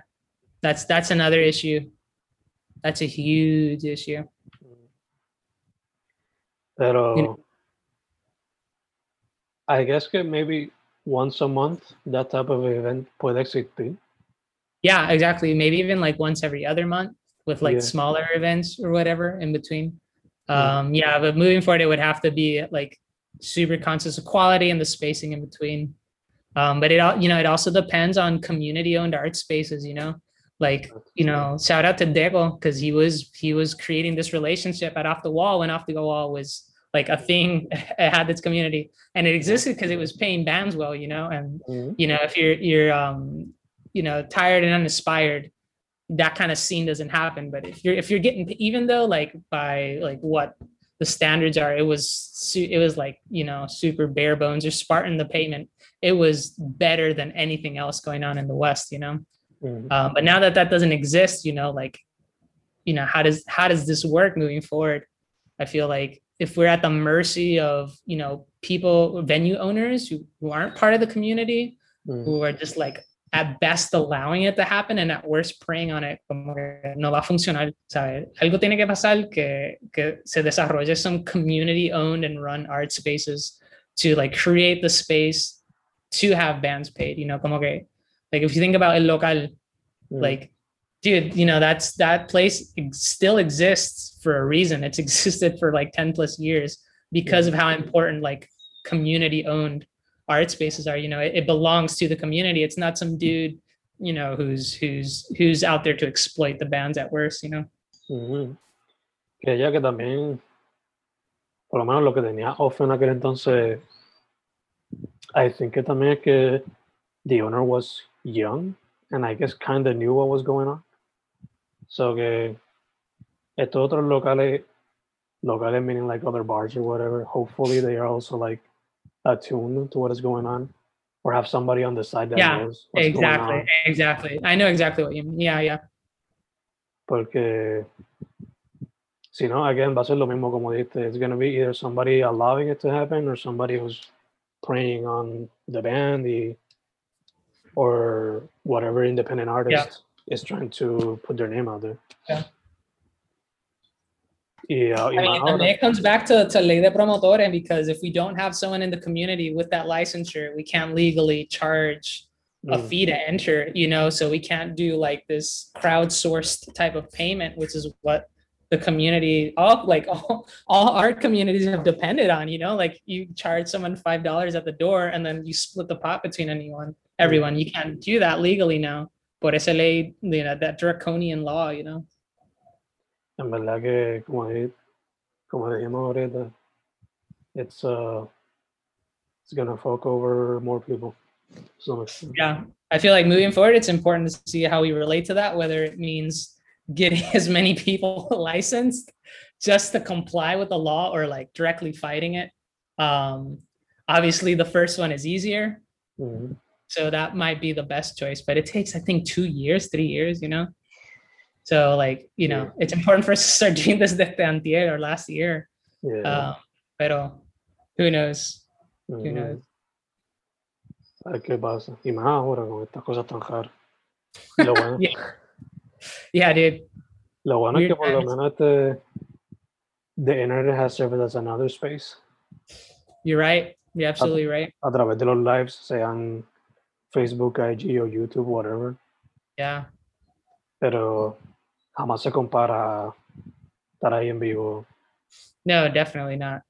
That's 0.61 0.85
that's 0.85 1.11
another 1.11 1.39
issue. 1.41 1.89
That's 2.83 3.01
a 3.01 3.05
huge 3.05 3.83
issue. 3.85 4.23
Pero 6.77 7.15
You 7.15 7.23
know- 7.23 7.39
I 9.67 9.83
guess 9.85 10.07
que 10.07 10.23
maybe 10.23 10.71
once 11.05 11.39
a 11.41 11.47
month, 11.47 11.93
that 12.05 12.29
type 12.29 12.49
of 12.49 12.65
event 12.65 13.07
puede 13.19 13.37
existir. 13.37 13.95
Yeah, 14.81 15.09
exactly. 15.11 15.53
Maybe 15.53 15.77
even 15.77 16.01
like 16.01 16.19
once 16.19 16.43
every 16.43 16.65
other 16.65 16.85
month 16.85 17.15
with 17.45 17.61
like 17.61 17.75
Yeah. 17.75 17.79
smaller 17.81 18.27
events 18.35 18.79
or 18.79 18.91
whatever 18.91 19.39
in 19.39 19.53
between. 19.53 19.99
Yeah. 20.49 20.79
Um, 20.79 20.93
yeah, 20.93 21.19
but 21.19 21.37
moving 21.37 21.61
forward, 21.61 21.79
it 21.81 21.85
would 21.85 21.99
have 21.99 22.19
to 22.21 22.31
be 22.31 22.65
like 22.71 22.99
super 23.39 23.77
conscious 23.77 24.17
of 24.17 24.25
quality 24.25 24.69
and 24.69 24.79
the 24.81 24.85
spacing 24.85 25.31
in 25.31 25.43
between. 25.45 25.95
Um, 26.55 26.79
but 26.79 26.91
it 26.91 26.99
all, 26.99 27.19
you 27.21 27.29
know, 27.29 27.39
it 27.39 27.45
also 27.45 27.71
depends 27.71 28.17
on 28.17 28.39
community-owned 28.41 29.15
art 29.15 29.35
spaces. 29.35 29.85
You 29.85 29.93
know, 29.95 30.15
like 30.59 30.91
you 31.15 31.25
know, 31.25 31.57
shout 31.61 31.85
out 31.85 31.97
to 31.99 32.05
Deco 32.05 32.59
because 32.59 32.77
he 32.79 32.91
was 32.91 33.29
he 33.37 33.53
was 33.53 33.73
creating 33.73 34.15
this 34.15 34.33
relationship 34.33 34.93
at 34.95 35.05
Off 35.05 35.23
the 35.23 35.31
Wall 35.31 35.59
when 35.59 35.69
Off 35.69 35.85
the 35.85 35.93
Wall 35.93 36.31
was 36.31 36.69
like 36.93 37.09
a 37.09 37.17
thing. 37.17 37.67
It 37.71 38.13
had 38.13 38.29
its 38.29 38.41
community 38.41 38.91
and 39.15 39.25
it 39.27 39.35
existed 39.35 39.75
because 39.75 39.91
it 39.91 39.97
was 39.97 40.13
paying 40.13 40.45
bands 40.45 40.75
well. 40.75 40.95
You 40.95 41.07
know, 41.07 41.27
and 41.29 41.61
Mhm. 41.69 41.95
you 41.97 42.07
know 42.07 42.19
if 42.21 42.37
you're 42.37 42.53
you're 42.53 42.93
um 42.93 43.53
you 43.93 44.03
know 44.03 44.23
tired 44.23 44.63
and 44.63 44.73
uninspired 44.73 45.51
that 46.09 46.35
kind 46.35 46.51
of 46.51 46.57
scene 46.57 46.85
doesn't 46.85 47.09
happen 47.09 47.49
but 47.49 47.65
if 47.65 47.83
you're 47.83 47.93
if 47.95 48.09
you're 48.11 48.19
getting 48.19 48.49
even 48.59 48.85
though 48.87 49.05
like 49.05 49.33
by 49.49 49.97
like 50.01 50.19
what 50.19 50.55
the 50.99 51.05
standards 51.05 51.57
are 51.57 51.75
it 51.77 51.81
was 51.81 52.53
it 52.55 52.77
was 52.77 52.97
like 52.97 53.19
you 53.29 53.43
know 53.43 53.65
super 53.67 54.05
bare 54.05 54.35
bones 54.35 54.65
or 54.65 54.71
spartan 54.71 55.17
the 55.17 55.25
payment 55.25 55.69
it 56.03 56.11
was 56.23 56.35
better 56.59 57.13
than 57.13 57.31
anything 57.31 57.77
else 57.83 57.97
going 58.07 58.23
on 58.29 58.37
in 58.37 58.47
the 58.51 58.59
west 58.65 58.91
you 58.91 58.99
know 58.99 59.15
Mhm. 59.63 59.87
um, 59.95 60.11
but 60.13 60.23
now 60.25 60.39
that 60.43 60.53
that 60.55 60.69
doesn't 60.69 60.91
exist 60.91 61.45
you 61.47 61.53
know 61.53 61.69
like 61.71 61.95
you 62.87 62.93
know 62.97 63.05
how 63.13 63.21
does 63.23 63.37
how 63.47 63.67
does 63.71 63.83
this 63.87 64.03
work 64.17 64.35
moving 64.35 64.61
forward 64.61 65.01
i 65.57 65.65
feel 65.73 65.87
like 65.87 66.21
if 66.37 66.57
we're 66.57 66.67
at 66.75 66.81
the 66.81 66.89
mercy 66.89 67.51
of 67.59 67.95
you 68.05 68.17
know 68.21 68.45
people 68.61 69.21
venue 69.23 69.55
owners 69.67 70.01
who, 70.09 70.17
who 70.41 70.51
aren't 70.51 70.75
part 70.75 70.93
of 70.93 70.99
the 70.99 71.07
community 71.15 71.77
Mhm. 72.05 72.25
who 72.25 72.43
are 72.43 72.51
just 72.63 72.75
like 72.75 72.97
at 73.31 73.47
best 73.61 73.93
allowing 73.93 74.43
it 74.43 74.55
to 74.57 74.65
happen 74.75 74.99
and 74.99 75.09
at 75.09 75.23
worst 75.25 75.61
preying 75.65 75.91
on 75.95 76.03
it 76.03 76.19
como 76.27 76.53
que 76.53 76.93
no 76.97 77.09
va 77.11 77.19
a 77.19 77.21
funcionar 77.21 77.71
¿sabes? 77.89 78.27
algo 78.41 78.59
tiene 78.59 78.75
que 78.75 78.85
pasar 78.85 79.29
que, 79.31 79.77
que 79.93 80.19
se 80.25 80.43
desarrolle 80.43 80.95
some 80.97 81.23
community 81.23 81.93
owned 81.93 82.25
and 82.25 82.43
run 82.43 82.65
art 82.67 82.91
spaces 82.91 83.57
to 83.95 84.13
like 84.17 84.35
create 84.35 84.81
the 84.81 84.89
space 84.89 85.62
to 86.19 86.31
have 86.35 86.61
bands 86.61 86.89
paid 86.89 87.17
you 87.17 87.25
know 87.25 87.39
como 87.39 87.59
que 87.59 87.85
like 88.31 88.43
if 88.43 88.55
you 88.55 88.61
think 88.61 88.75
about 88.75 88.95
el 88.95 89.03
local 89.03 89.47
Mhm. 90.11 90.21
like 90.21 90.51
dude 91.01 91.33
you 91.35 91.45
know 91.45 91.59
that's 91.59 91.95
that 91.97 92.29
place 92.29 92.73
still 92.91 93.37
exists 93.37 94.19
for 94.21 94.37
a 94.37 94.45
reason 94.45 94.83
it's 94.83 94.99
existed 95.05 95.57
for 95.59 95.73
like 95.73 95.91
10 95.91 96.13
plus 96.13 96.37
years 96.39 96.77
because 97.11 97.47
of 97.47 97.53
how 97.53 97.69
important 97.69 98.21
like 98.21 98.47
community 98.85 99.45
owned 99.45 99.85
art 100.27 100.51
spaces 100.51 100.85
are 100.87 100.97
you 100.97 101.09
know 101.09 101.19
it, 101.19 101.33
it 101.35 101.45
belongs 101.47 101.95
to 101.97 102.07
the 102.07 102.15
community 102.15 102.63
it's 102.63 102.77
not 102.77 102.97
some 102.97 103.17
dude 103.17 103.57
you 103.99 104.13
know 104.13 104.35
who's 104.35 104.73
who's 104.73 105.25
who's 105.37 105.63
out 105.63 105.83
there 105.83 105.95
to 105.97 106.05
exploit 106.07 106.59
the 106.59 106.65
bands 106.65 106.97
at 106.97 107.11
worst 107.11 107.41
you 107.43 107.49
know 107.49 107.65
Ujú. 108.09 108.55
Que 109.41 109.53
ella 109.53 109.71
que 109.71 109.79
también, 109.81 110.39
por 111.69 111.79
lo 111.79 111.85
menos 111.85 112.03
lo 112.03 112.13
que 112.13 112.21
tenía 112.21 112.53
off 112.59 112.79
en 112.81 112.91
aquel 112.91 113.09
entonces, 113.09 113.79
I 115.35 115.49
think 115.49 115.73
que 115.73 115.83
también 115.83 116.13
es 116.13 116.19
que 116.19 116.63
the 117.25 117.41
owner 117.41 117.63
was 117.63 118.01
young 118.23 118.75
and 119.11 119.25
I 119.25 119.33
guess 119.33 119.53
kind 119.53 119.87
of 119.87 119.95
knew 119.95 120.13
what 120.13 120.29
was 120.29 120.43
going 120.43 120.67
on. 120.67 120.83
So 121.87 122.15
que 122.15 122.55
estos 123.57 123.89
otros 123.91 124.03
locales, 124.05 124.63
locales 125.43 125.83
meaning 125.83 126.07
like 126.07 126.23
other 126.25 126.43
bars 126.43 126.75
or 126.75 126.83
whatever, 126.83 127.23
hopefully 127.23 127.79
they 127.79 127.97
are 127.97 128.07
also 128.07 128.37
like 128.37 128.59
attuned 129.25 129.91
to 129.91 129.99
what 129.99 130.11
is 130.11 130.21
going 130.21 130.45
on 130.45 130.69
or 131.23 131.33
have 131.33 131.47
somebody 131.47 131.83
on 131.83 131.95
the 131.95 132.03
side 132.03 132.29
that 132.29 132.37
Yeah, 132.37 132.57
knows 132.57 132.87
what's 132.91 133.07
going 133.07 133.15
exactly 133.15 133.55
on. 133.55 133.67
exactly 133.85 134.39
i 134.43 134.55
know 134.55 134.67
exactly 134.67 135.03
what 135.05 135.15
you 135.15 135.23
mean 135.23 135.39
yeah 135.39 135.59
yeah 135.61 135.77
Porque 137.07 137.85
si 139.31 139.47
no, 139.47 139.65
again, 139.65 139.93
va 139.93 140.01
a 140.01 140.05
ser 140.05 140.15
lo 140.15 140.25
mismo 140.25 140.51
como 140.51 140.71
dijiste. 140.71 140.97
It's 141.05 141.17
going 141.17 141.31
to 141.31 141.37
be 141.37 141.49
either 141.57 141.73
somebody 141.73 142.21
allowing 142.21 142.69
it 142.69 142.79
to 142.81 142.89
happen 142.91 143.27
or 143.27 143.35
somebody 143.35 143.77
who's 143.77 144.01
preying 144.63 145.05
on 145.05 145.49
the 145.67 145.81
band 145.81 146.23
y, 146.23 146.55
or 147.75 148.43
whatever 148.63 149.03
independent 149.03 149.49
artist 149.49 150.01
is 150.27 150.43
trying 150.43 150.69
to 150.69 151.19
put 151.23 151.37
their 151.37 151.47
name 151.47 151.67
out 151.67 151.81
there. 151.81 151.97
Yeah. 152.29 152.43
Yeah, 154.69 155.03
uh, 155.03 155.09
I 155.09 155.57
mean, 155.57 155.61
it 155.61 155.81
comes 155.81 155.99
back 155.99 156.25
to, 156.27 156.47
to 156.47 156.61
ley 156.61 156.79
de 156.79 156.89
promotores 156.89 157.51
because 157.51 157.89
if 157.89 157.97
we 158.01 158.09
don't 158.09 158.35
have 158.35 158.55
someone 158.55 158.81
in 158.81 158.89
the 158.89 158.97
community 158.97 159.53
with 159.53 159.69
that 159.71 159.87
licensure, 159.87 160.55
we 160.55 160.63
can't 160.63 160.95
legally 160.95 161.45
charge 161.45 162.27
a 162.69 162.77
Mm, 162.77 162.87
fee 162.87 163.05
to 163.05 163.27
enter, 163.27 163.69
you 163.75 163.87
know, 163.87 164.09
so 164.09 164.29
we 164.29 164.39
can't 164.39 164.75
do 164.75 164.95
like 164.95 165.25
this 165.27 165.69
crowdsourced 165.75 166.73
type 166.73 166.95
of 166.95 167.11
payment, 167.11 167.57
which 167.57 167.75
is 167.75 167.91
what 168.01 168.29
the 168.73 168.83
community, 168.83 169.53
all 169.55 169.85
like 169.85 170.05
all, 170.13 170.47
all 170.67 170.89
art 170.89 171.21
communities 171.21 171.65
have 171.65 171.83
depended 171.83 172.29
on, 172.29 172.47
you 172.47 172.59
know, 172.63 172.75
like 172.75 173.01
you 173.05 173.27
charge 173.35 173.67
someone 173.67 173.95
five 173.95 174.23
dollars 174.23 174.55
at 174.55 174.65
the 174.65 174.71
door 174.85 175.01
and 175.13 175.25
then 175.25 175.45
you 175.45 175.53
split 175.53 175.87
the 175.87 175.95
pot 175.95 176.23
between 176.23 176.49
anyone, 176.49 176.95
everyone. 177.19 177.53
You 177.61 177.71
can't 177.71 178.01
do 178.01 178.19
that 178.19 178.41
legally 178.41 178.79
now. 178.79 179.09
Por 179.41 179.53
esa 179.55 179.73
ley, 179.73 180.15
you 180.21 180.43
know, 180.43 180.55
that 180.55 180.79
draconian 180.79 181.43
law, 181.43 181.69
you 181.69 181.83
know. 181.83 182.05
En 183.39 183.49
verdad 183.49 183.81
que, 183.81 184.23
como, 184.25 184.43
como 185.49 185.69
dijimos 185.69 186.15
ahorita, 186.15 186.51
it's, 187.55 187.83
uh, 187.83 188.25
it's 189.43 189.53
going 189.53 189.67
to 189.67 189.75
fuck 189.75 190.05
over 190.05 190.59
more 190.61 190.79
people. 190.79 191.15
So, 191.77 192.05
yeah 192.35 192.63
i 192.89 192.97
feel 192.97 193.13
like 193.13 193.27
moving 193.27 193.51
forward 193.51 193.75
it's 193.75 193.89
important 193.89 194.27
to 194.27 194.41
see 194.47 194.63
how 194.63 194.81
we 194.81 194.91
relate 194.91 195.25
to 195.25 195.35
that 195.35 195.55
whether 195.55 195.83
it 195.83 195.99
means 195.99 196.52
getting 196.91 197.23
as 197.33 197.47
many 197.47 197.75
people 197.75 198.27
licensed 198.31 199.11
just 199.61 199.91
to 199.93 199.99
comply 199.99 200.55
with 200.55 200.69
the 200.69 200.77
law 200.77 201.11
or 201.13 201.27
like 201.27 201.53
directly 201.53 201.93
fighting 201.93 202.35
it 202.35 202.51
um 202.97 203.59
obviously 204.07 204.53
the 204.53 204.65
first 204.65 204.99
one 204.99 205.11
is 205.11 205.25
easier 205.25 205.81
mhm. 206.19 206.55
so 206.87 207.09
that 207.09 207.35
might 207.35 207.61
be 207.61 207.71
the 207.71 207.83
best 207.83 208.17
choice 208.17 208.41
but 208.41 208.57
it 208.57 208.65
takes 208.65 208.95
i 208.95 208.99
think 208.99 209.25
two 209.25 209.45
years 209.45 209.89
three 209.89 210.05
years 210.05 210.41
you 210.41 210.49
know 210.49 210.67
so 211.63 211.95
like 211.95 212.29
you 212.35 212.47
know 212.47 212.71
it's 212.77 212.93
important 212.93 213.23
for 213.23 213.31
us 213.31 213.43
to 213.43 213.51
start 213.51 213.75
doing 213.83 213.97
this 213.97 214.13
desde 214.13 214.39
antier 214.39 214.93
or 214.93 214.99
last 214.99 215.29
year 215.29 215.69
yeah. 216.03 216.21
um 216.21 216.55
pero 216.99 217.41
who 217.97 218.11
knows 218.11 218.65
who 219.07 219.23
mhm. 219.23 219.33
knows 219.33 219.63
A 221.25 221.29
ver 221.29 221.41
qué 221.41 221.57
pasa. 221.57 221.97
Y 222.03 222.11
más 222.11 222.25
ahora 222.25 222.65
con 222.67 222.83
estas 222.83 223.01
cosas 223.01 223.25
tan 223.25 223.39
raras. 223.39 223.71
Lo 224.57 224.73
bueno, 224.73 224.97
yeah 224.99 225.35
yeah 226.33 226.53
dude 226.53 226.87
lo 227.43 227.59
bueno 227.59 227.79
es 227.79 227.87
que 227.87 227.95
por 227.95 228.09
lo 228.09 228.21
menos 228.21 228.51
este, 228.51 229.01
the 230.15 230.41
internet 230.41 230.75
has 230.75 230.93
served 230.93 231.21
as 231.21 231.35
another 231.35 231.69
space 231.69 232.17
you're 233.23 233.41
right 233.41 233.75
you're 233.93 234.09
absolutely 234.09 234.45
right 234.47 234.73
a 234.81 234.91
través 234.91 235.17
de 235.17 235.25
los 235.25 235.37
lives, 235.37 235.73
sean 235.75 236.45
Facebook, 237.13 237.59
IG 237.59 238.01
o 238.01 238.07
YouTube, 238.07 238.47
whatever. 238.47 238.95
yeah 239.57 239.89
Pero 240.79 241.37
jamás 241.95 242.21
se 242.21 242.31
compara 242.31 243.05
a 243.05 243.15
estar 243.93 244.13
ahí 244.13 244.29
en 244.29 244.39
vivo. 244.39 244.85
No, 245.63 245.87
definitely 245.89 246.35
not. 246.35 246.63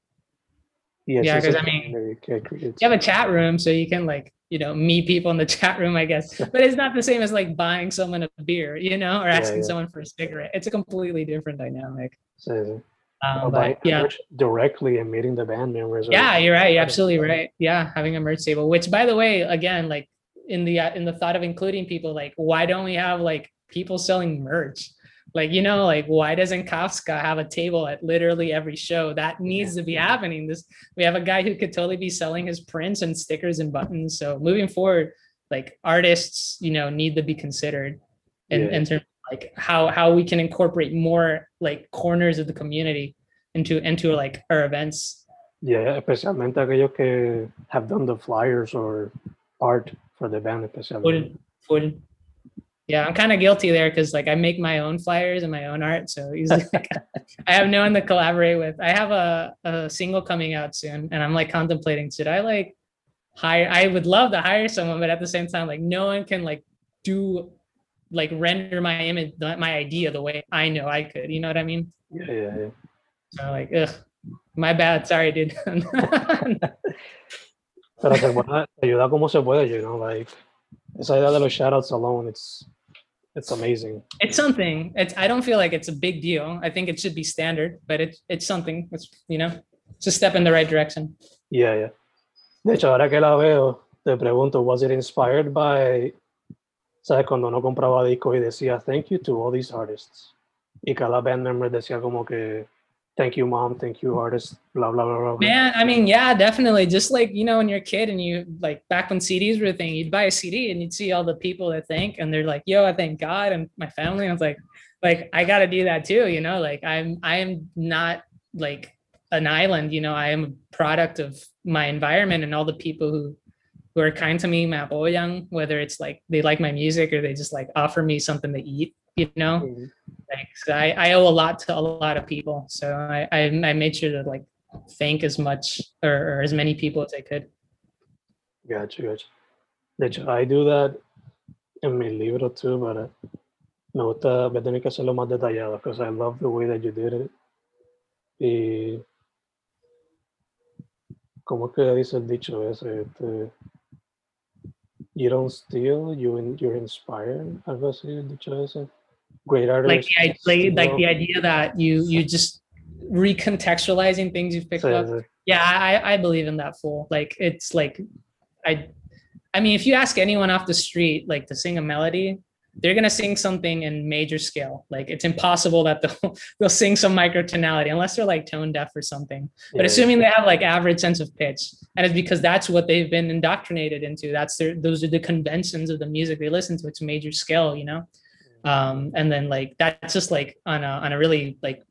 Yeah, 1.06 1.36
es 1.36 1.44
'cause 1.44 1.54
el 1.54 1.60
I 1.60 1.64
mean. 1.64 2.16
You 2.26 2.72
have 2.82 2.92
a 2.92 2.98
chat 2.98 3.30
room, 3.30 3.58
so 3.58 3.70
you 3.70 3.86
can 3.88 4.06
like, 4.06 4.32
you 4.48 4.58
know, 4.58 4.74
meet 4.74 5.06
people 5.06 5.30
in 5.30 5.36
the 5.36 5.46
chat 5.56 5.78
room, 5.78 5.96
I 5.96 6.04
guess. 6.06 6.38
But 6.38 6.62
it's 6.62 6.76
not 6.76 6.94
the 6.94 7.02
same 7.02 7.20
as 7.20 7.32
like 7.32 7.56
buying 7.56 7.90
someone 7.90 8.22
a 8.22 8.42
beer, 8.44 8.76
you 8.76 8.96
know, 8.96 9.20
or 9.20 9.28
asking 9.28 9.58
yeah. 9.58 9.64
someone 9.64 9.88
for 9.88 10.00
a 10.00 10.06
cigarette. 10.06 10.50
It's 10.54 10.66
a 10.66 10.70
completely 10.70 11.24
different 11.24 11.58
dynamic. 11.58 12.18
Sí. 12.38 12.82
Um, 13.22 13.52
but 13.52 13.78
yeah, 13.84 14.06
directly 14.36 14.98
and 14.98 15.10
meeting 15.10 15.34
the 15.34 15.44
band 15.46 15.72
members. 15.72 16.08
or- 16.08 16.12
yeah, 16.12 16.36
you're 16.36 16.54
right. 16.54 16.74
You're 16.74 16.82
absolutely 16.82 17.18
right. 17.18 17.50
Yeah, 17.58 17.90
having 17.94 18.16
a 18.16 18.20
merch 18.20 18.44
table, 18.44 18.68
which 18.68 18.90
by 18.90 19.06
the 19.06 19.16
way, 19.16 19.42
again, 19.42 19.88
like 19.88 20.08
in 20.48 20.64
the 20.64 20.80
uh, 20.80 20.94
in 20.94 21.04
the 21.04 21.12
thought 21.14 21.36
of 21.36 21.42
including 21.42 21.86
people, 21.86 22.14
like 22.14 22.34
why 22.36 22.66
don't 22.66 22.84
we 22.84 22.94
have 22.94 23.20
like 23.20 23.50
people 23.70 23.96
selling 23.98 24.42
merch? 24.42 24.90
Like 25.34 25.50
you 25.50 25.62
know, 25.62 25.84
like 25.84 26.06
why 26.06 26.36
doesn't 26.36 26.66
Kafka 26.68 27.20
have 27.20 27.38
a 27.38 27.44
table 27.44 27.88
at 27.88 28.02
literally 28.04 28.52
every 28.52 28.76
show? 28.76 29.12
That 29.12 29.40
needs 29.40 29.74
to 29.74 29.82
be 29.82 29.94
happening. 29.94 30.46
This 30.46 30.64
we 30.96 31.02
have 31.02 31.16
a 31.16 31.20
guy 31.20 31.42
who 31.42 31.56
could 31.56 31.72
totally 31.72 31.96
be 31.96 32.08
selling 32.08 32.46
his 32.46 32.60
prints 32.60 33.02
and 33.02 33.18
stickers 33.18 33.58
and 33.58 33.72
buttons. 33.72 34.16
So 34.16 34.38
moving 34.38 34.68
forward, 34.68 35.12
like 35.50 35.76
artists, 35.82 36.58
you 36.60 36.70
know, 36.70 36.88
need 36.88 37.16
to 37.16 37.22
be 37.22 37.34
considered 37.34 38.00
in, 38.48 38.60
Yeah. 38.60 38.76
in 38.76 38.84
terms 38.84 39.02
of 39.02 39.32
like 39.32 39.52
how 39.56 39.88
how 39.88 40.12
we 40.14 40.22
can 40.22 40.38
incorporate 40.38 40.94
more 40.94 41.48
like 41.60 41.90
corners 41.90 42.38
of 42.38 42.46
the 42.46 42.52
community 42.52 43.16
into 43.54 43.78
into 43.78 44.14
like 44.14 44.40
our 44.50 44.64
events. 44.64 45.26
Yeah, 45.62 45.98
especialmente 45.98 46.58
aquellos 46.58 46.94
que 46.94 47.50
have 47.68 47.88
done 47.88 48.06
the 48.06 48.16
flyers 48.16 48.72
or 48.74 49.10
art 49.60 49.90
for 50.16 50.28
the 50.28 50.38
band. 50.38 50.70
Full, 51.02 51.30
full. 51.66 51.92
Yeah, 52.86 53.06
I'm 53.06 53.14
kind 53.14 53.32
of 53.32 53.40
guilty 53.40 53.70
there 53.70 53.88
because 53.88 54.12
like 54.12 54.28
I 54.28 54.34
make 54.34 54.58
my 54.58 54.80
own 54.80 54.98
flyers 54.98 55.42
and 55.42 55.50
my 55.50 55.66
own 55.66 55.82
art. 55.82 56.10
So 56.10 56.32
usually 56.32 56.64
like, 56.72 56.88
I 57.46 57.52
have 57.52 57.68
no 57.68 57.80
one 57.80 57.94
to 57.94 58.02
collaborate 58.02 58.58
with. 58.58 58.78
I 58.78 58.90
have 58.90 59.10
a, 59.10 59.54
a 59.64 59.88
single 59.88 60.20
coming 60.20 60.52
out 60.52 60.74
soon 60.74 61.08
and 61.10 61.22
I'm 61.22 61.32
like 61.32 61.50
contemplating, 61.50 62.10
should 62.10 62.28
I 62.28 62.40
like 62.40 62.76
hire 63.36 63.68
I 63.70 63.86
would 63.86 64.06
love 64.06 64.32
to 64.32 64.40
hire 64.40 64.68
someone, 64.68 65.00
but 65.00 65.10
at 65.10 65.20
the 65.20 65.26
same 65.26 65.46
time, 65.46 65.66
like 65.66 65.80
no 65.80 66.06
one 66.06 66.24
can 66.24 66.42
like 66.42 66.62
do 67.02 67.50
like 68.10 68.30
render 68.32 68.80
my 68.80 69.00
image 69.06 69.32
my 69.40 69.74
idea 69.74 70.10
the 70.10 70.22
way 70.22 70.44
I 70.52 70.68
know 70.68 70.86
I 70.86 71.04
could. 71.04 71.30
You 71.30 71.40
know 71.40 71.48
what 71.48 71.56
I 71.56 71.64
mean? 71.64 71.92
Yeah, 72.10 72.30
yeah, 72.30 72.56
yeah. 72.58 72.68
So 73.30 73.50
like, 73.50 73.72
ugh, 73.74 73.90
my 74.56 74.72
bad. 74.72 75.06
Sorry, 75.06 75.32
dude. 75.32 75.56
Pero 78.00 78.16
se 78.16 78.32
puede 78.32 78.66
ayudar 78.82 79.08
como 79.08 79.28
se 79.28 79.40
puede, 79.40 79.68
you 79.68 79.80
know, 79.80 79.96
like 79.96 80.28
esa 80.98 81.16
idea 81.16 81.30
de 81.30 81.40
los 81.40 81.52
shoutouts 81.52 81.90
alone, 81.90 82.28
it's 82.28 82.68
it's 83.34 83.50
amazing. 83.50 84.02
it's 84.20 84.36
something. 84.36 84.92
It's 84.96 85.14
I 85.16 85.26
don't 85.26 85.42
feel 85.42 85.58
like 85.58 85.72
it's 85.72 85.88
a 85.88 85.92
big 85.92 86.22
deal. 86.22 86.60
I 86.62 86.70
think 86.70 86.88
it 86.88 86.98
should 87.00 87.14
be 87.14 87.24
standard, 87.24 87.80
but 87.86 88.00
it's 88.00 88.22
it's 88.28 88.46
something. 88.46 88.88
It's 88.92 89.08
you 89.28 89.38
know, 89.38 89.50
it's 89.96 90.06
a 90.06 90.12
step 90.12 90.34
in 90.34 90.44
the 90.44 90.52
right 90.52 90.68
direction. 90.68 91.16
Yeah, 91.50 91.74
yeah. 91.74 91.90
De 92.64 92.74
hecho, 92.74 92.90
ahora 92.90 93.08
que 93.10 93.20
la 93.20 93.36
veo, 93.36 93.80
te 94.04 94.16
pregunto, 94.16 94.62
was 94.62 94.82
it 94.82 94.90
inspired 94.90 95.52
by, 95.52 96.12
sabes, 97.02 97.26
cuando 97.26 97.48
uno 97.48 97.60
compraba 97.60 98.02
discos 98.04 98.36
y 98.36 98.40
decía, 98.40 98.82
thank 98.82 99.10
you 99.10 99.18
to 99.18 99.42
all 99.42 99.52
these 99.52 99.70
artists. 99.70 100.34
Y 100.82 100.94
cada 100.94 101.20
band 101.20 101.42
member 101.42 101.70
decía 101.70 102.00
como 102.00 102.24
que, 102.24 102.66
thank 103.16 103.36
you 103.36 103.46
mom, 103.46 103.78
thank 103.78 104.02
you 104.02 104.18
artist, 104.18 104.56
blah, 104.74 104.90
blah, 104.90 105.04
blah, 105.04 105.18
blah. 105.18 105.36
Man, 105.38 105.72
I 105.74 105.84
mean, 105.84 106.06
yeah, 106.06 106.34
definitely. 106.34 106.86
Just 106.86 107.10
like 107.10 107.32
you 107.32 107.44
know, 107.44 107.58
when 107.58 107.68
you're 107.68 107.78
a 107.78 107.82
kid 107.82 108.08
and 108.08 108.22
you 108.22 108.44
like 108.60 108.86
back 108.88 109.10
when 109.10 109.18
CDs 109.18 109.60
were 109.60 109.66
a 109.66 109.72
thing, 109.72 109.94
you'd 109.94 110.10
buy 110.10 110.24
a 110.24 110.30
CD 110.30 110.70
and 110.70 110.80
you'd 110.82 110.94
see 110.94 111.12
all 111.12 111.24
the 111.24 111.34
people 111.34 111.70
that 111.70 111.86
thank, 111.88 112.18
and 112.18 112.32
they're 112.32 112.44
like, 112.44 112.62
"Yo, 112.66 112.84
I 112.84 112.92
thank 112.92 113.20
God 113.20 113.52
and 113.52 113.70
my 113.76 113.88
family." 113.88 114.24
And 114.24 114.30
I 114.30 114.34
was 114.34 114.40
like, 114.40 114.58
like 115.02 115.30
I 115.32 115.44
got 115.44 115.58
to 115.58 115.66
do 115.66 115.84
that 115.84 116.04
too, 116.04 116.28
you 116.28 116.40
know. 116.40 116.60
Like 116.60 116.82
I'm, 116.82 117.18
I 117.22 117.36
am 117.36 117.70
not 117.76 118.24
like 118.54 118.92
an 119.30 119.46
island, 119.46 119.92
you 119.92 120.00
know. 120.00 120.14
I 120.14 120.30
am 120.30 120.44
a 120.44 120.76
product 120.76 121.18
of 121.18 121.42
my 121.64 121.86
environment 121.86 122.44
and 122.44 122.54
all 122.54 122.64
the 122.64 122.74
people 122.74 123.10
who 123.10 123.36
who 123.94 124.00
are 124.00 124.10
kind 124.10 124.40
to 124.40 124.48
me, 124.48 124.66
me 124.66 124.76
apoyan, 124.76 125.46
whether 125.50 125.78
it's 125.78 126.00
like 126.00 126.20
they 126.28 126.42
like 126.42 126.58
my 126.58 126.72
music 126.72 127.12
or 127.12 127.20
they 127.20 127.32
just 127.32 127.52
like 127.52 127.68
offer 127.76 128.02
me 128.02 128.18
something 128.18 128.52
to 128.52 128.60
eat, 128.60 128.96
you 129.16 129.30
know. 129.36 129.60
Mhm. 129.60 129.90
Like 130.30 130.48
I, 130.68 130.92
I 130.92 131.12
owe 131.12 131.28
a 131.28 131.30
lot 131.30 131.58
to 131.60 131.76
a 131.76 131.80
lot 131.80 132.16
of 132.16 132.26
people, 132.26 132.66
so 132.68 132.92
I 132.92 133.28
I, 133.30 133.40
I 133.70 133.72
made 133.72 133.94
sure 133.94 134.10
to 134.10 134.22
like 134.28 134.44
thank 134.98 135.22
as 135.22 135.38
much 135.38 135.80
or, 136.02 136.38
or 136.38 136.42
as 136.42 136.52
many 136.52 136.74
people 136.74 137.02
as 137.04 137.14
I 137.14 137.20
could. 137.20 137.48
Gotcha, 138.68 139.02
gotcha. 139.02 139.26
De 140.00 140.08
I 140.28 140.44
do 140.44 140.64
that 140.64 140.98
en 141.82 141.98
mi 141.98 142.10
libro 142.10 142.48
too, 142.48 142.78
but 142.78 142.96
uh, 142.96 143.08
me 143.94 144.02
gusta, 144.02 144.48
voy 144.48 144.58
a 144.58 144.62
tener 144.62 144.80
que 144.80 144.88
hacerlo 144.88 145.14
más 145.14 145.28
detallado, 145.28 145.76
because 145.76 146.00
I 146.00 146.08
love 146.08 146.40
the 146.40 146.48
way 146.48 146.66
that 146.66 146.82
you 146.82 146.90
did 146.90 147.12
it. 147.12 147.30
Y, 148.40 148.98
¿cómo 151.44 151.72
que 151.72 151.82
dice 151.94 152.16
el 152.16 152.26
dicho 152.26 152.68
ese? 152.68 153.02
Este, 153.02 153.52
you 155.14 155.28
don't 155.30 155.50
steal, 155.52 156.14
you 156.14 156.38
in, 156.38 156.58
you're 156.58 156.76
inspired, 156.76 157.62
algo 157.66 157.90
así, 157.90 158.08
dicho 158.26 158.64
ese. 158.64 158.88
Great 159.46 159.68
Like 159.68 160.06
the, 160.06 160.34
like, 160.46 160.72
like 160.74 160.96
the 160.96 161.06
idea 161.06 161.40
that 161.40 161.78
you 161.78 162.04
you 162.06 162.24
just 162.24 162.62
recontextualizing 163.10 164.32
things 164.32 164.54
you've 164.54 164.70
picked 164.70 164.84
Sí, 164.84 164.92
up. 164.92 165.24
Yeah, 165.46 165.62
I 165.62 166.14
I 166.14 166.16
believe 166.16 166.46
in 166.46 166.56
that 166.56 166.78
full. 166.80 167.06
Like 167.10 167.36
it's 167.38 167.74
like 167.74 168.00
I 168.64 168.88
I 169.52 169.60
mean 169.60 169.74
if 169.74 169.86
you 169.86 169.94
ask 169.94 170.18
anyone 170.18 170.50
off 170.50 170.66
the 170.66 170.74
street 170.74 171.28
like 171.28 171.46
to 171.48 171.54
sing 171.54 171.76
a 171.76 171.82
melody, 171.82 172.38
they're 172.76 172.94
gonna 172.94 173.10
sing 173.10 173.36
something 173.36 173.82
in 173.82 174.08
major 174.08 174.38
scale. 174.38 174.86
Like 174.90 175.10
it's 175.10 175.24
impossible 175.24 175.84
that 175.84 176.00
they'll 176.00 176.34
they'll 176.58 176.70
sing 176.70 176.96
some 176.96 177.14
microtonality 177.14 177.90
unless 177.90 178.16
they're 178.16 178.24
like 178.24 178.46
tone 178.46 178.72
deaf 178.72 178.90
or 178.96 179.02
something. 179.02 179.50
But 179.72 179.80
Yeah, 179.80 179.86
assuming 179.86 180.18
they 180.18 180.24
have 180.24 180.46
like 180.46 180.62
average 180.62 181.00
sense 181.00 181.20
of 181.20 181.34
pitch, 181.36 181.60
and 181.96 182.06
it's 182.06 182.14
because 182.14 182.40
that's 182.40 182.70
what 182.70 182.86
they've 182.86 183.10
been 183.10 183.30
indoctrinated 183.30 184.02
into. 184.02 184.32
That's 184.32 184.56
their 184.56 184.74
those 184.74 185.04
are 185.04 185.08
the 185.08 185.20
conventions 185.20 185.90
of 185.90 185.98
the 185.98 186.06
music 186.06 186.38
they 186.38 186.48
listen 186.48 186.78
to. 186.78 186.88
It's 186.88 187.02
major 187.02 187.32
scale, 187.32 187.76
you 187.76 187.84
know. 187.84 188.08
Um, 188.64 189.12
and 189.14 189.30
then 189.30 189.48
like 189.48 189.76
that's 189.78 190.12
just 190.12 190.30
like 190.30 190.56
on 190.64 190.82
a 190.82 190.88
on 190.88 191.12
a 191.12 191.18
really 191.18 191.58
like 191.62 191.82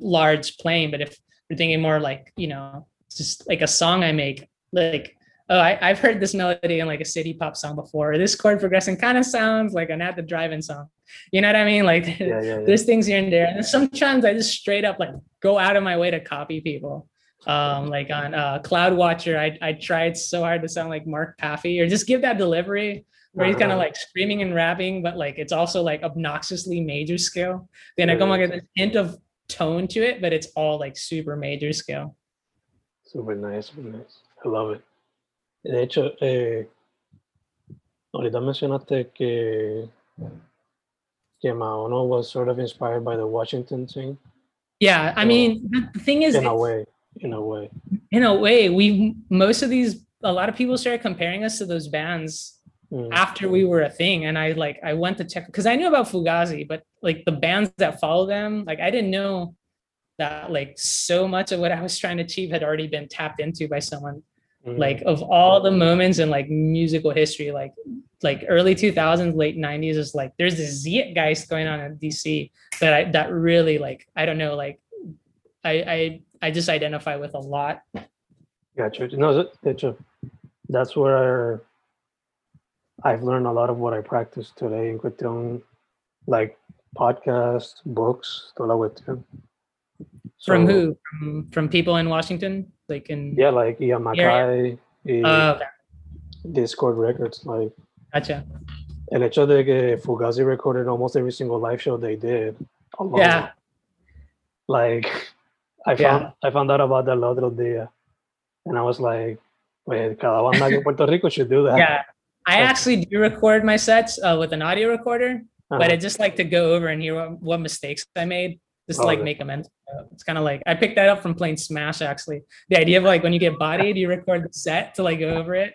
large 0.00 0.56
plane. 0.58 0.90
But 0.90 1.00
if 1.00 1.18
you're 1.48 1.56
thinking 1.56 1.80
more 1.80 2.00
like 2.00 2.32
you 2.36 2.46
know 2.46 2.86
just 3.10 3.48
like 3.48 3.62
a 3.62 3.66
song 3.66 4.04
I 4.04 4.12
make, 4.12 4.48
like 4.72 5.16
oh 5.48 5.58
I, 5.58 5.78
I've 5.80 5.98
heard 5.98 6.20
this 6.20 6.34
melody 6.34 6.78
in 6.78 6.86
like 6.86 7.00
a 7.00 7.04
city 7.04 7.34
pop 7.34 7.56
song 7.56 7.74
before. 7.74 8.16
This 8.16 8.36
chord 8.36 8.60
progression 8.60 8.96
kind 8.96 9.18
of 9.18 9.26
sounds 9.26 9.74
like 9.74 9.90
an 9.90 10.00
at 10.00 10.16
the 10.16 10.22
drive-in 10.22 10.62
song. 10.62 10.86
You 11.32 11.40
know 11.40 11.48
what 11.48 11.56
I 11.56 11.64
mean? 11.64 11.84
Like 11.84 12.06
yeah, 12.06 12.26
yeah, 12.26 12.42
yeah. 12.42 12.60
there's 12.60 12.84
things 12.84 13.06
here 13.06 13.18
and 13.18 13.32
there. 13.32 13.46
And 13.46 13.64
sometimes 13.64 14.24
I 14.24 14.34
just 14.34 14.52
straight 14.52 14.84
up 14.84 15.00
like 15.00 15.10
go 15.40 15.58
out 15.58 15.76
of 15.76 15.82
my 15.82 15.96
way 15.96 16.10
to 16.10 16.20
copy 16.20 16.60
people. 16.60 17.08
Um, 17.44 17.88
like 17.88 18.08
on 18.10 18.34
uh, 18.34 18.60
Cloud 18.60 18.94
Watcher, 18.94 19.36
I, 19.36 19.58
I 19.60 19.72
tried 19.72 20.16
so 20.16 20.42
hard 20.42 20.62
to 20.62 20.68
sound 20.68 20.90
like 20.90 21.08
Mark 21.08 21.38
Paffy 21.38 21.80
or 21.80 21.88
just 21.88 22.06
give 22.06 22.22
that 22.22 22.38
delivery 22.38 23.04
where 23.32 23.46
he's 23.46 23.56
kind 23.56 23.72
of 23.72 23.78
like 23.78 23.96
screaming 23.96 24.42
and 24.42 24.54
rapping, 24.54 25.02
but 25.02 25.16
like 25.16 25.38
it's 25.38 25.52
also 25.52 25.82
like 25.82 26.02
obnoxiously 26.02 26.80
major 26.80 27.18
scale. 27.18 27.68
Then 27.96 28.10
I 28.10 28.16
come 28.16 28.28
like 28.28 28.50
this 28.50 28.62
hint 28.74 28.94
of 28.96 29.18
tone 29.48 29.88
to 29.88 30.00
it, 30.00 30.20
but 30.20 30.32
it's 30.32 30.48
all 30.54 30.78
like 30.78 30.96
super 30.96 31.36
major 31.36 31.72
scale. 31.72 32.14
Super 33.04 33.34
nice, 33.34 33.66
super 33.68 33.88
nice. 33.88 34.18
I 34.44 34.48
love 34.48 34.70
it. 34.72 34.82
De 35.64 35.80
hecho, 35.82 36.10
eh, 36.20 36.64
ahorita 38.14 38.40
mencionaste 38.40 39.12
que, 39.14 39.88
que 41.40 41.52
Maono 41.52 42.04
was 42.06 42.30
sort 42.30 42.48
of 42.48 42.58
inspired 42.58 43.04
by 43.04 43.16
the 43.16 43.26
Washington 43.26 43.86
thing. 43.86 44.18
Yeah, 44.80 45.14
I 45.16 45.22
So, 45.22 45.28
mean 45.28 45.68
the 45.70 45.88
the 45.94 46.00
thing 46.00 46.22
is 46.22 46.34
In 46.34 46.46
a 46.46 46.56
way, 46.56 46.84
in 47.20 47.32
a 47.32 47.40
way. 47.40 47.70
in 48.10 48.24
a 48.24 48.34
way, 48.34 48.68
we 48.68 49.14
most 49.30 49.62
of 49.62 49.70
these 49.70 50.04
a 50.24 50.32
lot 50.32 50.48
of 50.48 50.56
people 50.56 50.76
started 50.76 51.00
comparing 51.02 51.44
us 51.44 51.58
to 51.58 51.66
those 51.66 51.88
bands 51.88 52.58
Mm, 52.92 53.08
after 53.10 53.48
we 53.48 53.64
were 53.64 53.82
a 53.82 53.88
thing 53.88 54.26
and 54.26 54.38
i 54.38 54.52
like 54.52 54.78
i 54.84 54.92
went 54.92 55.16
to 55.16 55.24
check 55.24 55.46
because 55.46 55.64
i 55.64 55.74
knew 55.76 55.88
about 55.88 56.08
fugazi 56.08 56.68
but 56.68 56.82
like 57.00 57.24
the 57.24 57.32
bands 57.32 57.72
that 57.78 57.98
follow 57.98 58.26
them 58.26 58.64
like 58.66 58.80
i 58.80 58.90
didn't 58.90 59.10
know 59.10 59.54
that 60.18 60.52
like 60.52 60.74
so 60.76 61.26
much 61.26 61.52
of 61.52 61.60
what 61.60 61.72
i 61.72 61.80
was 61.80 61.96
trying 61.96 62.18
to 62.18 62.22
achieve 62.22 62.50
had 62.50 62.62
already 62.62 62.86
been 62.86 63.08
tapped 63.08 63.40
into 63.40 63.66
by 63.66 63.78
someone. 63.78 64.22
Mm, 64.66 64.78
like 64.78 65.02
of 65.06 65.22
all 65.22 65.60
the 65.60 65.70
moments 65.70 66.18
in 66.18 66.28
like 66.30 66.48
musical 66.50 67.10
history 67.10 67.50
like 67.50 67.72
like 68.22 68.44
early 68.48 68.74
2000s 68.74 69.34
late 69.34 69.56
90s 69.56 69.96
is 69.96 70.14
like 70.14 70.32
there's 70.38 70.56
this 70.56 70.84
zeitgeist 70.84 71.48
going 71.48 71.66
on 71.66 71.80
in 71.80 71.96
dc 71.96 72.50
that 72.80 72.92
i 72.92 73.10
that 73.10 73.32
really 73.32 73.78
like 73.78 74.06
i 74.14 74.24
don't 74.24 74.38
know 74.38 74.54
like 74.54 74.80
i 75.64 75.72
i 75.72 76.20
i 76.42 76.50
just 76.50 76.68
identify 76.68 77.16
with 77.16 77.34
a 77.34 77.38
lot. 77.38 77.82
Gotcha. 78.76 79.08
No, 79.16 79.48
de 79.64 79.96
that's 80.68 80.96
where 80.96 81.62
I've 83.04 83.22
learned 83.22 83.46
a 83.46 83.52
lot 83.52 83.70
of 83.70 83.78
what 83.78 83.92
I 83.94 84.00
practice 84.00 84.52
today 84.56 84.90
en 84.90 84.98
cuestión, 84.98 85.62
like 86.26 86.56
podcasts, 86.96 87.82
books, 87.84 88.52
toda 88.56 88.68
la 88.68 88.76
cuestión. 88.76 89.24
from 90.44 90.66
who 90.66 90.96
from, 91.08 91.46
from 91.52 91.68
people 91.68 91.96
in 91.98 92.08
washington 92.08 92.66
like 92.88 93.08
in 93.10 93.32
Yeah, 93.36 93.50
like 93.50 93.80
Ian 93.80 94.02
MacKaye, 94.02 94.76
y 95.04 95.22
uh, 95.22 95.60
Dischord 96.44 96.96
Records, 96.98 97.44
like 97.46 97.70
gotcha 98.12 98.44
El 99.12 99.22
hecho 99.22 99.46
de 99.46 99.62
que 99.64 99.96
Fugazi 99.98 100.44
recorded 100.44 100.88
almost 100.88 101.16
every 101.16 101.30
single 101.32 101.60
live 101.60 101.80
show 101.80 101.96
they 101.98 102.16
did. 102.16 102.56
Alone. 102.98 103.18
Yeah. 103.20 103.50
Like 104.68 105.06
I 105.86 105.92
Yeah. 105.92 105.96
found 106.18 106.32
I 106.42 106.50
found 106.50 106.70
out 106.72 106.80
about 106.80 107.04
that 107.06 107.16
el 107.18 107.24
otro 107.24 107.50
día. 107.50 107.88
And 108.64 108.78
I 108.78 108.82
was 108.82 108.98
like, 109.00 109.38
wait, 109.86 110.18
cada 110.18 110.42
banda 110.42 110.64
en 110.76 110.82
Puerto 110.82 111.06
Rico 111.06 111.28
should 111.28 111.50
do 111.50 111.64
that. 111.64 111.76
yeah 111.78 112.02
i 112.46 112.54
Okay. 112.54 112.62
actually 112.62 112.96
do 113.04 113.18
record 113.18 113.64
my 113.64 113.76
sets 113.76 114.18
uh, 114.22 114.36
with 114.38 114.52
an 114.52 114.62
audio 114.62 114.88
recorder 114.88 115.42
but 115.70 115.82
Uh-huh. 115.82 115.92
i 115.92 115.96
just 115.96 116.18
like 116.18 116.36
to 116.36 116.44
go 116.44 116.74
over 116.74 116.88
and 116.88 117.00
hear 117.02 117.14
what, 117.14 117.40
what 117.42 117.60
mistakes 117.60 118.04
i 118.16 118.24
made 118.24 118.60
just 118.88 118.98
to, 119.00 119.04
Oh, 119.04 119.06
like 119.06 119.18
okay. 119.18 119.24
make 119.30 119.40
amends 119.40 119.68
it's 120.12 120.24
kind 120.24 120.38
of 120.38 120.44
like 120.44 120.60
i 120.66 120.74
picked 120.74 120.96
that 120.96 121.08
up 121.08 121.20
from 121.22 121.34
playing 121.34 121.56
smash 121.56 122.02
actually 122.02 122.42
the 122.70 122.76
idea 122.78 122.98
of 122.98 123.04
like 123.04 123.22
when 123.22 123.32
you 123.32 123.38
get 123.38 123.58
bodied 123.58 123.96
you 123.96 124.08
record 124.08 124.42
the 124.44 124.52
set 124.52 124.94
to 124.96 125.02
like 125.02 125.18
go 125.20 125.30
over 125.40 125.54
it 125.54 125.72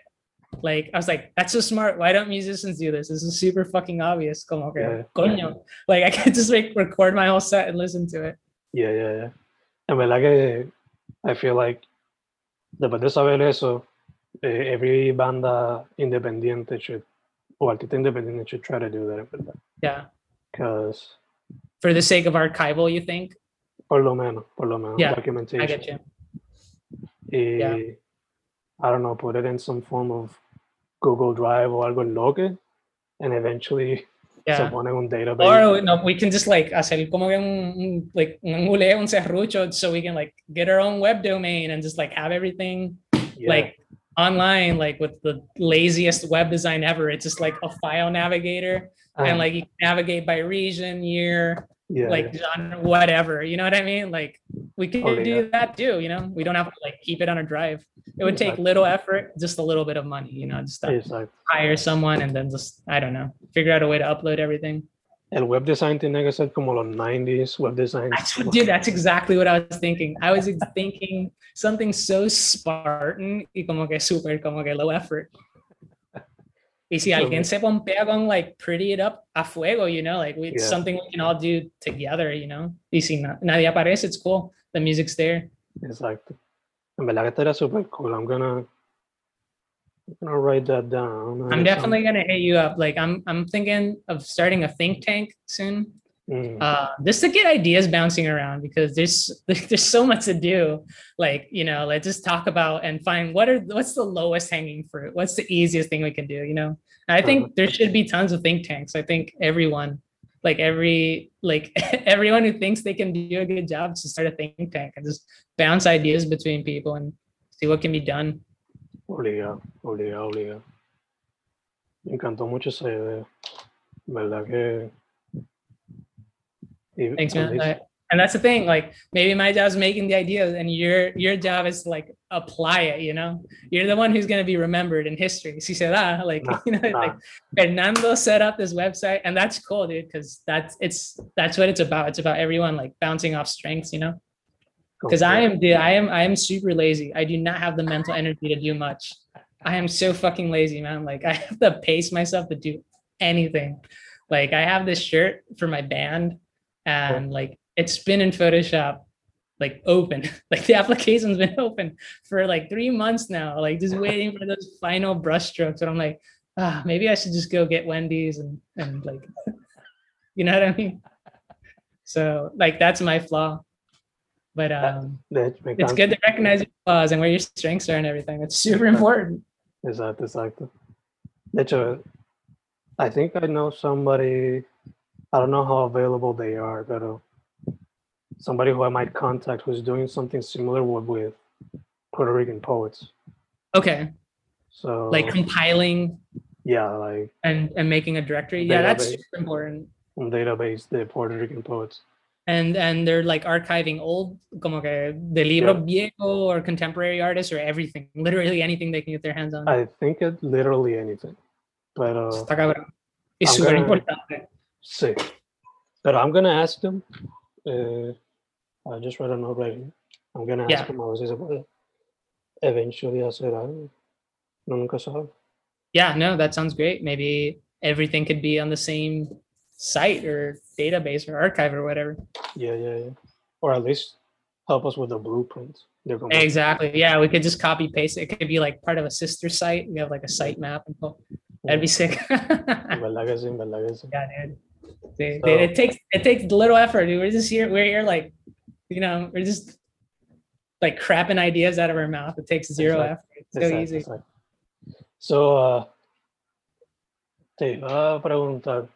like 0.62 0.90
i 0.94 0.96
was 0.96 1.08
like 1.08 1.32
that's 1.36 1.52
so 1.52 1.60
smart 1.60 1.98
why 1.98 2.12
don't 2.12 2.28
musicians 2.28 2.78
do 2.78 2.90
this 2.90 3.08
this 3.08 3.22
is 3.22 3.38
super 3.38 3.64
fucking 3.64 4.00
obvious 4.00 4.44
Como 4.44 4.72
Yeah. 4.76 5.02
coño. 5.14 5.62
like 5.88 6.04
i 6.04 6.10
could 6.10 6.34
just 6.34 6.50
like 6.50 6.72
record 6.74 7.14
my 7.14 7.26
whole 7.28 7.40
set 7.52 7.68
and 7.68 7.76
listen 7.78 8.06
to 8.14 8.18
it 8.28 8.36
Yeah, 8.72 8.92
yeah, 8.92 9.12
yeah. 9.20 9.30
En 9.88 9.96
verdad 9.96 10.20
que 10.20 10.70
I 11.24 11.32
feel 11.34 11.54
like 11.56 11.80
después 12.78 13.00
de 13.00 13.08
saber 13.08 13.40
eso, 13.42 13.86
eh, 14.42 14.72
every 14.72 15.12
banda 15.12 15.84
independiente 15.96 16.78
should, 16.80 17.02
o 17.58 17.68
artista 17.70 17.96
independiente 17.96 18.46
should 18.48 18.62
try 18.62 18.78
to 18.78 18.88
do 18.88 19.06
that, 19.06 19.26
yeah 19.82 20.06
Because, 20.52 21.16
for 21.80 21.92
the 21.92 22.02
sake 22.02 22.26
of 22.26 22.34
archival 22.34 22.88
you 22.92 23.00
think 23.00 23.34
por 23.88 24.02
lo 24.02 24.14
menos, 24.14 24.44
por 24.56 24.66
lo 24.66 24.78
menos, 24.78 24.98
Yeah, 24.98 25.14
documentation. 25.14 25.62
i 25.62 25.66
get 25.66 25.86
you 25.86 25.98
y 27.30 27.58
Yeah. 27.58 27.94
I 28.80 28.90
don't 28.90 29.02
know, 29.02 29.16
put 29.16 29.34
it 29.36 29.44
in 29.44 29.58
some 29.58 29.82
form 29.82 30.10
of 30.12 30.38
Google 31.00 31.34
Drive 31.34 31.72
o 31.72 31.82
algo 31.84 32.02
loque, 32.04 32.56
and 33.20 33.32
eventually 33.34 33.96
se 33.96 34.04
yeah 34.46 34.70
pone 34.70 34.88
en 34.88 34.96
un 34.96 35.08
database. 35.08 35.46
Or 35.46 35.82
no, 35.82 36.00
we 36.04 36.14
can 36.14 36.30
just 36.30 36.46
like 36.46 36.70
hacer 36.72 37.08
como 37.10 37.26
un, 37.28 37.42
un 37.76 38.10
like 38.14 38.38
un 38.44 38.64
muleo, 38.66 38.98
un 38.98 39.06
serrucho, 39.08 39.72
so 39.74 39.90
we 39.90 40.00
can 40.00 40.14
like 40.14 40.32
get 40.54 40.68
our 40.68 40.78
own 40.80 41.00
web 41.00 41.22
domain 41.22 41.70
and 41.72 41.82
just 41.82 41.98
like 41.98 42.12
have 42.14 42.30
everything 42.32 42.96
Yeah, 43.36 43.50
like 43.50 43.78
online 44.18 44.76
like 44.78 44.98
with 45.00 45.14
the 45.22 45.40
laziest 45.58 46.28
web 46.28 46.50
design 46.50 46.82
ever. 46.84 47.08
It's 47.08 47.22
just 47.24 47.40
like 47.40 47.54
a 47.62 47.70
file 47.80 48.10
navigator 48.10 48.90
and 49.16 49.32
Um, 49.32 49.38
like 49.38 49.54
you 49.54 49.62
can 49.62 49.70
navigate 49.80 50.26
by 50.26 50.38
region, 50.38 51.02
year, 51.02 51.68
yeah, 51.88 52.08
like 52.08 52.34
genre, 52.34 52.78
whatever. 52.80 53.42
You 53.42 53.56
know 53.56 53.64
what 53.64 53.74
I 53.74 53.82
mean? 53.82 54.10
Like 54.10 54.38
we 54.76 54.88
could 54.88 55.04
Oh, 55.04 55.12
yeah. 55.14 55.24
do 55.24 55.50
that 55.50 55.76
too. 55.76 56.00
You 56.00 56.08
know, 56.08 56.30
we 56.34 56.44
don't 56.44 56.54
have 56.54 56.66
to 56.66 56.80
like 56.84 56.96
keep 57.02 57.20
it 57.22 57.28
on 57.28 57.38
a 57.38 57.42
drive. 57.42 57.84
It 58.18 58.24
would 58.24 58.36
take 58.36 58.58
little 58.58 58.84
effort, 58.84 59.32
just 59.38 59.58
a 59.58 59.62
little 59.62 59.84
bit 59.84 59.96
of 59.96 60.04
money. 60.04 60.32
You 60.32 60.46
know, 60.46 60.60
just 60.62 60.80
to 60.82 60.88
exacto. 60.88 61.28
hire 61.48 61.76
someone 61.76 62.20
and 62.22 62.34
then 62.34 62.50
just 62.50 62.82
I 62.88 62.98
don't 63.00 63.12
know, 63.12 63.30
figure 63.54 63.72
out 63.72 63.82
a 63.82 63.88
way 63.88 63.98
to 63.98 64.04
upload 64.04 64.38
everything. 64.38 64.84
El 65.30 65.44
web 65.44 65.64
design 65.64 65.98
tiene 65.98 66.24
que 66.24 66.32
ser 66.32 66.52
como 66.52 66.72
los 66.72 66.86
90s 66.86 67.58
web 67.58 67.74
design. 67.74 68.10
That's 68.10 68.36
what, 68.38 68.50
dude, 68.52 68.66
that's 68.66 68.88
exactly 68.88 69.36
what 69.36 69.46
I 69.46 69.60
was 69.68 69.78
thinking. 69.78 70.16
I 70.22 70.32
was 70.32 70.48
thinking 70.74 71.30
something 71.54 71.92
so 71.92 72.28
Spartan 72.28 73.46
y 73.54 73.64
como 73.66 73.86
que 73.86 74.00
super, 74.00 74.40
como 74.40 74.64
que 74.64 74.74
low 74.74 74.90
effort. 74.90 75.28
Y 76.90 76.98
si 77.00 77.12
alguien 77.12 77.44
se 77.44 77.60
pompea 77.60 78.06
con 78.06 78.26
like 78.26 78.56
pretty 78.56 78.94
it 78.94 79.00
up 79.00 79.22
a 79.34 79.44
fuego, 79.44 79.86
you 79.86 80.00
know, 80.02 80.16
like 80.16 80.38
we, 80.40 80.52
Yeah. 80.56 80.64
something 80.66 80.94
we 80.94 81.10
can 81.10 81.20
all 81.20 81.34
do 81.38 81.70
together, 81.80 82.32
you 82.32 82.46
know. 82.46 82.72
Y 82.90 83.02
si 83.02 83.20
na- 83.20 83.38
nadie 83.42 83.66
aparece, 83.68 84.04
it's 84.06 84.16
cool. 84.16 84.52
The 84.72 84.80
music's 84.80 85.14
there. 85.14 85.50
Exacto. 85.82 86.38
En 86.96 87.04
verdad 87.04 87.24
que 87.24 87.28
estaría 87.28 87.52
super 87.52 87.84
cool. 87.90 88.14
I'm 88.14 88.24
gonna, 88.24 88.66
I'm 90.08 90.28
gonna 90.28 90.38
write 90.38 90.66
that 90.66 90.88
down. 90.88 91.52
I'm 91.52 91.64
definitely 91.64 92.02
gonna 92.02 92.24
hit 92.26 92.40
you 92.40 92.56
up. 92.56 92.78
Like 92.78 92.96
I'm, 92.96 93.22
I'm 93.26 93.46
thinking 93.46 94.00
of 94.08 94.24
starting 94.24 94.64
a 94.64 94.68
think 94.68 95.04
tank 95.04 95.34
soon. 95.46 95.92
Mm, 96.30 96.58
uh, 96.60 96.88
just 97.04 97.22
to 97.22 97.30
get 97.30 97.46
ideas 97.46 97.88
bouncing 97.88 98.28
around 98.28 98.62
because 98.62 98.94
there's 98.94 99.42
there's 99.46 99.82
so 99.82 100.06
much 100.06 100.26
to 100.26 100.34
do. 100.34 100.84
Like 101.18 101.48
you 101.50 101.64
know, 101.64 101.86
let's 101.86 102.06
just 102.06 102.24
talk 102.24 102.46
about 102.46 102.84
and 102.84 103.02
find 103.02 103.34
what 103.34 103.48
are 103.48 103.60
what's 103.60 103.94
the 103.94 104.02
lowest 104.02 104.50
hanging 104.50 104.84
fruit. 104.90 105.14
What's 105.14 105.36
the 105.36 105.46
easiest 105.52 105.88
thing 105.88 106.02
we 106.02 106.10
can 106.10 106.26
do? 106.26 106.42
You 106.44 106.54
know, 106.54 106.78
and 107.08 107.16
I 107.16 107.22
think 107.22 107.54
there 107.54 107.68
should 107.68 107.92
be 107.92 108.04
tons 108.04 108.32
of 108.32 108.42
think 108.42 108.66
tanks. 108.66 108.94
I 108.94 109.02
think 109.02 109.34
everyone, 109.40 110.00
like 110.44 110.58
every 110.58 111.32
like 111.42 111.72
everyone 112.06 112.44
who 112.44 112.58
thinks 112.58 112.82
they 112.82 112.94
can 112.94 113.12
do 113.12 113.40
a 113.40 113.46
good 113.46 113.68
job, 113.68 113.96
should 113.96 114.10
start 114.10 114.28
a 114.28 114.32
think 114.32 114.72
tank 114.72 114.94
and 114.96 115.06
just 115.06 115.24
bounce 115.56 115.86
ideas 115.86 116.26
between 116.26 116.62
people 116.62 116.94
and 116.96 117.12
see 117.52 117.66
what 117.66 117.80
can 117.80 117.92
be 117.92 118.00
done. 118.00 118.40
Obligado, 119.08 119.62
obligado, 119.82 120.26
obligado. 120.26 120.62
Me 122.04 122.12
encantó 122.14 122.46
mucho 122.46 122.68
esa 122.68 122.88
idea. 122.88 123.26
¿Verdad 124.06 124.44
que? 124.44 124.90
Thanks, 127.16 127.34
man. 127.34 127.60
I- 127.60 127.72
uh, 127.72 127.78
and 128.10 128.18
that's 128.18 128.32
the 128.32 128.38
thing. 128.38 128.64
Like 128.66 128.94
maybe 129.12 129.34
my 129.34 129.52
job 129.52 129.66
is 129.68 129.76
making 129.76 130.08
the 130.08 130.14
ideas, 130.14 130.54
and 130.54 130.70
your 130.72 131.10
your 131.16 131.36
job 131.36 131.66
is 131.66 131.84
like 131.86 132.14
apply 132.30 132.80
it. 132.82 133.00
You 133.02 133.12
know, 133.12 133.44
you're 133.70 133.86
the 133.86 133.96
one 133.96 134.12
who's 134.12 134.26
gonna 134.26 134.44
be 134.44 134.56
remembered 134.56 135.06
in 135.06 135.16
history. 135.16 135.60
Si 135.60 135.74
se 135.74 135.90
da, 135.90 136.22
like 136.24 136.44
Nah, 136.44 136.60
you 136.66 136.72
know, 136.72 136.88
nah. 136.90 136.98
like 136.98 137.14
Fernando 137.56 138.14
set 138.14 138.40
up 138.42 138.56
this 138.56 138.72
website, 138.74 139.20
and 139.24 139.36
that's 139.36 139.58
cool, 139.58 139.86
dude. 139.86 140.06
Because 140.06 140.40
that's 140.46 140.76
it's 140.80 141.18
that's 141.36 141.58
what 141.58 141.68
it's 141.68 141.80
about. 141.80 142.08
It's 142.08 142.18
about 142.18 142.38
everyone 142.38 142.76
like 142.76 142.92
bouncing 143.00 143.34
off 143.34 143.46
strengths. 143.48 143.92
You 143.92 143.98
know, 144.00 144.20
because 145.00 145.22
I 145.22 145.40
am 145.40 145.60
dude, 145.60 145.76
I 145.76 145.92
am 145.92 146.08
I 146.08 146.22
am 146.22 146.36
super 146.36 146.74
lazy. 146.74 147.14
I 147.14 147.24
do 147.24 147.36
not 147.36 147.58
have 147.58 147.76
the 147.76 147.82
mental 147.82 148.14
energy 148.14 148.48
to 148.48 148.60
do 148.60 148.74
much. 148.74 149.12
I 149.64 149.76
am 149.76 149.88
so 149.88 150.12
fucking 150.12 150.50
lazy, 150.50 150.80
man. 150.80 151.04
Like 151.04 151.24
I 151.24 151.32
have 151.48 151.58
to 151.60 151.80
pace 151.82 152.12
myself 152.12 152.48
to 152.48 152.56
do 152.56 152.84
anything. 153.20 153.80
Like 154.30 154.52
I 154.52 154.62
have 154.62 154.86
this 154.86 155.00
shirt 155.00 155.44
for 155.56 155.66
my 155.66 155.82
band, 155.82 156.38
and 156.84 157.30
like 157.30 157.58
it's 157.76 157.98
been 157.98 158.20
in 158.20 158.30
Photoshop, 158.30 159.00
like 159.60 159.82
open. 159.86 160.24
Like 160.50 160.64
the 160.66 160.74
application's 160.74 161.38
been 161.38 161.54
open 161.58 161.96
for 162.24 162.46
like 162.46 162.68
three 162.68 162.90
months 162.90 163.30
now. 163.30 163.60
Like 163.60 163.80
just 163.80 163.96
waiting 163.96 164.36
for 164.36 164.46
those 164.46 164.76
final 164.80 165.14
brushstrokes. 165.14 165.80
And 165.80 165.90
I'm 165.90 165.98
like, 165.98 166.20
ah, 166.56 166.82
maybe 166.84 167.08
I 167.08 167.14
should 167.14 167.32
just 167.32 167.52
go 167.52 167.66
get 167.66 167.86
Wendy's 167.86 168.38
and 168.38 168.60
and 168.76 169.04
like, 169.04 169.20
you 170.34 170.44
know 170.44 170.52
what 170.52 170.68
I 170.68 170.72
mean? 170.74 171.02
So 172.04 172.50
like 172.56 172.78
that's 172.78 173.00
my 173.00 173.18
flaw. 173.18 173.60
But 174.58 174.72
um, 174.72 175.20
hecho, 175.30 175.54
me 175.64 175.76
it's 175.78 175.92
good 175.92 176.10
to 176.10 176.18
recognize 176.26 176.58
your 176.62 176.70
flaws 176.84 177.12
and 177.12 177.20
where 177.20 177.30
your 177.30 177.38
strengths 177.38 177.88
are 177.88 177.96
and 177.96 178.04
everything. 178.04 178.42
It's 178.42 178.56
super 178.56 178.86
important. 178.86 179.44
Exacto, 179.86 180.22
exacto. 180.22 180.68
De 181.54 181.62
hecho, 181.62 182.02
I 182.98 183.08
think 183.08 183.36
I 183.36 183.46
know 183.46 183.70
somebody, 183.70 184.64
I 185.32 185.38
don't 185.38 185.52
know 185.52 185.64
how 185.64 185.84
available 185.84 186.32
they 186.32 186.56
are, 186.56 186.82
but 186.82 187.20
somebody 188.38 188.72
who 188.72 188.82
I 188.82 188.88
might 188.88 189.14
contact 189.14 189.62
who's 189.62 189.80
doing 189.80 190.08
something 190.08 190.42
similar 190.42 190.82
with, 190.82 191.04
with 191.04 191.34
Puerto 192.12 192.32
Rican 192.32 192.60
poets. 192.60 193.12
Okay, 193.76 194.10
So, 194.70 195.08
like 195.10 195.28
compiling 195.28 196.18
yeah, 196.64 196.90
like 196.90 197.30
and 197.44 197.70
and 197.76 197.88
making 197.88 198.16
a 198.16 198.22
directory. 198.22 198.64
Yeah, 198.64 198.82
that's 198.82 199.08
super 199.08 199.36
important. 199.38 199.88
database 200.18 200.88
the 200.88 201.06
Puerto 201.06 201.38
Rican 201.38 201.62
poets. 201.62 202.00
And 202.48 202.76
and 202.76 203.06
they're 203.06 203.22
like 203.22 203.44
archiving 203.44 204.00
old 204.00 204.38
como 204.60 204.80
que 204.80 205.12
de 205.12 205.44
libro 205.44 205.74
viejo 205.74 206.48
or 206.48 206.60
contemporary 206.64 207.20
artists 207.20 207.52
or 207.52 207.58
everything 207.60 208.08
literally 208.16 208.62
anything 208.62 208.90
they 208.90 209.02
can 209.04 209.12
get 209.12 209.22
their 209.22 209.34
hands 209.36 209.52
on 209.54 209.68
I 209.68 209.84
think 210.00 210.22
it 210.22 210.42
literally 210.42 210.96
anything. 210.98 211.36
Pero, 211.94 212.30
Está 212.30 212.56
cabrón. 212.56 212.86
es 213.38 213.50
súper 213.54 213.74
gonna- 213.74 213.80
importante 213.84 214.48
sí. 214.82 215.14
But 216.02 216.14
I'm 216.14 216.30
going 216.32 216.44
to 216.44 216.52
ask 216.64 216.80
them. 216.80 217.02
Uh, 217.66 218.12
I 218.90 218.98
just 219.02 219.18
read 219.20 219.30
a 219.30 219.36
note 219.36 219.58
right 219.58 219.74
here. 219.74 219.90
I'm 220.34 220.46
going 220.46 220.58
to 220.58 220.64
ask 220.64 220.70
Yeah. 220.70 220.84
them 220.86 221.00
a 221.00 221.06
ver 221.06 221.16
si 221.16 221.26
se 221.26 221.34
puede 221.34 221.64
eventually 222.62 223.18
hacer 223.20 223.52
algo. 223.52 223.90
No, 224.66 224.76
nunca 224.76 224.98
sabe. 224.98 225.28
yeah 225.94 226.14
no 226.14 226.36
that 226.36 226.52
sounds 226.54 226.74
great 226.74 227.02
maybe 227.02 227.58
everything 227.82 228.24
could 228.26 228.42
be 228.42 228.60
on 228.60 228.68
the 228.68 228.76
same 228.76 229.26
site 229.78 230.24
or 230.24 230.58
database 230.78 231.28
or 231.28 231.38
archive 231.38 231.72
or 231.72 231.84
whatever 231.84 232.16
Yeah, 232.56 232.74
yeah, 232.74 232.96
yeah. 232.96 233.10
Or 233.62 233.72
at 233.72 233.82
least 233.84 234.16
help 234.66 234.84
us 234.84 234.96
with 234.96 235.08
the 235.10 235.18
blueprint. 235.18 235.78
Exactly 236.30 236.90
yeah 236.98 237.18
we 237.20 237.28
could 237.28 237.42
just 237.42 237.60
copy 237.60 237.88
paste 237.88 238.16
it 238.18 238.22
it 238.22 238.38
could 238.38 238.48
be 238.48 238.58
like 238.60 238.82
part 238.82 238.98
of 238.98 239.04
a 239.04 239.10
sister 239.10 239.48
site 239.48 239.88
we 239.90 240.00
have 240.00 240.10
like 240.10 240.24
a 240.24 240.28
site 240.28 240.58
map 240.58 240.82
and 240.86 240.96
that'd 241.64 241.80
be 241.80 241.86
sick 241.86 242.18
¿Verdad 242.28 243.26
que 243.26 243.36
sí? 243.36 243.48
¿Verdad? 243.56 243.82
Yeah, 244.12 244.46
dude. 245.18 245.40
So- 245.44 245.50
it 245.50 245.74
takes 245.74 245.96
it 246.12 246.22
takes 246.22 246.44
little 246.52 246.76
effort, 246.76 247.06
dude. 247.06 247.20
We're 247.20 247.30
just 247.30 247.50
here. 247.50 247.68
We're 247.68 247.84
here, 247.84 248.02
like, 248.02 248.32
you 248.88 249.00
know, 249.00 249.30
we're 249.32 249.44
just 249.44 249.78
like 250.80 250.98
crapping 251.00 251.38
ideas 251.38 251.78
out 251.78 251.90
of 251.90 251.96
our 251.96 252.08
mouth. 252.08 252.38
It 252.38 252.46
takes 252.46 252.72
zero 252.72 253.00
effort. 253.00 253.24
It's 253.36 253.54
so 253.54 253.60
Exacto, 253.60 253.82
easy. 253.82 254.04
So, 255.18 255.56
uh, 255.56 255.84
te 257.58 257.76
iba 257.76 258.16
a 258.16 258.20
preguntar, 258.22 258.88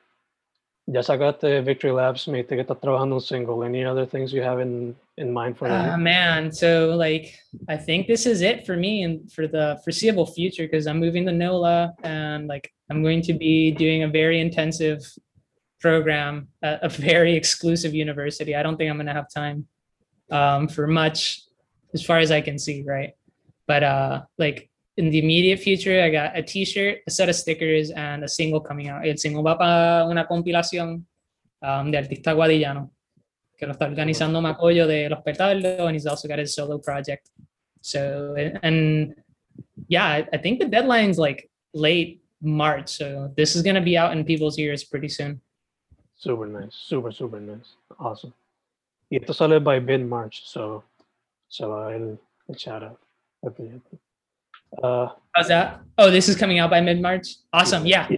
ya 0.93 1.01
sacaste 1.01 1.65
Victory 1.65 1.93
Labs, 1.93 2.29
me 2.29 2.43
dijiste 2.43 2.57
que 2.57 2.63
estás 2.63 2.81
trabajando 2.81 3.21
single. 3.21 3.65
Any 3.65 3.85
other 3.85 4.07
things 4.07 4.33
you 4.33 4.43
have 4.43 4.61
in, 4.61 4.95
in 5.17 5.33
mind 5.33 5.57
for 5.57 5.69
that? 5.69 5.99
man, 5.99 6.53
so 6.53 6.95
like, 6.97 7.39
I 7.69 7.77
think 7.77 8.07
this 8.07 8.27
is 8.27 8.43
it 8.43 8.67
for 8.67 8.77
me 8.77 9.03
and 9.03 9.31
for 9.33 9.47
the 9.47 9.81
foreseeable 9.85 10.27
future 10.27 10.65
because 10.65 10.87
I'm 10.87 11.01
moving 11.01 11.25
to 11.27 11.33
NOLA 11.33 11.95
and 12.03 12.47
like 12.47 12.73
I'm 12.91 13.03
going 13.03 13.23
to 13.23 13.33
be 13.33 13.71
doing 13.71 14.03
a 14.03 14.09
very 14.09 14.41
intensive 14.41 15.01
program 15.81 16.49
at 16.63 16.83
a 16.83 16.89
very 16.89 17.35
exclusive 17.35 17.95
university. 17.95 18.55
I 18.55 18.63
don't 18.63 18.77
think 18.77 18.91
I'm 18.91 18.97
going 18.97 19.07
to 19.07 19.13
have 19.15 19.31
time 19.33 19.67
um, 20.31 20.69
for 20.69 20.87
much 20.87 21.43
as 21.95 22.05
far 22.05 22.19
as 22.19 22.31
I 22.31 22.41
can 22.41 22.59
see, 22.59 22.85
right? 22.87 23.13
But 23.67 23.83
uh, 23.83 24.23
like 24.39 24.71
in 25.03 25.11
the 25.11 25.19
immediate 25.19 25.59
future, 25.59 26.01
I 26.01 26.11
got 26.11 26.39
a 26.39 26.43
T-shirt, 26.43 26.99
a 27.09 27.11
set 27.11 27.29
of 27.29 27.35
stickers, 27.35 27.91
and 27.91 28.23
a 28.23 28.29
single 28.29 28.61
coming 28.61 28.89
out. 28.89 29.05
El 29.05 29.19
single 29.19 29.43
va 29.43 29.59
para 29.59 30.07
una 30.09 30.27
compilación 30.27 31.05
um, 31.61 31.91
de 31.91 31.99
artista 31.99 32.33
guadillano 32.33 32.93
que 33.59 33.67
lo 33.67 33.73
está 33.73 33.87
organizando 33.87 34.41
Macoyo 34.41 34.87
de 34.87 35.09
Los 35.09 35.23
Petardos, 35.23 35.81
and 35.81 35.95
he's 35.95 36.07
also 36.07 36.29
got 36.29 36.39
his 36.39 36.55
solo 36.55 36.79
project. 36.79 37.31
So, 37.81 38.35
and, 38.63 39.15
yeah, 39.89 40.25
I, 40.33 40.37
think 40.39 40.61
the 40.61 40.67
deadline's 40.67 41.19
like 41.19 41.51
late 41.75 42.23
March. 42.41 42.89
So 42.89 43.33
this 43.37 43.57
is 43.57 43.63
going 43.63 43.75
to 43.75 43.81
be 43.81 43.97
out 43.97 44.13
in 44.13 44.25
people's 44.25 44.57
ears 44.59 44.85
pretty 44.85 45.09
soon. 45.09 45.41
Super 46.17 46.47
nice. 46.47 46.75
Super, 46.75 47.11
super 47.11 47.41
nice. 47.41 47.75
Awesome. 47.99 48.33
Y 49.11 49.19
esto 49.19 49.33
sale 49.33 49.59
by 49.59 49.81
mid-March, 49.81 50.43
so 50.45 50.85
se 51.49 51.67
va 51.67 51.93
el, 51.93 52.19
el 52.49 52.55
shout 52.55 52.83
out. 52.85 52.99
Uh, 54.83 55.09
How's 55.35 55.49
that? 55.49 55.81
Oh, 55.99 56.11
this 56.11 56.29
is 56.29 56.37
coming 56.37 56.59
out 56.59 56.71
by 56.71 56.81
mid 56.81 57.01
March. 57.01 57.37
Awesome. 57.53 57.87
Yeah. 57.87 58.09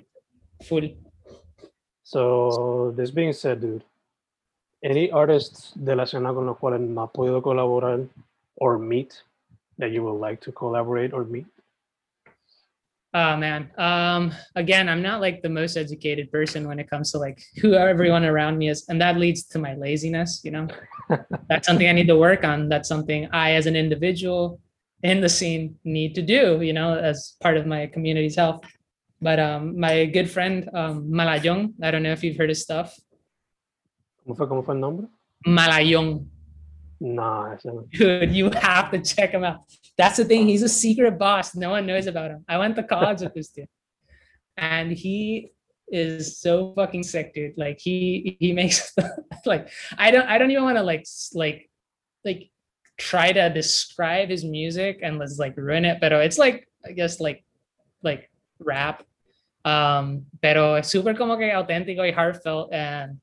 Full. 0.64 0.88
So, 2.02 2.92
this 2.96 3.10
being 3.10 3.32
said, 3.32 3.60
dude, 3.60 3.82
any 4.82 5.10
artists 5.10 5.72
de 5.72 5.96
la 5.96 6.04
escena 6.04 6.34
con 6.34 6.46
los 6.46 6.58
cuales 6.58 6.80
no 6.80 7.06
puedo 7.08 7.42
colaborar 7.42 8.06
or 8.56 8.78
meet 8.78 9.22
that 9.78 9.90
you 9.90 10.04
would 10.04 10.20
like 10.20 10.40
to 10.42 10.52
collaborate 10.52 11.12
or 11.12 11.24
meet? 11.24 11.46
Oh 13.14 13.36
man. 13.36 13.70
Um, 13.78 14.32
again, 14.56 14.88
I'm 14.88 15.00
not 15.00 15.20
like 15.20 15.40
the 15.40 15.48
most 15.48 15.76
educated 15.76 16.32
person 16.32 16.66
when 16.66 16.80
it 16.80 16.90
comes 16.90 17.12
to 17.12 17.18
like 17.18 17.40
who 17.62 17.74
everyone 17.74 18.24
around 18.24 18.58
me 18.58 18.68
is, 18.68 18.84
and 18.88 19.00
that 19.00 19.18
leads 19.18 19.44
to 19.44 19.58
my 19.60 19.74
laziness. 19.74 20.40
You 20.42 20.50
know, 20.50 20.68
that's 21.48 21.66
something 21.66 21.88
I 21.88 21.92
need 21.92 22.08
to 22.08 22.18
work 22.18 22.44
on. 22.44 22.68
That's 22.68 22.88
something 22.88 23.28
I, 23.32 23.52
as 23.52 23.66
an 23.66 23.76
individual, 23.76 24.60
in 25.04 25.20
the 25.20 25.28
scene 25.28 25.76
need 25.84 26.14
to 26.14 26.22
do, 26.22 26.62
you 26.62 26.72
know, 26.72 26.96
as 26.96 27.36
part 27.40 27.58
of 27.58 27.66
my 27.66 27.86
community's 27.86 28.36
health. 28.36 28.64
But 29.20 29.38
um, 29.38 29.78
my 29.78 30.06
good 30.06 30.30
friend 30.30 30.68
um, 30.74 31.10
Malayon, 31.10 31.74
I 31.82 31.90
don't 31.90 32.02
know 32.02 32.12
if 32.12 32.24
you've 32.24 32.36
heard 32.36 32.48
his 32.48 32.62
stuff. 32.62 32.98
¿Cómo 34.26 34.36
fue, 34.36 34.48
cómo 34.48 34.64
fue 34.64 34.74
el 34.74 34.80
nombre? 34.80 35.08
Malayon, 35.46 36.26
no. 37.00 37.56
dude, 37.92 38.32
you 38.32 38.48
have 38.50 38.90
to 38.90 38.98
check 38.98 39.32
him 39.32 39.44
out. 39.44 39.58
That's 39.98 40.16
the 40.16 40.24
thing. 40.24 40.48
He's 40.48 40.62
a 40.62 40.68
secret 40.68 41.18
boss. 41.18 41.54
No 41.54 41.70
one 41.70 41.86
knows 41.86 42.06
about 42.06 42.30
him. 42.30 42.44
I 42.48 42.56
went 42.56 42.74
to 42.76 42.82
college 42.82 43.20
with 43.20 43.34
this 43.34 43.48
dude, 43.48 43.68
and 44.56 44.90
he 44.90 45.52
is 45.88 46.40
so 46.40 46.72
fucking 46.74 47.02
sick, 47.02 47.34
dude. 47.34 47.58
Like 47.58 47.78
he 47.78 48.38
he 48.40 48.54
makes 48.54 48.94
like 49.46 49.68
I 49.98 50.10
don't 50.10 50.26
I 50.26 50.38
don't 50.38 50.50
even 50.50 50.64
want 50.64 50.78
to 50.78 50.82
like 50.82 51.04
like 51.34 51.70
like 52.24 52.50
try 52.96 53.32
to 53.32 53.50
describe 53.50 54.28
his 54.28 54.44
music 54.44 55.00
and 55.02 55.18
let's 55.18 55.38
like 55.38 55.56
ruin 55.56 55.84
it, 55.84 56.00
but 56.00 56.12
it's 56.12 56.38
like 56.38 56.68
I 56.86 56.92
guess 56.92 57.20
like 57.20 57.44
like 58.02 58.30
rap. 58.58 59.02
Um, 59.64 60.26
pero 60.42 60.74
es 60.74 60.92
súper 60.92 61.16
como 61.16 61.36
que 61.36 61.50
auténtico 61.50 62.00
y 62.00 62.12
heartfelt 62.12 62.72
and 62.72 63.18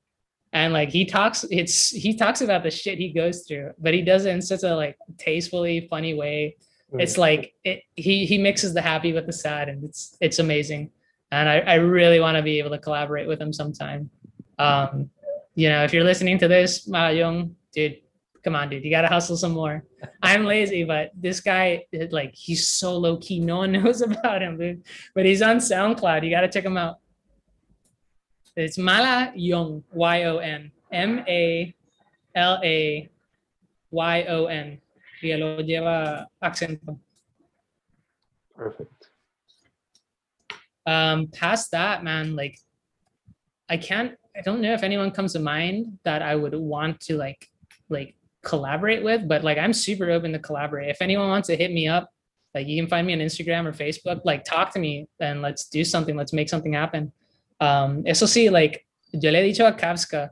and 0.54 0.74
like 0.74 0.90
he 0.90 1.06
talks 1.06 1.46
it's 1.52 1.90
he 1.90 2.16
talks 2.16 2.42
about 2.42 2.64
the 2.64 2.72
shit 2.72 2.98
he 2.98 3.14
goes 3.14 3.46
through 3.48 3.72
but 3.78 3.94
he 3.94 4.02
does 4.02 4.26
it 4.26 4.32
in 4.32 4.42
such 4.42 4.64
a 4.64 4.76
like 4.76 4.98
tastefully 5.18 5.88
funny 5.90 6.14
way. 6.14 6.58
It's 6.94 7.18
like 7.18 7.54
it, 7.64 7.84
he 7.96 8.26
he 8.26 8.38
mixes 8.38 8.74
the 8.74 8.82
happy 8.82 9.14
with 9.14 9.26
the 9.26 9.34
sad 9.34 9.70
and 9.70 9.84
it's 9.84 10.18
it's 10.20 10.40
amazing. 10.40 10.92
And 11.32 11.48
i, 11.48 11.60
I 11.60 11.76
really 11.76 12.20
want 12.20 12.36
to 12.36 12.44
be 12.44 12.60
able 12.60 12.72
to 12.72 12.80
collaborate 12.80 13.28
with 13.28 13.40
him 13.40 13.54
sometime. 13.54 14.10
Um 14.60 15.10
you 15.56 15.70
know 15.70 15.84
if 15.84 15.94
you're 15.94 16.04
listening 16.04 16.40
to 16.40 16.48
this 16.48 16.88
Ma 16.88 17.10
Young, 17.10 17.56
dude 17.72 18.02
come 18.44 18.56
on 18.56 18.70
dude 18.70 18.84
you 18.84 18.89
gotta 18.89 19.08
hustle 19.08 19.38
some 19.38 19.52
more 19.52 19.84
i'm 20.24 20.46
lazy 20.46 20.84
but 20.84 21.12
this 21.16 21.39
guy 21.39 21.84
like 22.10 22.34
he's 22.34 22.68
so 22.68 22.98
low 22.98 23.18
key 23.18 23.39
no 23.39 23.58
one 23.58 23.72
knows 23.78 24.02
about 24.02 24.42
him 24.42 24.58
dude 24.58 24.84
but 25.14 25.26
he's 25.26 25.42
on 25.42 25.58
soundcloud 25.58 26.24
you 26.24 26.30
gotta 26.30 26.48
check 26.48 26.66
him 26.66 26.78
out 26.78 27.02
it's 28.56 28.78
Malayon, 28.78 29.84
Y 29.94 30.24
O 30.24 30.38
N, 30.38 30.72
M 30.92 31.24
A 31.28 31.74
L 32.36 32.60
A 32.64 33.10
Y 33.92 34.24
O 34.28 34.46
N. 34.46 34.82
Y 35.24 35.36
lo 35.36 35.58
lleva 35.62 36.28
acento. 36.44 37.00
Perfect. 38.56 39.10
Um, 40.86 41.28
past 41.28 41.72
that, 41.72 42.04
man, 42.04 42.36
like 42.36 42.58
I 43.70 43.78
can't, 43.78 44.18
I 44.36 44.42
don't 44.42 44.62
know 44.62 44.74
if 44.74 44.84
anyone 44.84 45.12
comes 45.12 45.34
to 45.34 45.39
mind 45.39 46.00
that 46.04 46.22
I 46.22 46.36
would 46.36 46.56
want 46.56 47.00
to 47.02 47.18
like, 47.18 47.50
like 47.88 48.16
collaborate 48.44 49.04
with, 49.04 49.28
but 49.28 49.44
like 49.44 49.58
I'm 49.58 49.74
super 49.74 50.10
open 50.10 50.34
to 50.34 50.39
collaborate. 50.39 50.89
If 50.89 51.02
anyone 51.02 51.30
wants 51.30 51.48
to 51.48 51.56
hit 51.56 51.72
me 51.72 51.88
up, 51.88 52.10
like 52.54 52.68
you 52.68 52.82
can 52.82 52.89
find 52.89 53.08
me 53.08 53.14
on 53.14 53.20
Instagram 53.20 53.66
or 53.66 53.72
Facebook, 53.72 54.22
like 54.26 54.44
talk 54.44 54.74
to 54.74 54.80
me 54.80 55.08
and 55.20 55.42
let's 55.42 55.68
do 55.68 55.84
something. 55.84 56.16
Let's 56.16 56.34
make 56.34 56.50
something 56.50 56.74
happen. 56.74 57.12
Um, 57.60 58.04
eso 58.06 58.26
sí, 58.26 58.52
like 58.52 58.86
yo 59.14 59.32
le 59.32 59.42
he 59.42 59.52
dicho 59.52 59.68
a 59.68 59.72
Kavska, 59.72 60.30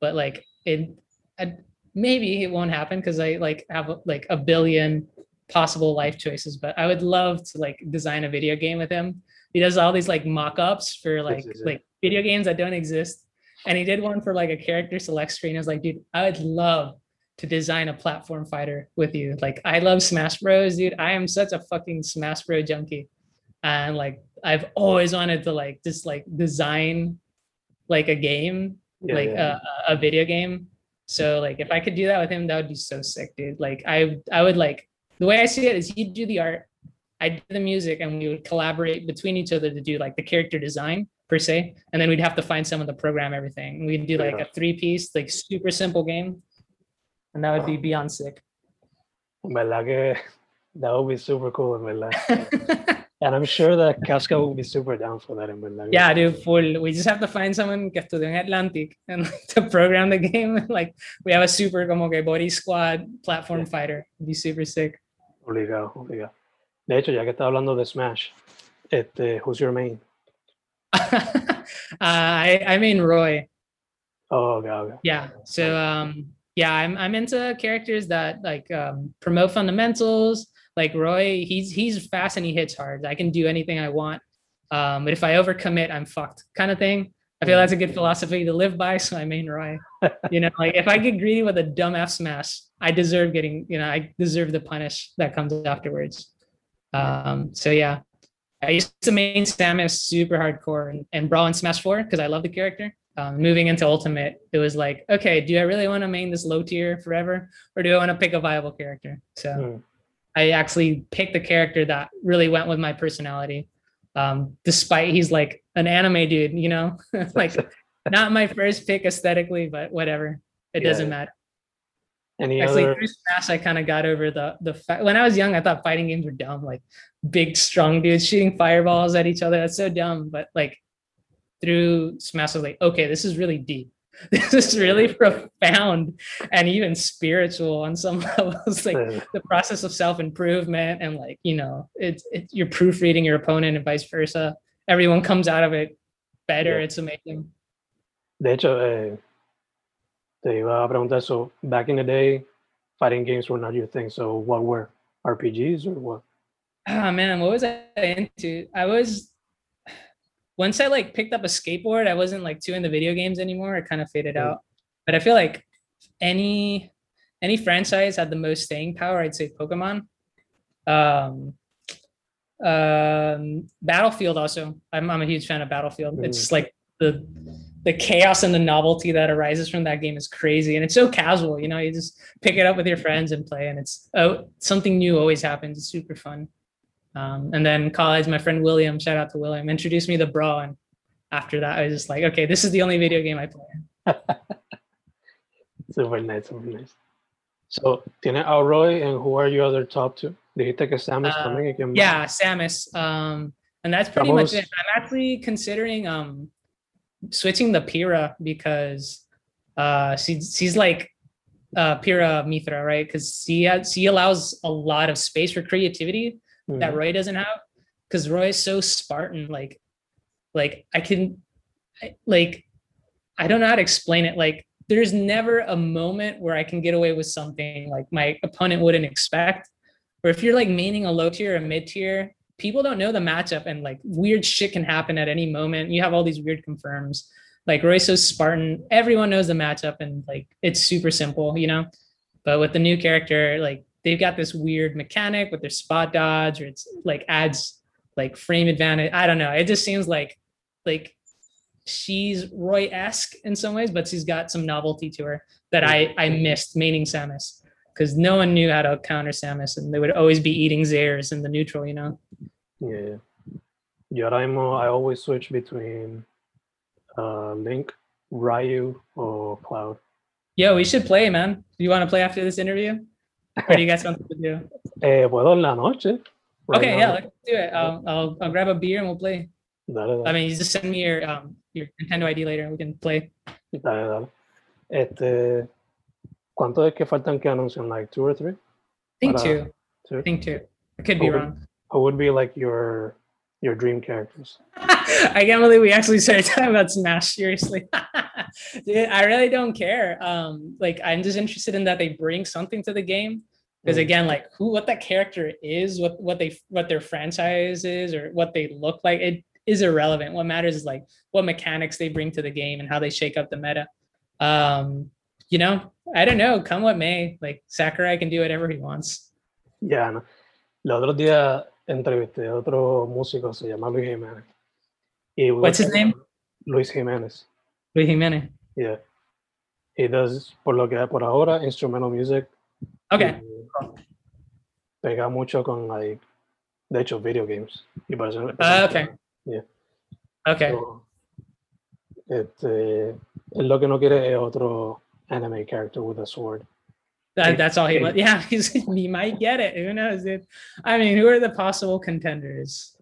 but 0.00 0.14
like 0.14 0.44
it, 0.64 0.90
I, 1.38 1.54
maybe 1.94 2.42
it 2.42 2.50
won't 2.50 2.70
happen 2.70 2.98
because 3.00 3.20
I 3.20 3.36
like 3.36 3.66
have 3.70 4.00
like 4.04 4.26
a 4.30 4.36
billion 4.36 5.06
possible 5.50 5.94
life 5.94 6.16
choices, 6.16 6.56
but 6.56 6.78
I 6.78 6.86
would 6.86 7.02
love 7.02 7.44
to 7.52 7.58
like 7.58 7.82
design 7.90 8.24
a 8.24 8.28
video 8.28 8.56
game 8.56 8.78
with 8.78 8.90
him. 8.90 9.22
He 9.52 9.60
does 9.60 9.76
all 9.76 9.92
these 9.92 10.08
like 10.08 10.24
mock-ups 10.24 10.96
for 10.96 11.22
like 11.22 11.44
like 11.64 11.82
video 12.02 12.22
games 12.22 12.46
that 12.46 12.56
don't 12.56 12.72
exist. 12.72 13.26
And 13.66 13.76
he 13.76 13.84
did 13.84 14.00
one 14.00 14.22
for 14.22 14.32
like 14.32 14.48
a 14.50 14.56
character 14.56 14.98
select 14.98 15.32
screen. 15.32 15.56
I 15.56 15.58
was 15.58 15.66
like, 15.66 15.82
dude, 15.82 16.02
I 16.14 16.24
would 16.24 16.38
love 16.38 16.94
to 17.40 17.46
design 17.46 17.88
a 17.88 17.94
platform 17.94 18.44
fighter 18.44 18.90
with 18.96 19.14
you. 19.14 19.34
Like 19.40 19.62
I 19.64 19.78
love 19.78 20.02
Smash 20.02 20.38
Bros, 20.40 20.76
dude. 20.76 20.94
I 20.98 21.12
am 21.12 21.26
such 21.26 21.52
a 21.52 21.60
fucking 21.60 22.02
Smash 22.02 22.42
Bros 22.42 22.68
junkie. 22.68 23.08
And 23.62 23.96
like 23.96 24.22
I've 24.44 24.66
always 24.74 25.14
wanted 25.14 25.42
to 25.44 25.52
like 25.52 25.80
just 25.82 26.04
like 26.04 26.26
design 26.36 27.18
like 27.88 28.08
a 28.08 28.14
game, 28.14 28.76
Yeah, 29.00 29.14
like 29.14 29.30
yeah. 29.30 29.58
A, 29.88 29.94
a 29.94 29.96
video 29.96 30.26
game. 30.26 30.66
So 31.06 31.40
like 31.40 31.60
if 31.60 31.72
I 31.72 31.80
could 31.80 31.94
do 31.94 32.06
that 32.08 32.20
with 32.20 32.28
him, 32.28 32.46
that 32.48 32.56
would 32.56 32.68
be 32.68 32.74
so 32.74 33.00
sick, 33.00 33.34
dude. 33.38 33.58
Like 33.58 33.84
I 33.86 34.18
I 34.30 34.42
would 34.42 34.58
like 34.58 34.86
the 35.18 35.24
way 35.26 35.40
I 35.40 35.46
see 35.46 35.66
it 35.66 35.76
is 35.76 35.88
he'd 35.88 36.12
do 36.12 36.26
the 36.26 36.40
art, 36.40 36.66
I'd 37.22 37.36
do 37.36 37.54
the 37.54 37.60
music, 37.60 38.00
and 38.00 38.18
we 38.18 38.28
would 38.28 38.44
collaborate 38.44 39.06
between 39.06 39.38
each 39.38 39.52
other 39.52 39.70
to 39.70 39.80
do 39.80 39.96
like 39.96 40.14
the 40.16 40.22
character 40.22 40.58
design 40.58 41.08
per 41.30 41.38
se. 41.38 41.74
And 41.94 42.02
then 42.02 42.10
we'd 42.10 42.20
have 42.20 42.36
to 42.36 42.42
find 42.42 42.66
someone 42.66 42.86
to 42.88 42.92
program 42.92 43.32
everything. 43.32 43.86
We'd 43.86 44.06
do 44.06 44.18
like 44.18 44.38
a 44.40 44.48
three 44.54 44.74
piece, 44.78 45.14
like 45.14 45.30
super 45.30 45.70
simple 45.70 46.04
game. 46.04 46.42
And 47.34 47.44
that 47.44 47.52
would 47.56 47.66
be 47.66 47.76
beyond 47.76 48.10
sick. 48.10 48.42
Verdad 49.44 50.18
that 50.76 50.92
would 50.92 51.08
be 51.08 51.16
super 51.16 51.50
cool, 51.50 51.76
en 51.76 51.82
verdad. 51.82 52.96
And 53.22 53.34
I'm 53.34 53.44
sure 53.44 53.76
that 53.76 54.02
Casca 54.02 54.38
will 54.38 54.54
be 54.54 54.62
super 54.62 54.96
down 54.96 55.20
for 55.20 55.36
that, 55.36 55.50
verdad. 55.50 55.90
que- 55.90 55.92
yeah, 55.92 56.14
dude, 56.14 56.38
full. 56.42 56.80
We 56.80 56.92
just 56.92 57.06
have 57.06 57.20
to 57.20 57.26
find 57.28 57.54
someone 57.54 57.90
que 57.90 58.00
estudió 58.00 58.28
en 58.28 58.36
Atlantic 58.36 58.96
and 59.08 59.24
like, 59.24 59.46
to 59.48 59.62
program 59.68 60.08
the 60.08 60.18
game. 60.18 60.66
Like 60.68 60.94
we 61.24 61.32
have 61.32 61.42
a 61.42 61.48
super 61.48 61.86
como 61.86 62.08
que 62.08 62.22
body 62.22 62.48
squad 62.48 63.06
platform 63.22 63.66
fighter. 63.66 64.06
It'd 64.18 64.26
be 64.26 64.32
super 64.34 64.64
sick. 64.64 64.98
Obligado, 65.46 65.92
obligado. 65.94 66.30
De 66.88 66.96
hecho, 66.96 67.12
ya 67.12 67.24
que 67.24 67.32
está 67.32 67.44
hablando 67.44 67.76
de 67.76 67.84
Smash, 67.84 68.30
este, 68.90 69.38
who's 69.44 69.60
your 69.60 69.72
main? 69.72 70.00
uh, 70.94 71.64
I 72.00 72.64
I 72.66 72.78
mean 72.78 73.02
Roy. 73.02 73.48
Oh, 74.30 74.60
okay, 74.60 74.70
okay. 74.70 74.96
Yeah. 75.02 75.28
So 75.44 75.76
um 75.76 76.32
yeah, 76.54 76.72
I'm 76.72 76.96
I'm 76.96 77.14
into 77.14 77.56
characters 77.58 78.08
that 78.08 78.42
like 78.42 78.70
um 78.70 79.14
promote 79.20 79.52
fundamentals. 79.52 80.48
Like 80.76 80.94
Roy, 80.94 81.44
he's 81.44 81.72
he's 81.72 82.06
fast 82.06 82.36
and 82.36 82.46
he 82.46 82.52
hits 82.52 82.76
hard. 82.76 83.04
I 83.04 83.14
can 83.14 83.30
do 83.30 83.46
anything 83.46 83.78
I 83.78 83.88
want. 83.88 84.22
Um, 84.70 85.04
but 85.04 85.12
if 85.12 85.24
I 85.24 85.34
overcommit, 85.34 85.90
I'm 85.90 86.06
fucked 86.06 86.44
kind 86.56 86.70
of 86.70 86.78
thing. 86.78 87.12
I 87.42 87.46
feel 87.46 87.56
that's 87.56 87.72
a 87.72 87.76
good 87.76 87.94
philosophy 87.94 88.44
to 88.44 88.52
live 88.52 88.76
by. 88.76 88.98
So 88.98 89.16
I 89.16 89.24
main 89.24 89.48
Roy. 89.48 89.78
You 90.30 90.40
know, 90.40 90.50
like 90.58 90.74
if 90.74 90.86
I 90.86 90.98
get 90.98 91.18
greedy 91.18 91.42
with 91.42 91.56
a 91.58 91.62
dumb 91.62 91.94
F 91.94 92.10
smash, 92.10 92.60
I 92.80 92.90
deserve 92.90 93.32
getting, 93.32 93.66
you 93.68 93.78
know, 93.78 93.88
I 93.88 94.12
deserve 94.18 94.52
the 94.52 94.60
punish 94.60 95.12
that 95.16 95.34
comes 95.34 95.52
afterwards. 95.64 96.30
Um, 96.92 97.54
so 97.54 97.70
yeah. 97.70 98.00
I 98.62 98.70
used 98.70 98.92
to 99.02 99.12
main 99.12 99.44
Samus 99.44 100.00
super 100.00 100.36
hardcore 100.36 100.90
and, 100.90 101.06
and 101.12 101.30
Brawl 101.30 101.46
and 101.46 101.56
Smash 101.56 101.80
4 101.80 102.04
because 102.04 102.20
I 102.20 102.26
love 102.26 102.42
the 102.42 102.50
character. 102.50 102.94
Um, 103.20 103.36
moving 103.38 103.66
into 103.66 103.84
Ultimate, 103.86 104.40
it 104.52 104.58
was 104.58 104.74
like, 104.76 105.04
okay, 105.10 105.40
do 105.40 105.56
I 105.58 105.62
really 105.62 105.88
want 105.88 106.02
to 106.02 106.08
main 106.08 106.30
this 106.30 106.44
low 106.46 106.62
tier 106.62 106.98
forever, 106.98 107.50
or 107.76 107.82
do 107.82 107.92
I 107.94 107.98
want 107.98 108.10
to 108.10 108.16
pick 108.16 108.32
a 108.32 108.40
viable 108.40 108.72
character? 108.72 109.20
So 109.36 109.52
Hmm. 109.52 109.76
I 110.36 110.50
actually 110.50 111.04
picked 111.10 111.32
the 111.32 111.40
character 111.40 111.84
that 111.86 112.08
really 112.22 112.48
went 112.48 112.68
with 112.68 112.78
my 112.78 112.92
personality. 112.92 113.68
Um, 114.14 114.56
despite 114.64 115.12
he's 115.12 115.30
like 115.30 115.62
an 115.74 115.86
anime 115.86 116.28
dude, 116.28 116.52
you 116.52 116.68
know, 116.68 116.98
like 117.34 117.52
not 118.10 118.32
my 118.32 118.46
first 118.46 118.86
pick 118.86 119.04
aesthetically, 119.04 119.68
but 119.68 119.90
whatever, 119.92 120.40
it 120.72 120.82
Yeah. 120.82 120.88
doesn't 120.88 121.08
matter. 121.08 121.32
Any 122.40 122.62
Actually, 122.62 122.84
other? 122.84 122.94
through 122.94 123.06
Smash, 123.08 123.50
I 123.50 123.58
kind 123.58 123.76
of 123.78 123.86
got 123.86 124.06
over 124.06 124.30
the 124.30 124.56
the 124.62 124.72
fact 124.72 125.04
when 125.04 125.16
I 125.16 125.24
was 125.24 125.36
young, 125.36 125.54
I 125.54 125.60
thought 125.60 125.82
fighting 125.82 126.08
games 126.08 126.24
were 126.24 126.30
dumb, 126.30 126.64
like 126.64 126.80
big, 127.28 127.56
strong 127.56 128.00
dudes 128.00 128.26
shooting 128.26 128.56
fireballs 128.56 129.14
at 129.14 129.26
each 129.26 129.42
other. 129.42 129.58
That's 129.58 129.76
so 129.76 129.88
dumb. 129.90 130.30
But 130.30 130.48
like 130.54 130.78
through 131.60 132.18
was 132.34 132.56
like, 132.56 132.78
okay, 132.80 133.06
this 133.06 133.24
is 133.24 133.36
really 133.36 133.58
deep. 133.58 133.90
This 134.30 134.52
is 134.52 134.78
really 134.78 135.14
profound 135.14 136.20
and 136.52 136.68
even 136.68 136.94
spiritual 136.94 137.82
on 137.82 137.96
some 137.96 138.20
levels. 138.38 138.84
Like 138.84 138.96
the 139.32 139.40
process 139.46 139.82
of 139.82 139.92
self 139.92 140.20
improvement 140.20 141.00
and 141.00 141.16
like 141.16 141.38
you 141.42 141.56
know, 141.56 141.88
it's 141.94 142.24
it's 142.30 142.52
you're 142.52 142.66
proofreading 142.66 143.24
your 143.24 143.36
opponent 143.36 143.76
and 143.76 143.84
vice 143.84 144.04
versa. 144.10 144.56
Everyone 144.88 145.22
comes 145.22 145.48
out 145.48 145.64
of 145.64 145.72
it 145.72 145.96
better. 146.46 146.78
Yeah. 146.78 146.84
It's 146.84 146.98
amazing. 146.98 147.50
De 148.42 148.50
hecho, 148.50 148.78
eh, 148.78 149.16
te 150.42 150.60
iba 150.60 150.84
a 150.84 150.88
preguntar, 150.88 151.22
so 151.22 151.52
back 151.62 151.88
in 151.88 151.96
the 151.96 152.04
day, 152.04 152.44
fighting 152.98 153.24
games 153.24 153.48
were 153.48 153.58
not 153.58 153.72
your 153.72 153.86
thing. 153.86 154.10
So 154.10 154.36
what 154.36 154.64
were 154.64 154.90
RPGs 155.24 155.86
or 155.86 155.92
what? 155.92 156.22
oh 156.88 157.12
man 157.12 157.40
what 157.40 157.50
was 157.50 157.62
i 157.64 157.82
into 157.96 158.66
i 158.74 158.86
was 158.86 159.30
once 160.64 160.76
i 160.84 160.86
like 160.96 161.08
picked 161.18 161.32
up 161.36 161.44
a 161.50 161.52
skateboard 161.58 162.04
i 162.12 162.16
wasn't 162.22 162.42
like 162.48 162.58
too 162.64 162.74
into 162.78 162.90
video 162.96 163.12
games 163.20 163.38
anymore. 163.46 163.72
It 163.80 163.88
kind 163.90 164.02
of 164.04 164.08
faded 164.14 164.34
Mm. 164.36 164.44
out. 164.44 164.58
But 165.06 165.14
i 165.16 165.20
feel 165.26 165.36
like 165.42 165.56
any 166.32 166.92
any 167.46 167.56
franchise 167.66 168.14
had 168.20 168.28
the 168.34 168.40
most 168.46 168.60
staying 168.68 168.90
power 169.02 169.16
i'd 169.20 169.34
say 169.40 169.46
pokemon. 169.60 169.96
Um 170.94 171.34
um 172.72 173.42
battlefield 173.80 174.36
also. 174.42 174.62
I'm, 174.92 175.06
I'm 175.12 175.22
a 175.22 175.26
huge 175.32 175.46
fan 175.50 175.62
of 175.62 175.68
battlefield. 175.76 176.14
It's 176.28 176.52
like 176.56 176.68
the 177.02 177.10
the 177.88 177.94
chaos 178.08 178.42
and 178.46 178.52
the 178.58 178.58
novelty 178.74 179.10
that 179.18 179.30
arises 179.30 179.66
from 179.72 179.84
that 179.84 179.98
game 180.04 180.16
is 180.22 180.28
crazy. 180.40 180.72
And 180.76 180.84
it's 180.84 180.92
so 181.00 181.08
casual 181.08 181.54
you 181.62 181.68
know? 181.68 181.78
You 181.84 181.90
just 182.00 182.10
pick 182.44 182.56
it 182.60 182.66
up 182.68 182.76
with 182.76 182.86
your 182.92 183.00
friends 183.06 183.28
and 183.32 183.46
play 183.50 183.64
and 183.70 183.78
it's 183.82 183.94
oh 184.14 184.30
something 184.70 184.94
new 185.04 185.18
always 185.18 185.40
happens. 185.50 185.78
It's 185.78 185.86
super 185.96 186.16
fun 186.26 186.40
um, 187.14 187.50
and 187.52 187.64
then 187.64 187.90
college, 187.90 188.26
my 188.28 188.38
friend 188.38 188.62
William, 188.62 188.98
shout 188.98 189.16
out 189.16 189.30
to 189.30 189.38
William, 189.38 189.68
introduced 189.68 190.08
me 190.08 190.16
to 190.16 190.26
Brawl. 190.26 190.60
And 190.60 190.76
after 191.32 191.60
that, 191.60 191.78
I 191.78 191.84
was 191.84 191.92
just 191.92 192.08
like, 192.08 192.24
okay, 192.24 192.46
this 192.46 192.64
is 192.64 192.70
the 192.70 192.82
only 192.82 192.98
video 192.98 193.22
game 193.22 193.38
I 193.38 193.46
play. 193.46 193.66
Super 195.92 196.20
nice, 196.20 196.46
super 196.46 196.66
nice. 196.66 196.94
So, 197.68 198.04
tiene 198.22 198.44
Roy, 198.44 199.02
and 199.02 199.20
who 199.20 199.34
are 199.34 199.48
your 199.48 199.64
other 199.64 199.84
top 199.84 200.16
two? 200.16 200.36
Dijiste 200.56 200.88
que 200.88 200.98
Samus 200.98 201.32
Uh, 201.34 201.48
también. 201.48 201.96
Yeah, 201.96 202.26
Samus. 202.26 202.94
Um, 202.94 203.52
and 203.82 203.92
that's 203.92 204.08
pretty 204.08 204.30
much 204.32 204.52
it. 204.52 204.68
I'm 204.78 205.02
actually 205.02 205.38
considering 205.38 206.06
um 206.06 206.50
switching 207.30 207.72
the 207.72 207.80
Pyra 207.80 208.34
because 208.42 209.24
uh 209.76 210.16
she's 210.16 210.54
she's 210.56 210.76
like 210.76 211.10
uh 211.76 211.98
Pyra 211.98 212.44
Mythra, 212.46 212.84
right? 212.84 213.06
Because 213.06 213.42
she 213.44 213.64
has 213.64 213.92
she 213.92 214.06
allows 214.06 214.58
a 214.62 214.70
lot 214.70 215.10
of 215.10 215.18
space 215.18 215.52
for 215.52 215.62
creativity 215.62 216.38
that 216.78 216.92
Mhm. 216.92 216.96
Roy 216.96 217.12
doesn't 217.12 217.34
have. 217.34 217.60
Because 218.08 218.28
Roy 218.28 218.48
is 218.48 218.58
so 218.62 218.80
Spartan, 218.80 219.48
like 219.48 219.80
like 220.54 220.86
I 220.94 221.00
can 221.00 221.42
I, 222.02 222.14
like 222.26 222.64
I 223.38 223.46
don't 223.46 223.60
know 223.60 223.66
how 223.68 223.76
to 223.76 223.82
explain 223.82 224.24
it. 224.24 224.36
Like 224.36 224.66
there's 224.88 225.12
never 225.12 225.60
a 225.60 225.76
moment 225.76 226.40
where 226.40 226.56
I 226.56 226.64
can 226.64 226.80
get 226.80 226.94
away 226.94 227.12
with 227.12 227.26
something 227.26 227.88
like 227.90 228.06
my 228.10 228.36
opponent 228.42 228.82
wouldn't 228.82 229.04
expect. 229.04 229.68
Or 230.24 230.30
if 230.30 230.42
you're 230.42 230.54
like 230.54 230.68
maining 230.68 231.06
a 231.06 231.10
low 231.10 231.30
tier 231.30 231.56
or 231.56 231.60
mid 231.60 231.86
tier, 231.86 232.34
people 232.58 232.82
don't 232.82 232.98
know 232.98 233.12
the 233.12 233.20
matchup 233.20 233.66
and 233.66 233.82
like 233.82 234.00
weird 234.02 234.44
shit 234.44 234.72
can 234.72 234.84
happen 234.84 235.16
at 235.16 235.28
any 235.28 235.46
moment. 235.46 235.90
You 235.90 236.02
have 236.02 236.12
all 236.12 236.24
these 236.24 236.40
weird 236.40 236.64
confirms. 236.64 237.30
Like 237.66 237.82
Roy's 237.82 238.04
so 238.06 238.16
Spartan, 238.16 238.84
everyone 238.90 239.30
knows 239.30 239.46
the 239.46 239.54
matchup 239.54 239.96
and 240.00 240.24
like 240.26 240.48
it's 240.60 240.80
super 240.82 241.10
simple, 241.10 241.56
you 241.56 241.68
know. 241.68 241.86
But 242.44 242.58
with 242.58 242.72
the 242.72 242.78
new 242.78 242.98
character, 242.98 243.58
like 243.60 243.84
they've 244.04 244.20
got 244.20 244.36
this 244.36 244.54
weird 244.54 244.96
mechanic 244.96 245.50
with 245.50 245.60
their 245.60 245.70
spot 245.70 246.12
dodge, 246.12 246.60
or 246.60 246.66
it's 246.66 246.86
like 247.04 247.24
adds 247.28 247.80
like 248.16 248.36
frame 248.36 248.68
advantage. 248.68 249.12
I 249.12 249.26
don't 249.26 249.38
know. 249.38 249.50
It 249.50 249.64
just 249.64 249.84
seems 249.84 250.08
like 250.08 250.38
like 250.86 251.14
she's 251.86 252.46
Roy-esque 252.52 253.34
in 253.44 253.56
some 253.56 253.74
ways, 253.74 253.90
but 253.90 254.08
she's 254.08 254.24
got 254.24 254.50
some 254.50 254.66
novelty 254.66 255.10
to 255.10 255.24
her 255.24 255.44
that 255.72 255.84
I 255.84 256.14
I 256.18 256.28
missed 256.28 256.76
maining 256.76 257.02
Samus 257.02 257.62
because 257.94 258.16
no 258.16 258.36
one 258.36 258.54
knew 258.54 258.70
how 258.70 258.82
to 258.82 258.98
counter 258.98 259.30
Samus, 259.30 259.76
and 259.76 259.92
they 259.92 259.98
would 259.98 260.12
always 260.12 260.40
be 260.40 260.50
eating 260.50 260.82
Zairs 260.82 261.32
in 261.32 261.42
the 261.42 261.48
neutral, 261.48 261.86
you 261.86 261.94
know. 261.94 262.18
Yeah, 262.80 263.16
yeah. 264.10 264.30
Mismo, 264.30 264.80
I 264.80 264.86
always 264.86 265.22
switch 265.22 265.50
between 265.50 266.24
uh, 267.18 267.54
Link, 267.54 267.92
Ryu, 268.30 269.00
or 269.14 269.58
Cloud. 269.58 269.98
Yo, 270.56 270.76
we 270.76 270.84
should 270.84 271.06
play, 271.06 271.28
man. 271.30 271.64
Do 271.78 271.84
you 271.84 271.90
want 271.90 272.02
to 272.02 272.06
play 272.06 272.22
after 272.22 272.42
this 272.42 272.58
interview? 272.58 273.04
Or 273.68 273.74
do 273.76 273.82
you 273.82 273.86
guys 273.88 274.04
want 274.04 274.18
to 274.28 274.34
do? 274.36 274.60
Eh, 275.02 275.26
Puedo 275.28 275.52
en 275.52 275.62
la 275.62 275.74
noche. 275.74 276.20
Right 276.68 276.78
Okay, 276.78 276.92
now. 276.92 276.98
yeah, 276.98 277.10
let's 277.12 277.26
do 277.46 277.54
it. 277.54 277.72
I'll, 277.74 278.02
I'll 278.06 278.36
I'll 278.40 278.50
grab 278.52 278.68
a 278.68 278.74
beer 278.74 278.98
and 278.98 279.08
we'll 279.08 279.16
play. 279.18 279.48
Dale, 279.92 280.22
I 280.26 280.32
mean, 280.32 280.48
you 280.50 280.56
just 280.56 280.70
send 280.70 280.88
me 280.90 281.02
your 281.02 281.28
um 281.28 281.56
your 281.74 281.86
Nintendo 282.00 282.26
ID 282.26 282.44
later 282.44 282.62
and 282.62 282.72
we 282.72 282.78
can 282.78 282.94
play. 282.94 283.30
dale, 283.72 283.82
dale. 283.82 284.28
Este, 284.88 285.68
¿Cuánto 286.54 286.86
es 286.86 286.94
que 286.94 287.06
faltan 287.06 287.40
que 287.40 287.48
anuncien? 287.48 287.88
Like 287.88 288.10
two 288.12 288.24
or 288.24 288.34
three? 288.34 288.52
I 288.52 289.18
think 289.20 289.36
Para- 289.36 289.44
two. 289.44 289.72
two? 290.08 290.18
I 290.18 290.22
think 290.22 290.42
two. 290.42 290.60
I 290.98 291.02
could 291.02 291.18
be 291.18 291.28
Okay. 291.28 291.36
wrong. 291.38 291.66
Who 291.90 292.02
would 292.02 292.16
be 292.18 292.30
like 292.30 292.56
your 292.56 293.14
your 293.62 293.74
dream 293.74 294.00
characters? 294.00 294.58
I 295.34 295.44
can't 295.44 295.62
believe 295.62 295.80
we 295.80 295.92
actually 295.92 296.18
started 296.20 296.44
talking 296.46 296.70
about 296.70 296.90
Smash. 296.90 297.34
Seriously, 297.34 297.84
Dude, 298.86 299.08
I 299.08 299.24
really 299.24 299.48
don't 299.48 299.72
care. 299.72 300.18
Um, 300.20 300.76
like 300.80 301.00
I'm 301.04 301.22
just 301.22 301.36
interested 301.38 301.74
in 301.74 301.84
that 301.84 301.98
they 301.98 302.10
bring 302.10 302.44
something 302.44 302.82
to 302.84 302.92
the 302.92 303.02
game. 303.02 303.42
Because 303.82 303.96
Mm. 303.96 304.02
again, 304.02 304.26
like 304.26 304.46
who, 304.58 304.70
what 304.72 304.86
that 304.88 305.00
character 305.00 305.52
is, 305.62 305.98
what 306.00 306.20
what 306.20 306.38
they 306.38 306.58
what 306.68 306.88
their 306.88 307.00
franchise 307.00 307.84
is, 307.84 308.14
or 308.14 308.30
what 308.32 308.52
they 308.52 308.68
look 308.68 309.00
like, 309.04 309.20
it 309.20 309.42
is 309.66 309.80
irrelevant. 309.82 310.34
What 310.34 310.44
matters 310.46 310.76
is 310.76 310.84
like 310.84 311.04
what 311.30 311.44
mechanics 311.46 311.96
they 311.96 312.08
bring 312.10 312.30
to 312.32 312.42
the 312.42 312.50
game 312.50 312.80
and 312.80 312.88
how 312.88 312.98
they 312.98 313.08
shake 313.10 313.36
up 313.38 313.48
the 313.48 313.56
meta. 313.56 313.86
Um, 314.38 315.10
you 315.48 315.58
know, 315.58 315.92
I 316.14 316.24
don't 316.26 316.36
know. 316.38 316.60
Come 316.60 316.82
what 316.82 316.98
may, 316.98 317.38
like 317.40 317.62
Sakurai 317.68 318.18
can 318.18 318.28
do 318.28 318.40
whatever 318.40 318.68
he 318.68 318.76
wants. 318.78 319.30
Yeah. 319.80 320.10
no. 320.10 320.24
Los 320.84 321.02
otros 321.02 321.16
días 321.16 321.64
entrevisté 321.86 322.46
a 322.48 322.54
otro 322.54 323.06
músico, 323.06 323.52
se 323.54 323.68
llama 323.68 323.88
Luis 323.90 324.08
Jiménez. 324.08 324.44
What's 325.36 325.78
his 325.78 325.92
name? 325.92 326.14
Luis 326.66 326.90
Jiménez. 326.90 327.44
Luis 327.94 328.06
Jimenez. 328.06 328.48
Yeah. 328.76 328.96
He 329.94 330.08
does, 330.08 330.54
por 330.64 330.74
lo 330.74 330.88
que 330.88 331.06
por 331.06 331.22
ahora, 331.22 331.62
instrumental 331.64 332.10
music. 332.10 332.48
Okay. 333.12 333.40
Pega 335.02 335.28
mucho 335.30 335.62
con, 335.62 335.88
like, 335.88 336.20
de 336.90 337.00
hecho, 337.00 337.18
video 337.18 337.46
games. 337.46 337.84
Y 338.08 338.16
Ah, 338.60 338.84
okay. 338.84 339.08
Yeah. 339.44 339.62
Okay. 340.46 340.70
So, 340.70 341.02
este, 342.28 343.16
él 343.52 343.68
lo 343.68 343.80
que 343.80 343.88
no 343.88 343.98
quiere 343.98 344.32
es 344.32 344.38
otro 344.38 345.02
anime 345.28 345.66
character 345.66 346.02
with 346.02 346.18
a 346.18 346.26
sword. 346.26 346.66
That, 347.36 347.56
that's 347.56 347.78
all 347.78 347.86
he 347.86 347.98
wants. 347.98 348.16
Yeah, 348.18 348.40
he's, 348.42 348.68
he 348.72 349.08
might 349.08 349.38
get 349.38 349.60
it. 349.60 349.76
Who 349.76 349.92
knows, 349.92 350.24
dude? 350.24 350.46
I 350.84 350.98
mean, 350.98 351.16
who 351.16 351.26
are 351.28 351.40
the 351.40 351.50
possible 351.50 351.98
contenders? 351.98 352.96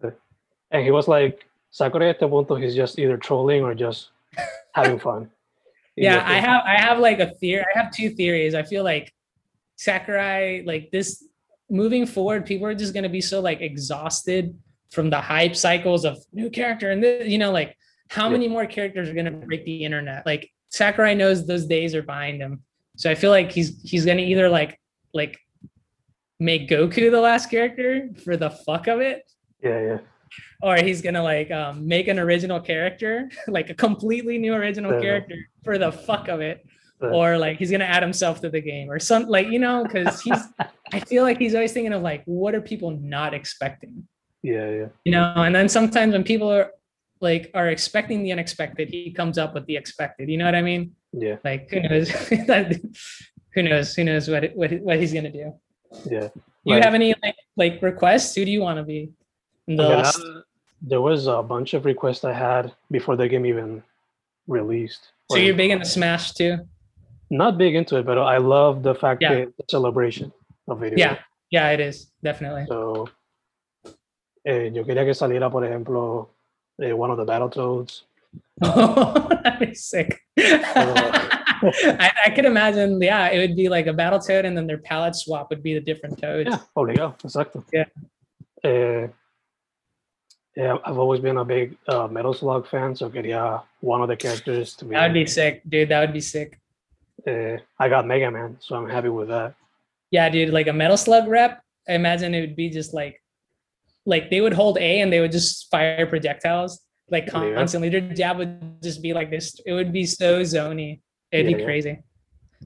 And 0.71 0.83
he 0.83 0.91
was 0.91 1.07
like, 1.07 1.48
Sakurai 1.71 2.09
at 2.09 2.19
the 2.19 2.27
point 2.27 2.63
he's 2.63 2.75
just 2.75 2.97
either 2.99 3.17
trolling 3.17 3.63
or 3.63 3.75
just 3.75 4.09
having 4.73 4.99
fun. 4.99 5.29
Yeah, 5.95 6.23
I 6.25 6.35
have 6.39 6.63
I 6.65 6.79
have 6.79 6.99
like 6.99 7.19
a 7.19 7.31
theory. 7.35 7.65
I 7.75 7.77
have 7.79 7.91
two 7.91 8.09
theories. 8.11 8.55
I 8.55 8.63
feel 8.63 8.83
like 8.83 9.13
Sakurai, 9.75 10.63
like 10.65 10.91
this 10.91 11.25
moving 11.69 12.05
forward, 12.05 12.45
people 12.45 12.67
are 12.67 12.75
just 12.75 12.93
gonna 12.93 13.09
be 13.09 13.21
so 13.21 13.39
like 13.41 13.61
exhausted 13.61 14.57
from 14.91 15.09
the 15.09 15.19
hype 15.21 15.55
cycles 15.55 16.05
of 16.05 16.17
new 16.33 16.49
character 16.49 16.91
and 16.91 17.03
this, 17.03 17.27
you 17.27 17.37
know, 17.37 17.51
like 17.51 17.77
how 18.09 18.25
Yeah. 18.25 18.31
many 18.31 18.47
more 18.47 18.65
characters 18.65 19.09
are 19.09 19.13
gonna 19.13 19.31
break 19.31 19.65
the 19.65 19.83
internet? 19.83 20.25
Like 20.25 20.49
Sakurai 20.69 21.15
knows 21.15 21.45
those 21.45 21.65
days 21.65 21.93
are 21.95 22.01
behind 22.03 22.41
him. 22.41 22.63
So 22.95 23.11
I 23.11 23.15
feel 23.15 23.31
like 23.31 23.51
he's 23.51 23.81
he's 23.83 24.05
gonna 24.05 24.21
either 24.21 24.49
like 24.49 24.79
like 25.13 25.37
make 26.39 26.69
Goku 26.69 27.11
the 27.11 27.19
last 27.21 27.49
character 27.51 28.09
for 28.23 28.37
the 28.37 28.49
fuck 28.49 28.87
of 28.87 29.01
it, 29.01 29.29
Yeah, 29.61 29.81
yeah. 29.81 29.97
Or 30.61 30.77
he's 30.77 31.01
gonna 31.01 31.23
like 31.23 31.51
um, 31.51 31.87
make 31.87 32.07
an 32.07 32.19
original 32.19 32.59
character, 32.59 33.29
like 33.47 33.69
a 33.69 33.73
completely 33.73 34.37
new 34.37 34.53
original 34.53 34.93
Yeah. 34.93 35.01
character 35.01 35.35
for 35.63 35.77
the 35.77 35.91
fuck 35.91 36.27
of 36.27 36.41
it, 36.41 36.65
Yeah. 37.01 37.09
or 37.09 37.37
like 37.37 37.57
he's 37.59 37.71
gonna 37.71 37.85
add 37.85 38.03
himself 38.03 38.41
to 38.41 38.49
the 38.49 38.61
game 38.61 38.89
or 38.91 38.99
some 38.99 39.27
like 39.27 39.47
you 39.47 39.59
know 39.59 39.83
because 39.83 40.21
he's 40.25 40.41
I 40.91 40.99
feel 40.99 41.23
like 41.23 41.37
he's 41.37 41.53
always 41.55 41.71
thinking 41.73 41.93
of 41.93 42.01
like 42.01 42.23
what 42.25 42.55
are 42.55 42.61
people 42.61 42.91
not 42.91 43.33
expecting, 43.33 44.07
Yeah, 44.43 44.69
yeah. 44.69 44.87
you 45.05 45.11
know, 45.11 45.33
and 45.37 45.53
then 45.55 45.69
sometimes 45.69 46.13
when 46.13 46.23
people 46.23 46.49
are 46.51 46.71
like 47.21 47.51
are 47.53 47.67
expecting 47.69 48.23
the 48.23 48.31
unexpected, 48.31 48.89
he 48.89 49.11
comes 49.11 49.37
up 49.37 49.53
with 49.53 49.65
the 49.65 49.75
expected. 49.75 50.29
You 50.29 50.37
know 50.37 50.45
what 50.45 50.55
I 50.55 50.61
mean? 50.61 50.95
Yeah, 51.11 51.35
Like 51.43 51.69
who 51.69 51.81
knows? 51.81 52.09
who 53.53 53.63
knows? 53.63 53.93
Who 53.95 54.03
knows 54.03 54.29
what 54.29 54.51
what 54.55 54.71
what 54.81 54.99
he's 54.99 55.13
gonna 55.13 55.31
do? 55.31 55.53
yeah. 56.05 56.27
Do 56.29 56.73
you 56.73 56.75
Like, 56.75 56.83
have 56.83 56.93
any 56.93 57.15
like 57.23 57.35
like 57.55 57.81
requests? 57.81 58.35
Who 58.35 58.45
do 58.45 58.51
you 58.51 58.61
want 58.61 58.77
to 58.77 58.83
be? 58.83 59.11
In 59.69 59.77
the 59.77 59.83
en 59.83 59.89
last- 60.03 60.21
there 60.81 60.99
was 61.01 61.27
a 61.27 61.41
bunch 61.43 61.73
of 61.75 61.85
requests 61.85 62.23
I 62.25 62.33
had 62.33 62.73
before 62.89 63.15
the 63.15 63.27
game 63.27 63.45
even 63.45 63.83
released. 64.47 65.11
so 65.31 65.37
you're 65.37 65.53
big 65.55 65.69
into 65.71 65.85
Smash 65.85 66.33
too? 66.33 66.57
Not 67.29 67.57
big 67.57 67.75
into 67.75 67.97
it, 67.97 68.05
but 68.05 68.17
I 68.17 68.37
love 68.37 68.81
the 68.81 68.95
fact 68.95 69.21
Yeah. 69.21 69.35
that 69.35 69.57
the 69.57 69.63
celebration 69.69 70.31
of 70.67 70.79
video. 70.79 70.97
Yeah, 70.97 71.13
games. 71.13 71.19
yeah, 71.51 71.69
it 71.75 71.79
is 71.79 72.11
definitely. 72.23 72.65
So, 72.67 73.07
eh, 74.45 74.71
yo 74.73 74.83
quería 74.83 75.05
que 75.05 75.13
saliera, 75.13 75.51
por 75.51 75.63
ejemplo, 75.63 76.29
eh, 76.81 76.91
one 76.93 77.11
of 77.11 77.17
the 77.17 77.25
Battletoads. 77.25 78.03
That'd 78.61 79.59
be 79.59 79.75
sick. 79.75 80.19
I, 80.37 82.11
I 82.25 82.29
could 82.31 82.45
imagine, 82.45 83.01
yeah, 83.01 83.27
it 83.29 83.37
would 83.39 83.55
be 83.55 83.69
like 83.69 83.87
a 83.87 83.93
battle 83.93 84.19
toad, 84.19 84.45
and 84.45 84.55
then 84.57 84.65
their 84.65 84.77
palette 84.79 85.15
swap 85.15 85.49
would 85.51 85.61
be 85.61 85.73
the 85.73 85.81
different 85.81 86.17
toads. 86.19 86.49
Yeah, 86.49 86.59
obligado, 86.75 87.15
exacto. 87.21 87.63
Yeah. 87.71 87.85
Eh, 88.63 89.07
yeah, 90.55 90.77
I've 90.85 90.97
always 90.97 91.21
been 91.21 91.37
a 91.37 91.45
big 91.45 91.77
uh, 91.87 92.07
Metal 92.07 92.33
Slug 92.33 92.67
fan, 92.67 92.95
so 92.95 93.09
quería 93.09 93.61
one 93.81 94.01
of 94.01 94.07
the 94.07 94.15
characters 94.17 94.75
to 94.77 94.85
be. 94.85 94.95
That 94.95 95.03
would 95.07 95.13
be 95.13 95.25
sick, 95.25 95.61
dude. 95.69 95.89
That 95.89 96.01
would 96.01 96.13
be 96.13 96.21
sick. 96.21 96.59
eh, 97.27 97.57
I 97.77 97.89
got 97.89 98.05
Mega 98.07 98.31
Man, 98.31 98.57
so 98.59 98.75
I'm 98.75 98.89
happy 98.89 99.09
with 99.09 99.27
that. 99.29 99.53
Yeah, 100.11 100.27
dude, 100.29 100.49
like 100.49 100.67
a 100.67 100.73
metal 100.73 100.97
slug 100.97 101.27
rep. 101.27 101.61
I 101.87 101.93
imagine 101.93 102.33
it 102.33 102.41
would 102.41 102.55
be 102.55 102.69
just 102.69 102.93
like, 102.93 103.21
like 104.05 104.29
they 104.29 104.41
would 104.41 104.53
hold 104.53 104.77
A 104.77 105.01
and 105.01 105.11
they 105.13 105.19
would 105.19 105.31
just 105.31 105.69
fire 105.69 106.05
projectiles 106.07 106.81
like 107.11 107.25
Yeah. 107.27 107.53
constantly. 107.55 107.89
Their 107.89 108.01
jab 108.13 108.37
would 108.37 108.81
just 108.81 109.01
be 109.01 109.13
like 109.13 109.29
this. 109.29 109.59
It 109.65 109.73
would 109.73 109.91
be 109.93 110.05
so 110.05 110.41
zony. 110.41 111.01
It'd 111.31 111.45
Yeah, 111.49 111.55
be 111.55 111.61
yeah. 111.61 111.65
crazy. 111.65 111.99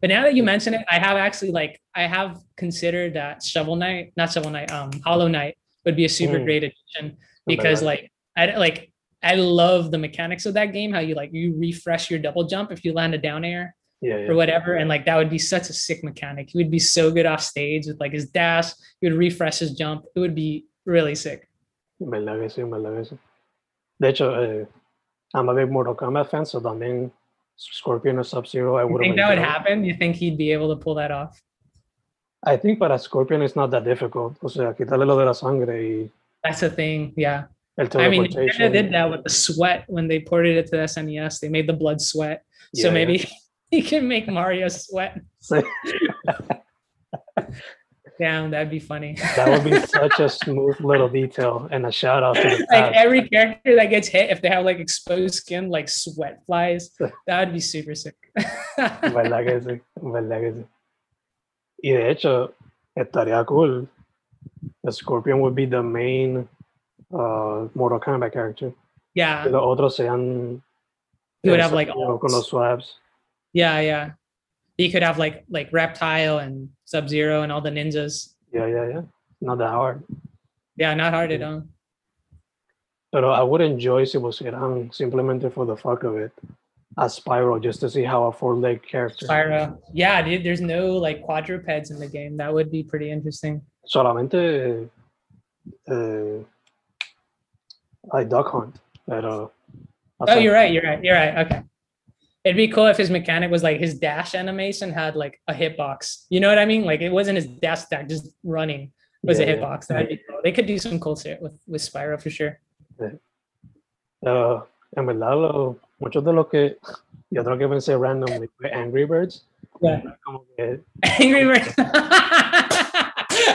But 0.01 0.09
now 0.09 0.21
that 0.23 0.35
you 0.35 0.43
mention 0.43 0.73
it, 0.73 0.85
I 0.89 0.99
have 0.99 1.17
actually 1.17 1.51
like 1.51 1.79
I 1.95 2.03
have 2.03 2.39
considered 2.57 3.13
that 3.15 3.43
Shovel 3.43 3.75
Knight, 3.75 4.13
not 4.17 4.31
Shovel 4.31 4.51
Knight, 4.51 4.71
um, 4.71 4.91
Hollow 5.05 5.27
Knight 5.27 5.55
would 5.85 5.95
be 5.95 6.05
a 6.05 6.09
super 6.09 6.39
Mm. 6.39 6.45
great 6.45 6.63
addition 6.63 7.17
because 7.45 7.81
like 7.81 8.11
I 8.37 8.55
like 8.57 8.91
I 9.23 9.35
love 9.35 9.91
the 9.91 9.97
mechanics 9.97 10.45
of 10.45 10.53
that 10.55 10.73
game. 10.73 10.91
How 10.91 10.99
you 10.99 11.15
like 11.15 11.31
you 11.33 11.55
refresh 11.57 12.09
your 12.09 12.19
double 12.19 12.45
jump 12.45 12.71
if 12.71 12.83
you 12.83 12.93
land 12.93 13.13
a 13.13 13.17
down 13.17 13.45
air 13.45 13.75
Yeah, 14.01 14.27
or 14.27 14.35
whatever, 14.35 14.75
and 14.75 14.89
like 14.89 15.05
that 15.05 15.15
would 15.15 15.29
be 15.29 15.39
such 15.39 15.69
a 15.69 15.73
sick 15.73 16.03
mechanic. 16.03 16.49
He 16.49 16.57
would 16.57 16.71
be 16.71 16.79
so 16.79 17.09
good 17.11 17.25
off 17.25 17.41
stage 17.41 17.87
with 17.87 17.99
like 17.99 18.11
his 18.11 18.29
dash. 18.29 18.71
He 18.99 19.07
would 19.07 19.17
refresh 19.17 19.59
his 19.59 19.71
jump. 19.71 20.05
It 20.15 20.19
would 20.19 20.35
be 20.35 20.65
really 20.85 21.15
sick. 21.15 21.47
Verdad 21.99 22.39
que 22.39 22.49
sí, 22.49 22.63
verdad 22.69 22.95
que 22.97 23.05
sí. 23.05 23.17
De 23.99 24.09
hecho, 24.09 24.33
eh, 24.33 24.65
I'm 25.33 25.47
a 25.47 25.53
big 25.53 25.71
Mortal 25.71 25.95
Kombat 25.95 26.29
fan, 26.29 26.45
so 26.45 26.59
también 26.59 27.11
Scorpion 27.55 28.17
or 28.17 28.23
Sub-Zero, 28.23 28.75
I 28.75 28.81
You 28.83 28.89
would 28.89 28.99
think 29.01 29.15
that 29.15 29.29
would 29.29 29.37
happen? 29.37 29.85
You 29.85 29.95
think 29.95 30.15
he'd 30.17 30.37
be 30.37 30.51
able 30.51 30.75
to 30.75 30.83
pull 30.83 30.95
that 30.95 31.11
off? 31.11 31.41
I 32.45 32.57
think 32.57 32.79
para 32.79 32.99
Scorpion 32.99 33.41
it's 33.41 33.55
not 33.55 33.71
that 33.71 33.85
difficult. 33.85 34.35
O 34.43 34.49
sea, 34.49 34.73
quitarle 34.73 35.05
lo 35.05 35.17
de 35.17 35.25
la 35.25 35.33
sangre 35.33 35.81
y 35.81 36.11
That's 36.43 36.59
the 36.59 36.69
thing. 36.69 37.13
Yeah. 37.15 37.45
I 37.77 38.09
mean. 38.09 38.25
Nintendo 38.25 38.71
did 38.71 38.93
that 38.93 39.09
with 39.09 39.23
the 39.23 39.29
sweat 39.29 39.85
when 39.87 40.07
they 40.07 40.19
ported 40.19 40.57
it 40.57 40.65
to 40.67 40.71
the 40.71 40.83
SNES. 40.83 41.39
They 41.39 41.49
made 41.49 41.67
the 41.67 41.73
blood 41.73 42.01
sweat. 42.01 42.43
so 42.75 42.87
Yeah, 42.87 42.87
yeah. 42.87 42.93
maybe 42.93 43.29
he 43.71 43.81
can 43.81 44.07
make 44.07 44.27
Mario 44.27 44.67
sweat. 44.67 45.21
Damn, 48.19 48.51
that'd 48.51 48.69
be 48.69 48.79
funny. 48.79 49.17
That 49.35 49.49
would 49.49 49.63
be 49.63 49.79
such 49.87 50.19
a 50.19 50.29
smooth 50.29 50.79
little 50.81 51.09
detail 51.09 51.67
and 51.71 51.85
a 51.85 51.91
shout 51.91 52.21
out 52.21 52.35
to 52.35 52.43
the 52.43 52.67
like 52.71 52.93
every 52.93 53.27
character 53.27 53.75
that 53.75 53.89
gets 53.89 54.07
hit, 54.07 54.29
if 54.29 54.39
they 54.41 54.49
have 54.49 54.63
like 54.63 54.77
exposed 54.77 55.33
skin, 55.33 55.69
like 55.69 55.89
sweat 55.89 56.45
flies, 56.45 56.91
that 57.25 57.39
would 57.39 57.53
be 57.53 57.59
super 57.59 57.95
sick. 57.95 58.15
¿Verdad 58.77 59.43
que 59.45 59.59
sí? 59.61 59.81
¿Verdad 59.99 60.41
que 60.41 60.53
sí? 60.53 60.65
Y 61.81 61.91
de 61.91 62.11
hecho, 62.11 62.53
estaría 62.95 63.43
cool. 63.45 63.89
The 64.83 64.91
Scorpion 64.91 65.39
would 65.41 65.55
be 65.55 65.65
the 65.65 65.83
main 65.83 66.47
uh, 67.13 67.67
Mortal 67.75 67.99
Kombat 67.99 68.33
character. 68.33 68.73
yeah, 69.13 69.45
los 69.45 69.61
otros 69.61 69.97
sean 69.97 70.61
He 71.43 71.49
would 71.49 71.59
have, 71.59 71.73
like, 71.73 71.87
you 71.89 71.95
know, 71.95 72.17
con 72.17 72.31
los 72.31 72.47
swabs. 72.49 72.95
yeah, 73.53 73.79
yeah. 73.79 74.11
You 74.77 74.91
could 74.91 75.03
have 75.03 75.19
like 75.19 75.45
like 75.49 75.69
Reptile 75.71 76.39
and 76.39 76.69
Sub 76.85 77.07
Zero 77.07 77.43
and 77.43 77.51
all 77.51 77.61
the 77.61 77.69
ninjas. 77.69 78.33
Yeah, 78.51 78.65
yeah, 78.65 78.87
yeah. 78.89 79.01
Not 79.39 79.59
that 79.59 79.69
hard. 79.69 80.03
Yeah, 80.77 80.95
not 80.95 81.13
hard 81.13 81.31
at 81.31 81.43
all. 81.43 81.63
Pero 83.11 83.29
I 83.29 83.43
would 83.43 83.61
enjoy 83.61 84.05
si 84.05 84.17
pusieran 84.17 84.89
simplemente 84.89 85.53
for 85.53 85.67
the 85.67 85.77
fuck 85.77 86.03
of 86.03 86.17
it 86.17 86.31
a 86.97 87.05
Spyro 87.05 87.61
just 87.61 87.79
to 87.81 87.89
see 87.89 88.03
how 88.03 88.25
a 88.25 88.31
four 88.31 88.55
leg 88.55 88.81
character. 88.83 89.25
Spyro. 89.25 89.77
Yeah, 89.93 90.21
dude, 90.21 90.43
there's 90.43 90.61
no 90.61 90.97
like 90.97 91.23
quadrupeds 91.23 91.91
in 91.91 91.99
the 91.99 92.07
game. 92.07 92.37
That 92.37 92.53
would 92.53 92.71
be 92.71 92.83
pretty 92.83 93.11
interesting. 93.11 93.61
Solamente 93.85 94.89
eh, 95.87 96.43
like 98.11 98.29
Duck 98.29 98.47
Hunt. 98.51 98.79
Pero, 99.07 99.51
Oh, 100.25 100.37
you're 100.39 100.53
right. 100.53 100.71
You're 100.71 100.83
right. 100.83 101.03
You're 101.03 101.15
right. 101.15 101.37
Okay. 101.45 101.63
It'd 102.45 102.55
be 102.55 102.67
cool 102.69 102.85
if 102.87 102.95
his 102.97 103.09
mechanic 103.09 103.51
was 103.51 103.61
like 103.63 103.79
his 103.79 103.97
dash 103.99 104.35
animation 104.35 104.89
had 104.91 105.15
like 105.17 105.41
a 105.49 105.53
hitbox. 105.53 106.25
You 106.29 106.39
know 106.39 106.47
what 106.47 106.59
I 106.59 106.65
mean? 106.65 106.83
Like 106.85 107.01
it 107.01 107.09
wasn't 107.11 107.35
his 107.37 107.47
dash 107.47 107.83
attack, 107.85 108.07
just 108.07 108.29
running 108.43 108.91
was 109.21 109.39
Yeah, 109.39 109.45
a 109.45 109.49
yeah. 109.49 109.55
hitbox. 109.57 109.87
That'd 109.87 110.07
be 110.09 110.19
cool. 110.29 110.39
They 110.43 110.51
could 110.53 110.65
do 110.65 110.77
some 110.77 110.99
cool 110.99 111.15
shit 111.17 111.41
with 111.41 111.59
with 111.67 111.81
Spyro 111.81 112.21
for 112.21 112.29
sure. 112.29 112.59
Pero, 114.23 114.67
en 114.95 115.05
verdad, 115.05 115.35
lo- 115.35 115.77
muchos 115.99 116.23
de 116.23 116.31
los 116.31 116.47
que 116.49 116.77
yo 117.29 117.43
creo 117.43 117.57
que 117.57 117.67
pensé 117.67 117.97
randomly 117.99 118.47
fue 118.57 118.69
Angry 118.71 119.05
Birds. 119.05 119.43
Yeah. 119.81 120.01
Angry 121.19 121.45
Birds. 121.45 121.73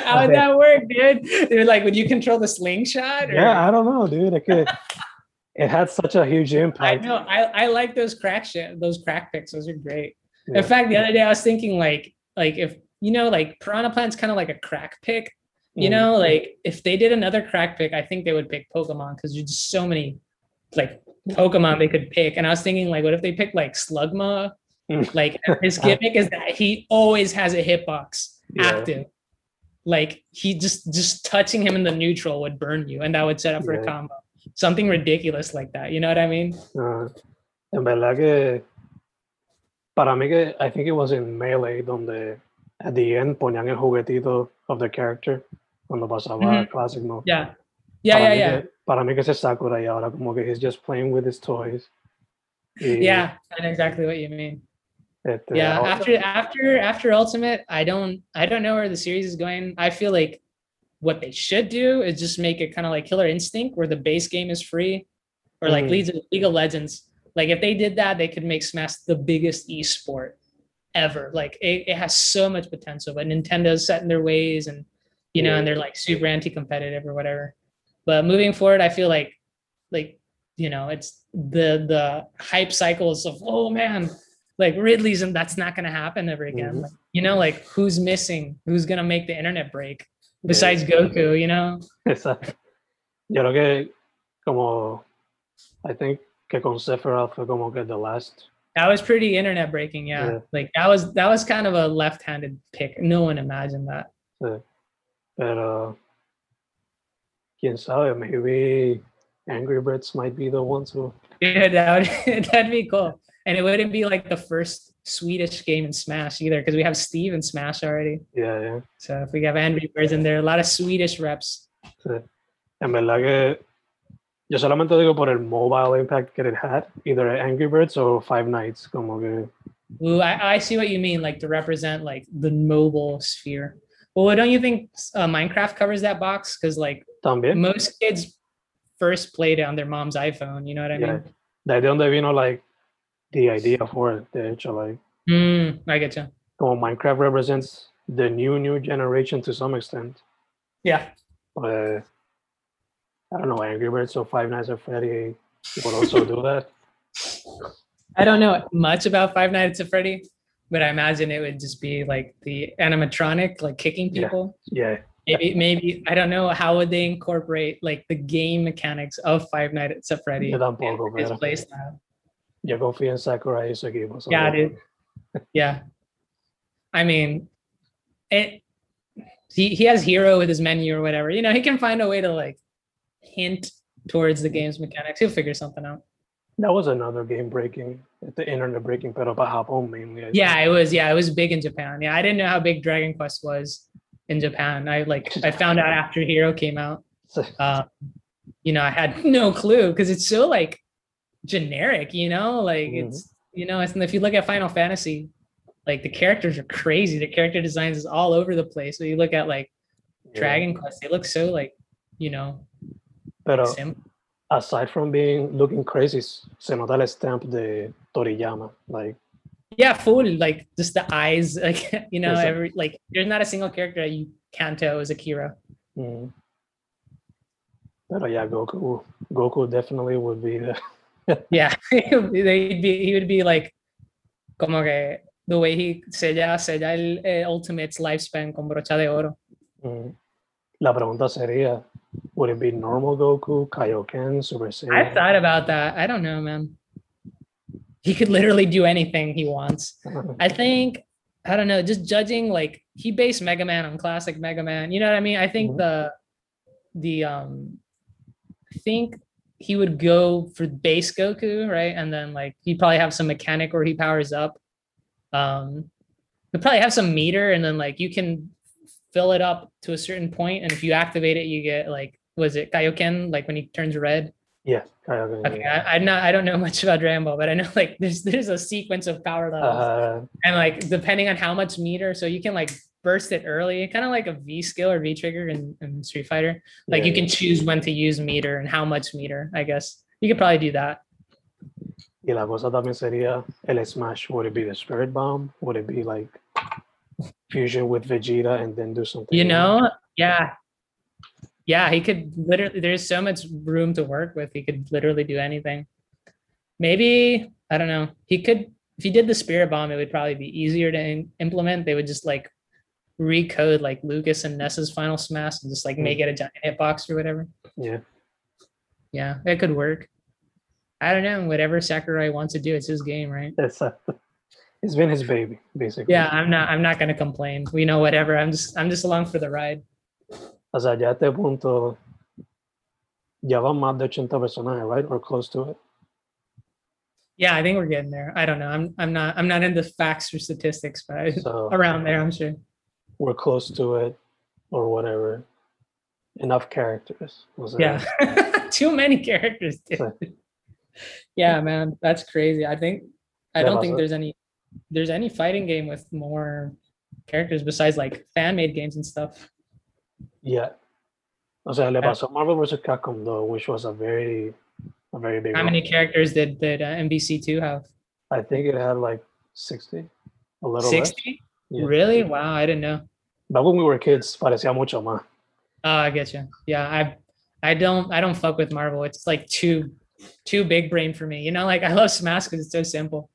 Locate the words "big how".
365.40-365.60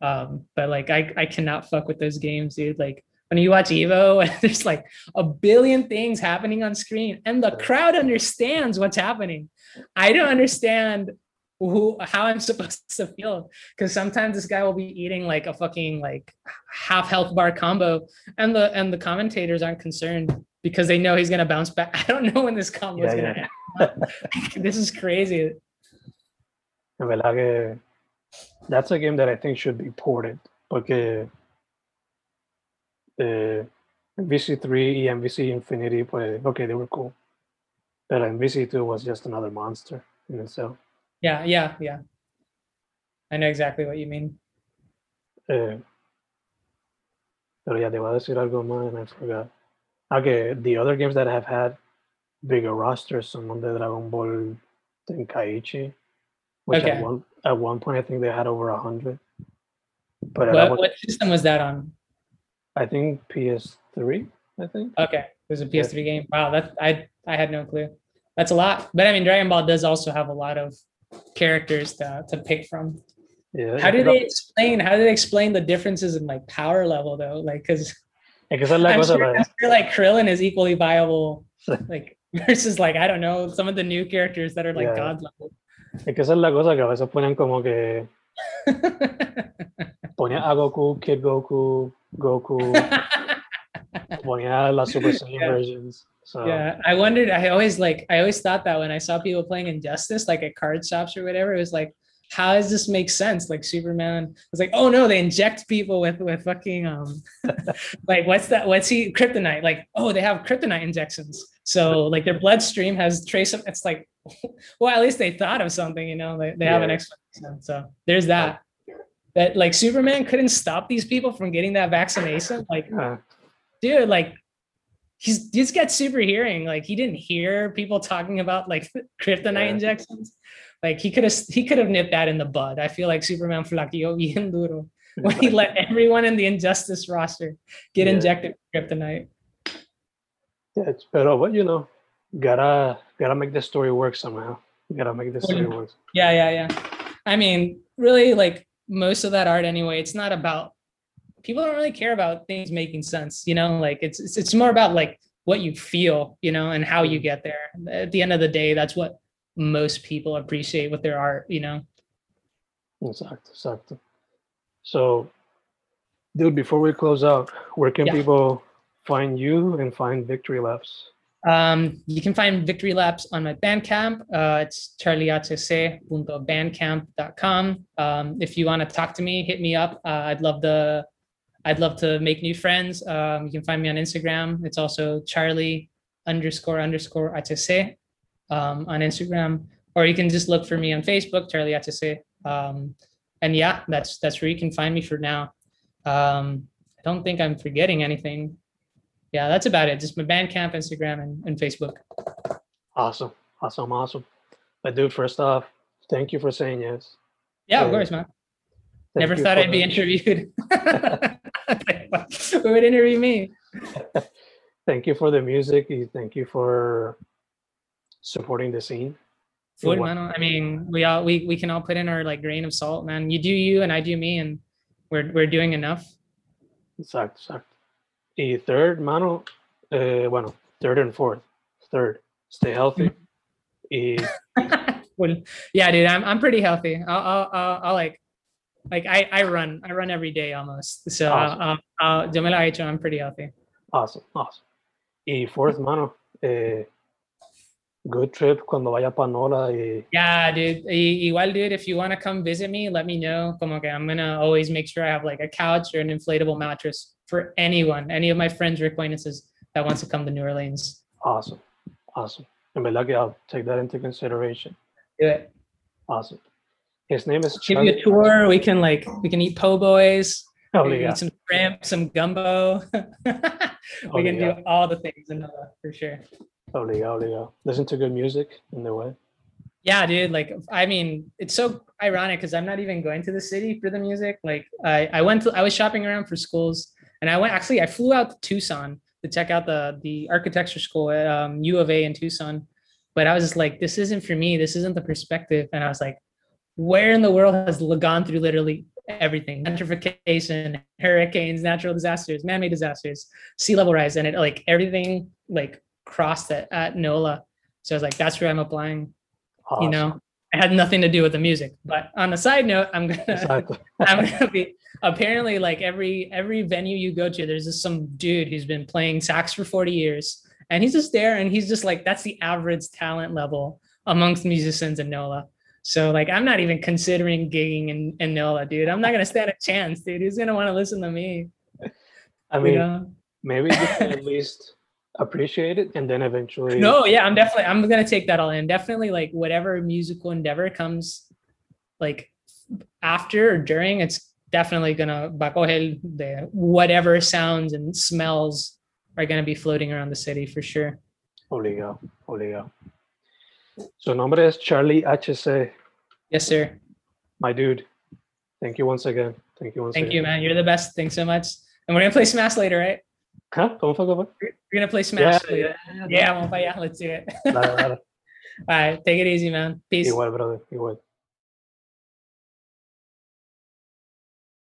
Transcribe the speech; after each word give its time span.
Um, 0.00 0.46
but 0.56 0.70
like 0.70 0.88
I 0.88 1.12
I 1.18 1.26
cannot 1.26 1.68
fuck 1.68 1.86
with 1.86 1.98
those 1.98 2.16
games, 2.16 2.54
dude. 2.56 2.78
Like 2.78 3.04
when 3.28 3.36
you 3.42 3.50
watch 3.50 3.68
Evo 3.68 4.22
and 4.24 4.32
there's 4.40 4.64
like 4.64 4.86
a 5.14 5.22
billion 5.22 5.86
things 5.88 6.18
happening 6.18 6.62
on 6.62 6.74
screen 6.74 7.20
and 7.26 7.42
the 7.44 7.50
crowd 7.60 7.94
understands 7.94 8.78
what's 8.78 8.96
happening. 8.96 9.50
I 9.94 10.14
don't 10.14 10.30
understand 10.32 11.10
who 11.60 11.96
how 12.00 12.24
I'm 12.26 12.40
supposed 12.50 12.96
to 12.96 13.06
feel 13.06 13.50
because 13.76 13.92
sometimes 13.92 14.36
this 14.36 14.46
guy 14.46 14.62
will 14.62 14.72
be 14.72 14.86
eating 15.02 15.26
like 15.26 15.46
a 15.46 15.52
fucking 15.52 16.00
like 16.00 16.32
half 16.70 17.08
health 17.08 17.34
bar 17.34 17.52
combo 17.52 18.06
and 18.38 18.54
the 18.54 18.72
and 18.74 18.92
the 18.92 18.98
commentators 18.98 19.62
aren't 19.62 19.80
concerned 19.80 20.44
because 20.62 20.88
they 20.88 20.98
know 20.98 21.16
he's 21.16 21.30
gonna 21.30 21.44
bounce 21.44 21.70
back. 21.70 21.94
I 22.08 22.12
don't 22.12 22.34
know 22.34 22.42
when 22.44 22.54
this 22.54 22.70
combo 22.70 23.04
is 23.04 23.14
Yeah, 23.14 23.20
gonna 23.20 23.48
end. 23.80 24.02
this 24.64 24.76
is 24.76 24.90
crazy. 24.90 25.54
En 27.00 27.06
verdad 27.06 27.34
que 27.34 27.78
that's 28.68 28.90
a 28.90 28.98
game 28.98 29.16
that 29.16 29.28
I 29.28 29.36
think 29.36 29.56
should 29.56 29.78
be 29.78 29.90
ported 29.90 30.38
porque 30.68 31.28
eh, 33.18 33.64
MVC3 34.18 35.04
y 35.04 35.08
MVC 35.08 35.50
Infinity, 35.50 36.02
pues, 36.02 36.44
okay, 36.44 36.66
they 36.66 36.74
were 36.74 36.88
cool. 36.88 37.12
But 38.08 38.22
MVC2 38.22 38.84
was 38.84 39.04
just 39.04 39.26
another 39.26 39.50
monster 39.50 40.02
in 40.28 40.40
itself. 40.40 40.76
Yeah, 41.20 41.44
yeah, 41.44 41.74
yeah. 41.80 41.98
I 43.30 43.36
know 43.36 43.48
exactly 43.48 43.84
what 43.84 43.98
you 43.98 44.06
mean. 44.06 44.38
Eh, 45.50 45.76
pero 47.64 47.78
ya 47.78 47.90
te 47.90 47.98
voy 47.98 48.10
a 48.10 48.14
decir 48.14 48.36
algo 48.38 48.62
más 48.64 48.88
and 48.88 48.98
I 48.98 49.04
forgot. 49.06 49.50
Okay, 50.12 50.54
the 50.54 50.76
other 50.78 50.96
games 50.96 51.14
that 51.14 51.26
have 51.26 51.44
had 51.44 51.76
bigger 52.46 52.74
rosters 52.74 53.34
los 53.34 53.60
de 53.60 53.76
Dragon 53.76 54.08
Ball 54.10 54.56
Tenkaichi, 55.08 55.92
which 56.64 56.82
Okay. 56.82 56.92
at, 56.92 57.02
one, 57.02 57.24
at 57.44 57.56
one 57.58 57.80
point 57.80 57.98
I 57.98 58.02
think 58.02 58.20
they 58.20 58.30
had 58.30 58.46
over 58.46 58.68
a 58.70 58.78
hundred. 58.78 59.18
But 60.32 60.52
What, 60.52 60.70
what- 60.70 60.78
what 60.78 60.98
system 60.98 61.28
was 61.28 61.42
that 61.42 61.60
on? 61.60 61.92
I 62.76 62.86
think 62.86 63.26
PS3, 63.28 64.28
I 64.60 64.66
think. 64.68 64.94
Okay, 64.98 65.18
it 65.18 65.50
was 65.50 65.60
a 65.62 65.66
PS3 65.66 66.04
game. 66.04 66.26
Wow, 66.30 66.50
that 66.50 66.74
I 66.80 67.08
I 67.26 67.36
had 67.36 67.50
no 67.50 67.64
clue. 67.64 67.88
That's 68.36 68.52
a 68.52 68.54
lot. 68.54 68.88
But 68.94 69.06
I 69.08 69.12
mean, 69.12 69.24
Dragon 69.24 69.48
Ball 69.48 69.66
does 69.66 69.82
also 69.82 70.12
have 70.12 70.28
a 70.28 70.32
lot 70.32 70.56
of 70.58 70.76
characters 71.34 71.94
to, 71.94 72.24
to 72.28 72.38
pick 72.38 72.66
from. 72.66 73.02
Yeah, 73.54 73.78
How 73.80 73.90
do 73.90 74.04
they 74.04 74.18
explain? 74.20 74.78
How 74.80 74.96
do 74.96 75.02
they 75.04 75.10
explain 75.10 75.52
the 75.52 75.60
differences 75.60 76.16
in 76.16 76.26
like 76.26 76.46
power 76.48 76.86
level 76.86 77.16
though? 77.16 77.40
Like, 77.40 77.62
because 77.62 77.94
Es 78.50 78.58
que 78.58 78.64
esa 78.64 78.76
es 78.76 78.84
I'm, 78.84 79.02
sure, 79.04 79.36
I'm 79.36 79.44
sure 79.60 79.68
like 79.68 79.90
Krillin 79.90 80.28
is 80.28 80.42
equally 80.42 80.74
viable, 80.74 81.44
like 81.88 82.16
versus 82.34 82.78
like 82.78 82.96
I 82.96 83.06
don't 83.06 83.20
know 83.20 83.48
some 83.48 83.68
of 83.68 83.74
the 83.76 83.82
new 83.84 84.04
characters 84.06 84.54
that 84.54 84.66
are 84.66 84.72
like 84.74 84.88
Yeah. 84.88 84.96
god 84.96 85.22
level. 85.22 85.50
Es 85.94 86.04
que 86.14 86.22
esa 86.22 86.32
es 86.32 86.38
la 86.38 86.50
cosa 86.50 86.74
que 86.76 86.82
a 86.82 86.86
veces 86.86 87.08
ponen 87.08 87.34
como 87.36 87.62
que 87.62 88.06
ponía 90.16 90.40
a 90.48 90.54
Goku, 90.54 90.98
Kid 91.00 91.20
Goku, 91.22 91.92
Goku, 92.16 92.58
ponía 94.24 94.72
las 94.72 94.90
Super 94.92 95.14
Saiyan 95.14 95.40
Yeah. 95.40 95.50
versions. 95.52 96.06
So 96.28 96.46
yeah, 96.46 96.78
I 96.84 96.92
wondered. 96.92 97.30
I 97.30 97.48
always 97.48 97.78
like. 97.78 98.04
I 98.10 98.18
always 98.18 98.42
thought 98.42 98.62
that 98.64 98.78
when 98.78 98.90
I 98.90 98.98
saw 98.98 99.18
people 99.18 99.42
playing 99.44 99.66
Injustice, 99.66 100.28
like 100.28 100.42
at 100.42 100.56
card 100.56 100.84
shops 100.84 101.16
or 101.16 101.24
whatever, 101.24 101.54
it 101.54 101.58
was 101.58 101.72
like, 101.72 101.94
how 102.30 102.52
does 102.52 102.68
this 102.68 102.86
make 102.86 103.08
sense? 103.08 103.48
Like 103.48 103.64
Superman 103.64 104.34
was 104.50 104.60
like, 104.60 104.68
oh 104.74 104.90
no, 104.90 105.08
they 105.08 105.20
inject 105.20 105.66
people 105.68 106.02
with 106.02 106.20
with 106.20 106.44
fucking 106.44 106.86
um, 106.86 107.22
like 108.06 108.26
what's 108.26 108.48
that? 108.48 108.68
What's 108.68 108.88
he 108.88 109.10
kryptonite? 109.10 109.62
Like 109.62 109.88
oh, 109.94 110.12
they 110.12 110.20
have 110.20 110.44
kryptonite 110.44 110.82
injections. 110.82 111.42
So 111.64 112.08
like 112.08 112.26
their 112.26 112.38
bloodstream 112.38 112.94
has 112.96 113.24
trace 113.24 113.54
of. 113.54 113.62
It's 113.66 113.86
like, 113.86 114.06
well, 114.80 114.94
at 114.94 115.00
least 115.00 115.16
they 115.16 115.30
thought 115.30 115.62
of 115.62 115.72
something. 115.72 116.06
You 116.06 116.16
know, 116.16 116.36
they, 116.36 116.52
they 116.58 116.66
have 116.66 116.82
an 116.82 116.90
explanation. 116.90 117.62
So 117.62 117.86
there's 118.06 118.26
that. 118.26 118.60
that 119.34 119.56
like 119.56 119.72
Superman 119.72 120.26
couldn't 120.26 120.50
stop 120.50 120.90
these 120.90 121.06
people 121.06 121.32
from 121.32 121.52
getting 121.52 121.72
that 121.72 121.88
vaccination. 121.88 122.66
Like, 122.68 122.92
Uh, 122.92 123.16
dude, 123.80 124.10
like 124.10 124.34
he's 125.18 125.50
he's 125.52 125.72
got 125.72 125.90
super 125.90 126.18
hearing. 126.18 126.64
Like 126.64 126.84
he 126.84 126.94
didn't 126.96 127.16
hear 127.16 127.70
people 127.70 128.00
talking 128.00 128.40
about 128.40 128.68
like 128.68 128.90
kryptonite 129.22 129.66
Yeah. 129.66 129.74
injections. 129.74 130.32
Like 130.82 131.00
he 131.00 131.10
could 131.10 131.24
have 131.24 131.34
he 131.48 131.64
could 131.66 131.78
have 131.78 131.88
nipped 131.88 132.12
that 132.12 132.28
in 132.28 132.38
the 132.38 132.44
bud. 132.44 132.78
I 132.78 132.88
feel 132.88 133.08
like 133.08 133.22
Superman 133.22 133.64
flaqueó 133.64 134.16
bien 134.16 134.50
duro 134.50 134.88
when 135.16 135.34
he 135.36 135.50
let 135.50 135.76
everyone 135.76 136.24
in 136.24 136.36
the 136.36 136.46
Injustice 136.46 137.08
roster 137.08 137.56
get 137.94 138.06
Yeah. 138.06 138.14
injected 138.14 138.54
with 138.54 138.88
kryptonite. 138.88 139.26
yeah, 140.76 140.84
it's 140.86 141.04
better, 141.12 141.36
but 141.36 141.52
you 141.52 141.64
know, 141.64 141.88
gotta 142.38 142.98
gotta 143.18 143.34
make 143.34 143.52
the 143.52 143.62
story 143.62 143.90
work 143.90 144.14
somehow. 144.14 144.56
Gotta 144.96 145.12
make 145.14 145.32
this 145.32 145.44
story 145.44 145.66
work. 145.66 145.90
Yeah, 146.14 146.30
yeah, 146.30 146.50
yeah. 146.50 146.68
I 147.26 147.36
mean, 147.36 147.80
really, 147.98 148.34
like 148.34 148.66
most 148.88 149.24
of 149.24 149.32
that 149.32 149.46
art 149.46 149.64
anyway. 149.64 150.00
It's 150.00 150.14
not 150.14 150.32
about 150.32 150.72
people 151.42 151.64
don't 151.64 151.76
really 151.76 151.92
care 151.92 152.12
about 152.12 152.46
things 152.46 152.70
making 152.70 153.02
sense. 153.02 153.46
You 153.46 153.54
know, 153.54 153.78
like 153.78 153.98
it's 154.02 154.20
it's, 154.20 154.36
it's 154.36 154.54
more 154.54 154.70
about 154.70 154.94
like 154.94 155.18
what 155.44 155.60
you 155.60 155.74
feel, 155.74 156.36
you 156.42 156.52
know, 156.52 156.70
and 156.72 156.84
how 156.84 157.02
you 157.02 157.18
get 157.18 157.42
there. 157.42 157.70
At 157.90 158.12
the 158.12 158.22
end 158.22 158.32
of 158.32 158.40
the 158.40 158.48
day, 158.48 158.74
that's 158.74 158.94
what 158.96 159.18
most 159.56 160.02
people 160.02 160.36
appreciate 160.36 160.90
with 160.90 161.02
their 161.02 161.18
art. 161.18 161.46
You 161.48 161.60
know. 161.60 161.82
Exactly, 163.00 163.38
exactly. 163.50 163.98
So, 164.82 165.30
dude, 166.36 166.54
before 166.54 166.80
we 166.80 166.92
close 166.92 167.24
out, 167.24 167.50
where 167.76 167.90
can 167.90 168.06
Yeah. 168.06 168.12
people 168.14 168.62
find 169.04 169.38
you 169.38 169.78
and 169.78 169.94
find 169.94 170.26
Victory 170.26 170.60
Laps? 170.60 171.10
Um, 171.46 172.02
you 172.06 172.20
can 172.20 172.34
find 172.34 172.66
Victory 172.66 172.92
Laps 172.92 173.28
on 173.32 173.44
my 173.44 173.54
Bandcamp. 173.54 174.22
Uh, 174.34 174.64
it's 174.66 174.96
charliehc.bandcamp.com. 175.00 177.84
Um, 177.96 178.42
if 178.42 178.58
you 178.58 178.66
want 178.66 178.80
to 178.80 178.86
talk 178.86 179.14
to 179.14 179.22
me, 179.22 179.44
hit 179.44 179.60
me 179.60 179.76
up. 179.76 180.00
Uh, 180.04 180.08
I'd 180.26 180.40
love 180.40 180.60
to. 180.62 181.06
I'd 181.68 181.78
love 181.78 181.96
to 181.96 182.18
make 182.20 182.42
new 182.42 182.54
friends. 182.54 183.06
Um, 183.06 183.46
you 183.46 183.52
can 183.52 183.62
find 183.62 183.82
me 183.82 183.88
on 183.88 183.96
Instagram. 183.96 184.64
It's 184.64 184.78
also 184.78 185.20
Charlie 185.20 185.90
underscore 186.26 186.80
underscore 186.80 187.34
HC 187.36 187.96
um, 188.50 188.86
on 188.88 189.00
Instagram, 189.00 189.64
or 189.94 190.06
you 190.06 190.14
can 190.14 190.28
just 190.28 190.48
look 190.48 190.66
for 190.66 190.78
me 190.78 190.92
on 190.92 191.02
Facebook, 191.02 191.50
Charlie 191.50 191.74
HC. 191.74 192.24
Um, 192.44 192.94
and 193.42 193.54
yeah, 193.54 193.82
that's 193.88 194.18
that's 194.18 194.40
where 194.40 194.50
you 194.50 194.58
can 194.58 194.72
find 194.72 194.94
me 194.94 195.02
for 195.02 195.18
now. 195.18 195.52
Um, 196.04 196.68
I 196.98 197.02
don't 197.04 197.22
think 197.22 197.40
I'm 197.40 197.56
forgetting 197.56 198.02
anything 198.02 198.56
yeah, 199.32 199.48
that's 199.48 199.66
about 199.66 199.88
it. 199.88 200.00
Just 200.00 200.16
my 200.16 200.24
Bandcamp, 200.24 200.74
Instagram, 200.74 201.22
and, 201.22 201.44
and 201.44 201.58
Facebook. 201.58 201.94
Awesome, 202.96 203.32
awesome, 203.60 203.92
awesome. 203.92 204.24
But 204.82 204.94
dude, 204.94 205.12
first 205.12 205.38
off, 205.38 205.64
thank 206.08 206.32
you 206.32 206.38
for 206.38 206.50
saying 206.50 206.80
yes. 206.80 207.16
Yeah, 207.66 207.84
of 207.84 207.90
course, 207.90 208.10
man. 208.10 208.26
Never 209.14 209.36
thought 209.36 209.58
I'd 209.58 209.70
be 209.70 209.82
interviewed. 209.82 210.52
Who 212.52 212.72
would 212.72 212.84
interview 212.84 213.18
me? 213.18 213.52
Thank 214.86 215.06
you 215.06 215.14
for 215.14 215.30
the 215.30 215.42
music. 215.42 215.88
Thank 216.12 216.36
you 216.36 216.44
for 216.44 217.18
supporting 218.20 218.72
the 218.72 218.80
scene. 218.80 219.16
Food, 219.80 220.00
man. 220.00 220.18
I 220.18 220.38
mean, 220.38 220.86
we 220.90 221.04
all 221.04 221.24
we 221.24 221.46
we 221.46 221.56
can 221.56 221.70
all 221.70 221.80
put 221.80 221.96
in 221.96 222.08
our 222.08 222.24
like 222.24 222.42
grain 222.42 222.64
of 222.64 222.74
salt, 222.74 223.04
man. 223.04 223.30
You 223.30 223.38
do 223.40 223.50
you, 223.50 223.82
and 223.82 223.92
I 223.92 224.00
do 224.00 224.16
me, 224.16 224.38
and 224.38 224.58
we're 225.10 225.30
we're 225.32 225.46
doing 225.46 225.72
enough. 225.72 226.04
Exacto, 227.00 227.38
exacto. 227.38 227.62
Y 228.36 228.56
third, 228.56 229.00
mano, 229.00 229.44
eh, 229.92 230.26
bueno, 230.26 230.54
third 230.80 230.98
and 230.98 231.14
fourth. 231.14 231.40
Third, 231.92 232.18
stay 232.48 232.72
healthy. 232.72 233.10
Y 233.90 234.16
well, 235.16 235.36
yeah, 235.72 235.90
dude, 235.92 236.06
I'm 236.06 236.24
I'm 236.24 236.40
pretty 236.40 236.60
healthy. 236.60 237.02
I'll 237.06 237.18
I'll, 237.18 237.50
I'll, 237.52 237.80
I'll 237.84 237.94
like 237.94 238.20
like 238.90 239.06
I 239.06 239.28
I 239.32 239.42
run 239.44 239.80
I 239.84 239.92
run 239.92 240.10
every 240.10 240.30
day 240.30 240.52
almost. 240.54 241.10
So 241.10 241.32
Awesome. 241.32 241.78
uh, 242.00 242.04
uh, 242.04 242.30
yo 242.32 242.42
me 242.42 242.50
lo 242.50 242.58
hecho. 242.58 242.84
I'm 242.84 242.98
pretty 242.98 243.18
healthy. 243.18 243.50
awesome, 243.92 244.22
awesome. 244.34 244.64
Y 245.26 245.46
fourth, 245.46 245.78
mano, 245.78 246.14
eh, 246.42 246.84
good 248.08 248.32
trip 248.32 248.60
cuando 248.66 248.90
vaya 248.90 249.10
para 249.10 249.28
Nola. 249.28 249.70
Y 249.70 250.04
Yeah, 250.12 250.50
dude. 250.52 250.84
Igual, 250.86 251.52
dude, 251.52 251.72
if 251.72 251.86
you 251.86 251.96
want 251.96 252.12
to 252.12 252.16
come 252.16 252.42
visit 252.42 252.70
me, 252.70 252.88
let 252.88 253.04
me 253.06 253.18
know. 253.18 253.54
Como 253.60 253.80
que 253.80 253.88
I'm 253.90 254.06
gonna 254.06 254.38
always 254.40 254.70
make 254.70 254.86
sure 254.88 255.04
I 255.04 255.08
have 255.08 255.24
like 255.24 255.40
a 255.40 255.48
couch 255.48 255.94
or 255.94 256.00
an 256.00 256.08
inflatable 256.08 256.58
mattress 256.58 257.14
for 257.26 257.52
anyone, 257.58 258.10
any 258.10 258.30
of 258.30 258.36
my 258.38 258.48
friends 258.48 258.80
or 258.80 258.86
acquaintances 258.86 259.48
that 259.74 259.84
wants 259.84 260.00
to 260.00 260.06
come 260.08 260.24
to 260.24 260.30
New 260.30 260.42
Orleans. 260.42 261.02
awesome, 261.24 261.60
awesome. 262.16 262.46
En 262.76 262.82
verdad 262.82 263.06
que 263.06 263.14
I'll 263.14 263.36
take 263.48 263.64
that 263.66 263.78
into 263.78 263.98
consideration. 263.98 264.74
Do 265.20 265.26
it. 265.26 265.50
Awesome. 266.08 266.38
His 267.08 267.26
name 267.26 267.42
is 267.44 267.58
Give 267.58 267.82
you 267.82 267.92
a 267.92 268.02
tour. 268.02 268.48
We 268.48 268.58
can 268.58 268.80
like 268.80 269.06
we 269.22 269.28
can 269.28 269.40
eat 269.40 269.56
po' 269.56 269.78
boys. 269.78 270.44
We 270.74 270.80
can 270.80 270.90
Obligado, 270.90 271.10
eat 271.10 271.18
some 271.18 271.30
shrimp, 271.46 271.84
some 271.84 272.08
gumbo. 272.08 272.82
we 274.14 274.22
can 274.22 274.38
do 274.38 274.54
all 274.66 274.86
the 274.86 274.98
things 274.98 275.30
in 275.30 275.40
Nola 275.40 275.70
for 275.80 275.92
sure. 275.92 276.20
obligado, 276.74 277.18
obligado. 277.18 277.52
Listen 277.64 277.86
to 277.86 277.96
good 277.96 278.12
music 278.12 278.48
in 278.72 278.84
the 278.84 278.94
way. 278.94 279.14
Yeah, 279.82 280.04
dude. 280.04 280.30
Like, 280.30 280.52
I 280.70 280.84
mean, 280.84 281.30
it's 281.38 281.54
so 281.54 281.82
ironic 282.02 282.40
because 282.40 282.52
I'm 282.52 282.66
not 282.66 282.78
even 282.80 283.02
going 283.02 283.22
to 283.22 283.32
the 283.32 283.40
city 283.40 283.80
for 283.80 283.88
the 283.88 283.98
music. 283.98 284.38
Like, 284.44 284.66
I, 284.84 285.08
I 285.10 285.22
went 285.22 285.42
to, 285.42 285.52
I 285.52 285.62
was 285.62 285.72
shopping 285.72 286.04
around 286.04 286.26
for 286.26 286.36
schools, 286.36 286.92
and 287.22 287.30
I 287.30 287.38
went 287.38 287.54
actually, 287.54 287.80
I 287.80 287.86
flew 287.86 288.12
out 288.12 288.30
to 288.30 288.36
Tucson 288.42 289.00
to 289.24 289.30
check 289.30 289.50
out 289.50 289.64
the 289.64 289.98
the 290.02 290.28
architecture 290.30 290.78
school 290.78 291.10
at 291.10 291.26
um, 291.26 291.64
U 291.64 291.78
of 291.78 291.88
A 291.88 292.04
in 292.04 292.12
Tucson. 292.12 292.66
But 293.14 293.26
I 293.26 293.34
was 293.34 293.42
just 293.42 293.56
like, 293.56 293.80
this 293.80 293.96
isn't 293.96 294.22
for 294.22 294.36
me. 294.36 294.58
This 294.58 294.76
isn't 294.76 294.94
the 294.94 295.00
perspective. 295.00 295.68
And 295.72 295.82
I 295.82 295.88
was 295.88 296.00
like, 296.00 296.18
where 296.78 297.10
in 297.12 297.22
the 297.22 297.30
world 297.30 297.54
has 297.54 297.82
gone 297.98 298.24
through 298.24 298.40
literally 298.40 298.86
everything? 299.08 299.64
Gentrification, 299.64 300.80
hurricanes, 301.00 301.62
natural 301.62 301.92
disasters, 301.92 302.44
man-made 302.44 302.70
disasters, 302.70 303.26
sea 303.58 303.74
level 303.76 303.92
rise, 303.92 304.16
and 304.16 304.26
it 304.26 304.34
like 304.34 304.64
everything 304.66 305.30
like 305.48 305.82
crossed 306.06 306.50
it 306.50 306.68
at 306.70 306.96
NOLA. 306.96 307.42
So 307.82 307.94
I 307.94 307.96
was 307.96 308.02
like, 308.02 308.16
that's 308.16 308.40
where 308.40 308.48
I'm 308.48 308.58
applying 308.58 309.12
Awesome. 309.70 309.84
you 309.84 309.90
know 309.90 310.20
it 310.54 310.62
had 310.62 310.72
nothing 310.72 311.02
to 311.02 311.10
do 311.10 311.20
with 311.20 311.32
the 311.32 311.38
music 311.38 311.76
but 311.84 312.10
on 312.16 312.32
a 312.32 312.36
side 312.38 312.64
note 312.64 312.88
i'm 312.94 313.06
gonna 313.06 313.22
Exactly. 313.28 313.76
i'm 314.00 314.24
gonna 314.24 314.50
be 314.50 314.74
apparently 315.02 315.58
like 315.58 315.82
every 315.82 316.30
every 316.32 316.62
venue 316.62 316.96
you 316.96 317.12
go 317.12 317.28
to 317.28 317.44
there's 317.44 317.66
just 317.66 317.82
some 317.82 318.06
dude 318.16 318.48
who's 318.48 318.64
been 318.64 318.86
playing 318.86 319.20
sax 319.20 319.52
for 319.52 319.64
40 319.64 319.92
years 319.92 320.42
and 320.70 320.82
he's 320.82 320.94
just 320.94 321.12
there 321.12 321.36
and 321.36 321.50
he's 321.52 321.68
just 321.68 321.84
like 321.84 322.02
that's 322.02 322.22
the 322.22 322.40
average 322.40 322.88
talent 322.90 323.34
level 323.34 323.78
amongst 324.06 324.46
musicians 324.46 324.98
in 325.00 325.10
nola 325.10 325.46
so 325.82 326.10
like 326.10 326.28
i'm 326.28 326.44
not 326.44 326.60
even 326.60 326.80
considering 326.80 327.50
gigging 327.50 327.88
in, 327.88 328.16
in 328.20 328.34
nola 328.34 328.66
dude. 328.66 328.88
I'm 328.88 329.00
not 329.00 329.12
gonna 329.12 329.24
stand 329.26 329.50
a 329.50 329.54
chance 329.60 330.00
dude. 330.00 330.20
Who's 330.20 330.38
gonna 330.38 330.54
want 330.54 330.68
to 330.68 330.72
listen 330.72 331.00
to 331.02 331.10
me? 331.10 331.48
I 332.50 332.58
you 332.58 332.64
mean, 332.64 332.74
know? 332.74 333.10
maybe 333.42 333.70
you 333.70 333.76
at 333.76 334.24
least 334.32 334.74
appreciate 335.18 335.78
it 335.78 335.90
and 335.94 336.08
then 336.08 336.22
eventually. 336.22 336.78
no 336.78 337.04
yeah 337.04 337.24
i'm 337.24 337.34
definitely 337.34 337.64
i'm 337.64 337.82
gonna 337.88 338.06
take 338.06 338.26
that 338.26 338.40
all 338.40 338.50
in. 338.50 338.66
Definitely 338.66 339.10
like 339.10 339.30
whatever 339.32 339.80
musical 339.80 340.30
endeavor 340.30 340.70
comes 340.70 341.26
like 342.00 342.30
after 343.02 343.54
or 343.54 343.58
during 343.58 344.00
it's 344.00 344.28
definitely 344.50 344.94
gonna 344.94 345.30
a 345.40 345.98
the 346.02 346.48
whatever 346.52 347.20
sounds 347.20 347.72
and 347.72 347.96
smells 347.96 348.78
are 349.16 349.26
gonna 349.26 349.42
be 349.42 349.54
floating 349.54 349.92
around 349.92 350.10
the 350.10 350.16
city 350.16 350.46
for 350.46 350.62
sure. 350.62 350.98
Obligado, 351.50 351.98
obligado. 352.28 352.70
Su 353.98 354.14
nombre 354.14 354.46
es 354.46 354.58
Charlie 354.58 355.02
HC, 355.04 355.72
yes 356.30 356.46
sir 356.46 356.78
my 357.40 357.52
dude. 357.52 357.84
Thank 358.60 358.78
you 358.78 358.86
once 358.86 359.06
again. 359.06 359.34
Thank 359.60 359.76
you 359.76 359.82
once 359.84 359.94
thank 359.94 360.06
again. 360.08 360.16
you 360.16 360.22
man 360.22 360.42
you're 360.42 360.54
the 360.54 360.64
best 360.64 360.94
thanks 360.96 361.14
so 361.14 361.24
much 361.24 361.46
and 361.86 361.94
we're 361.94 362.00
gonna 362.02 362.12
play 362.12 362.24
smash 362.24 362.56
later 362.56 362.78
right 362.78 363.00
Huh? 363.54 363.78
¿Cómo 363.80 363.94
fue? 363.96 364.04
¿Cómo 364.06 364.26
fue? 364.26 364.26
we're 364.40 364.80
gonna 364.80 364.88
play 364.88 365.00
Yeah, 365.02 365.08
smash 365.10 365.42
yeah, 365.44 365.50
later 365.50 365.76
yeah, 365.94 366.06
yeah, 366.08 366.46
para 366.48 366.62
allá. 366.62 366.80
let's 366.80 366.98
do 366.98 367.10
it 367.10 367.24
all 367.46 367.98
right 368.68 369.04
take 369.04 369.20
it 369.20 369.26
easy 369.26 369.50
man 369.50 369.80
peace 369.90 370.08
Igual, 370.08 370.30
brother. 370.32 370.60
Igual. 370.72 370.98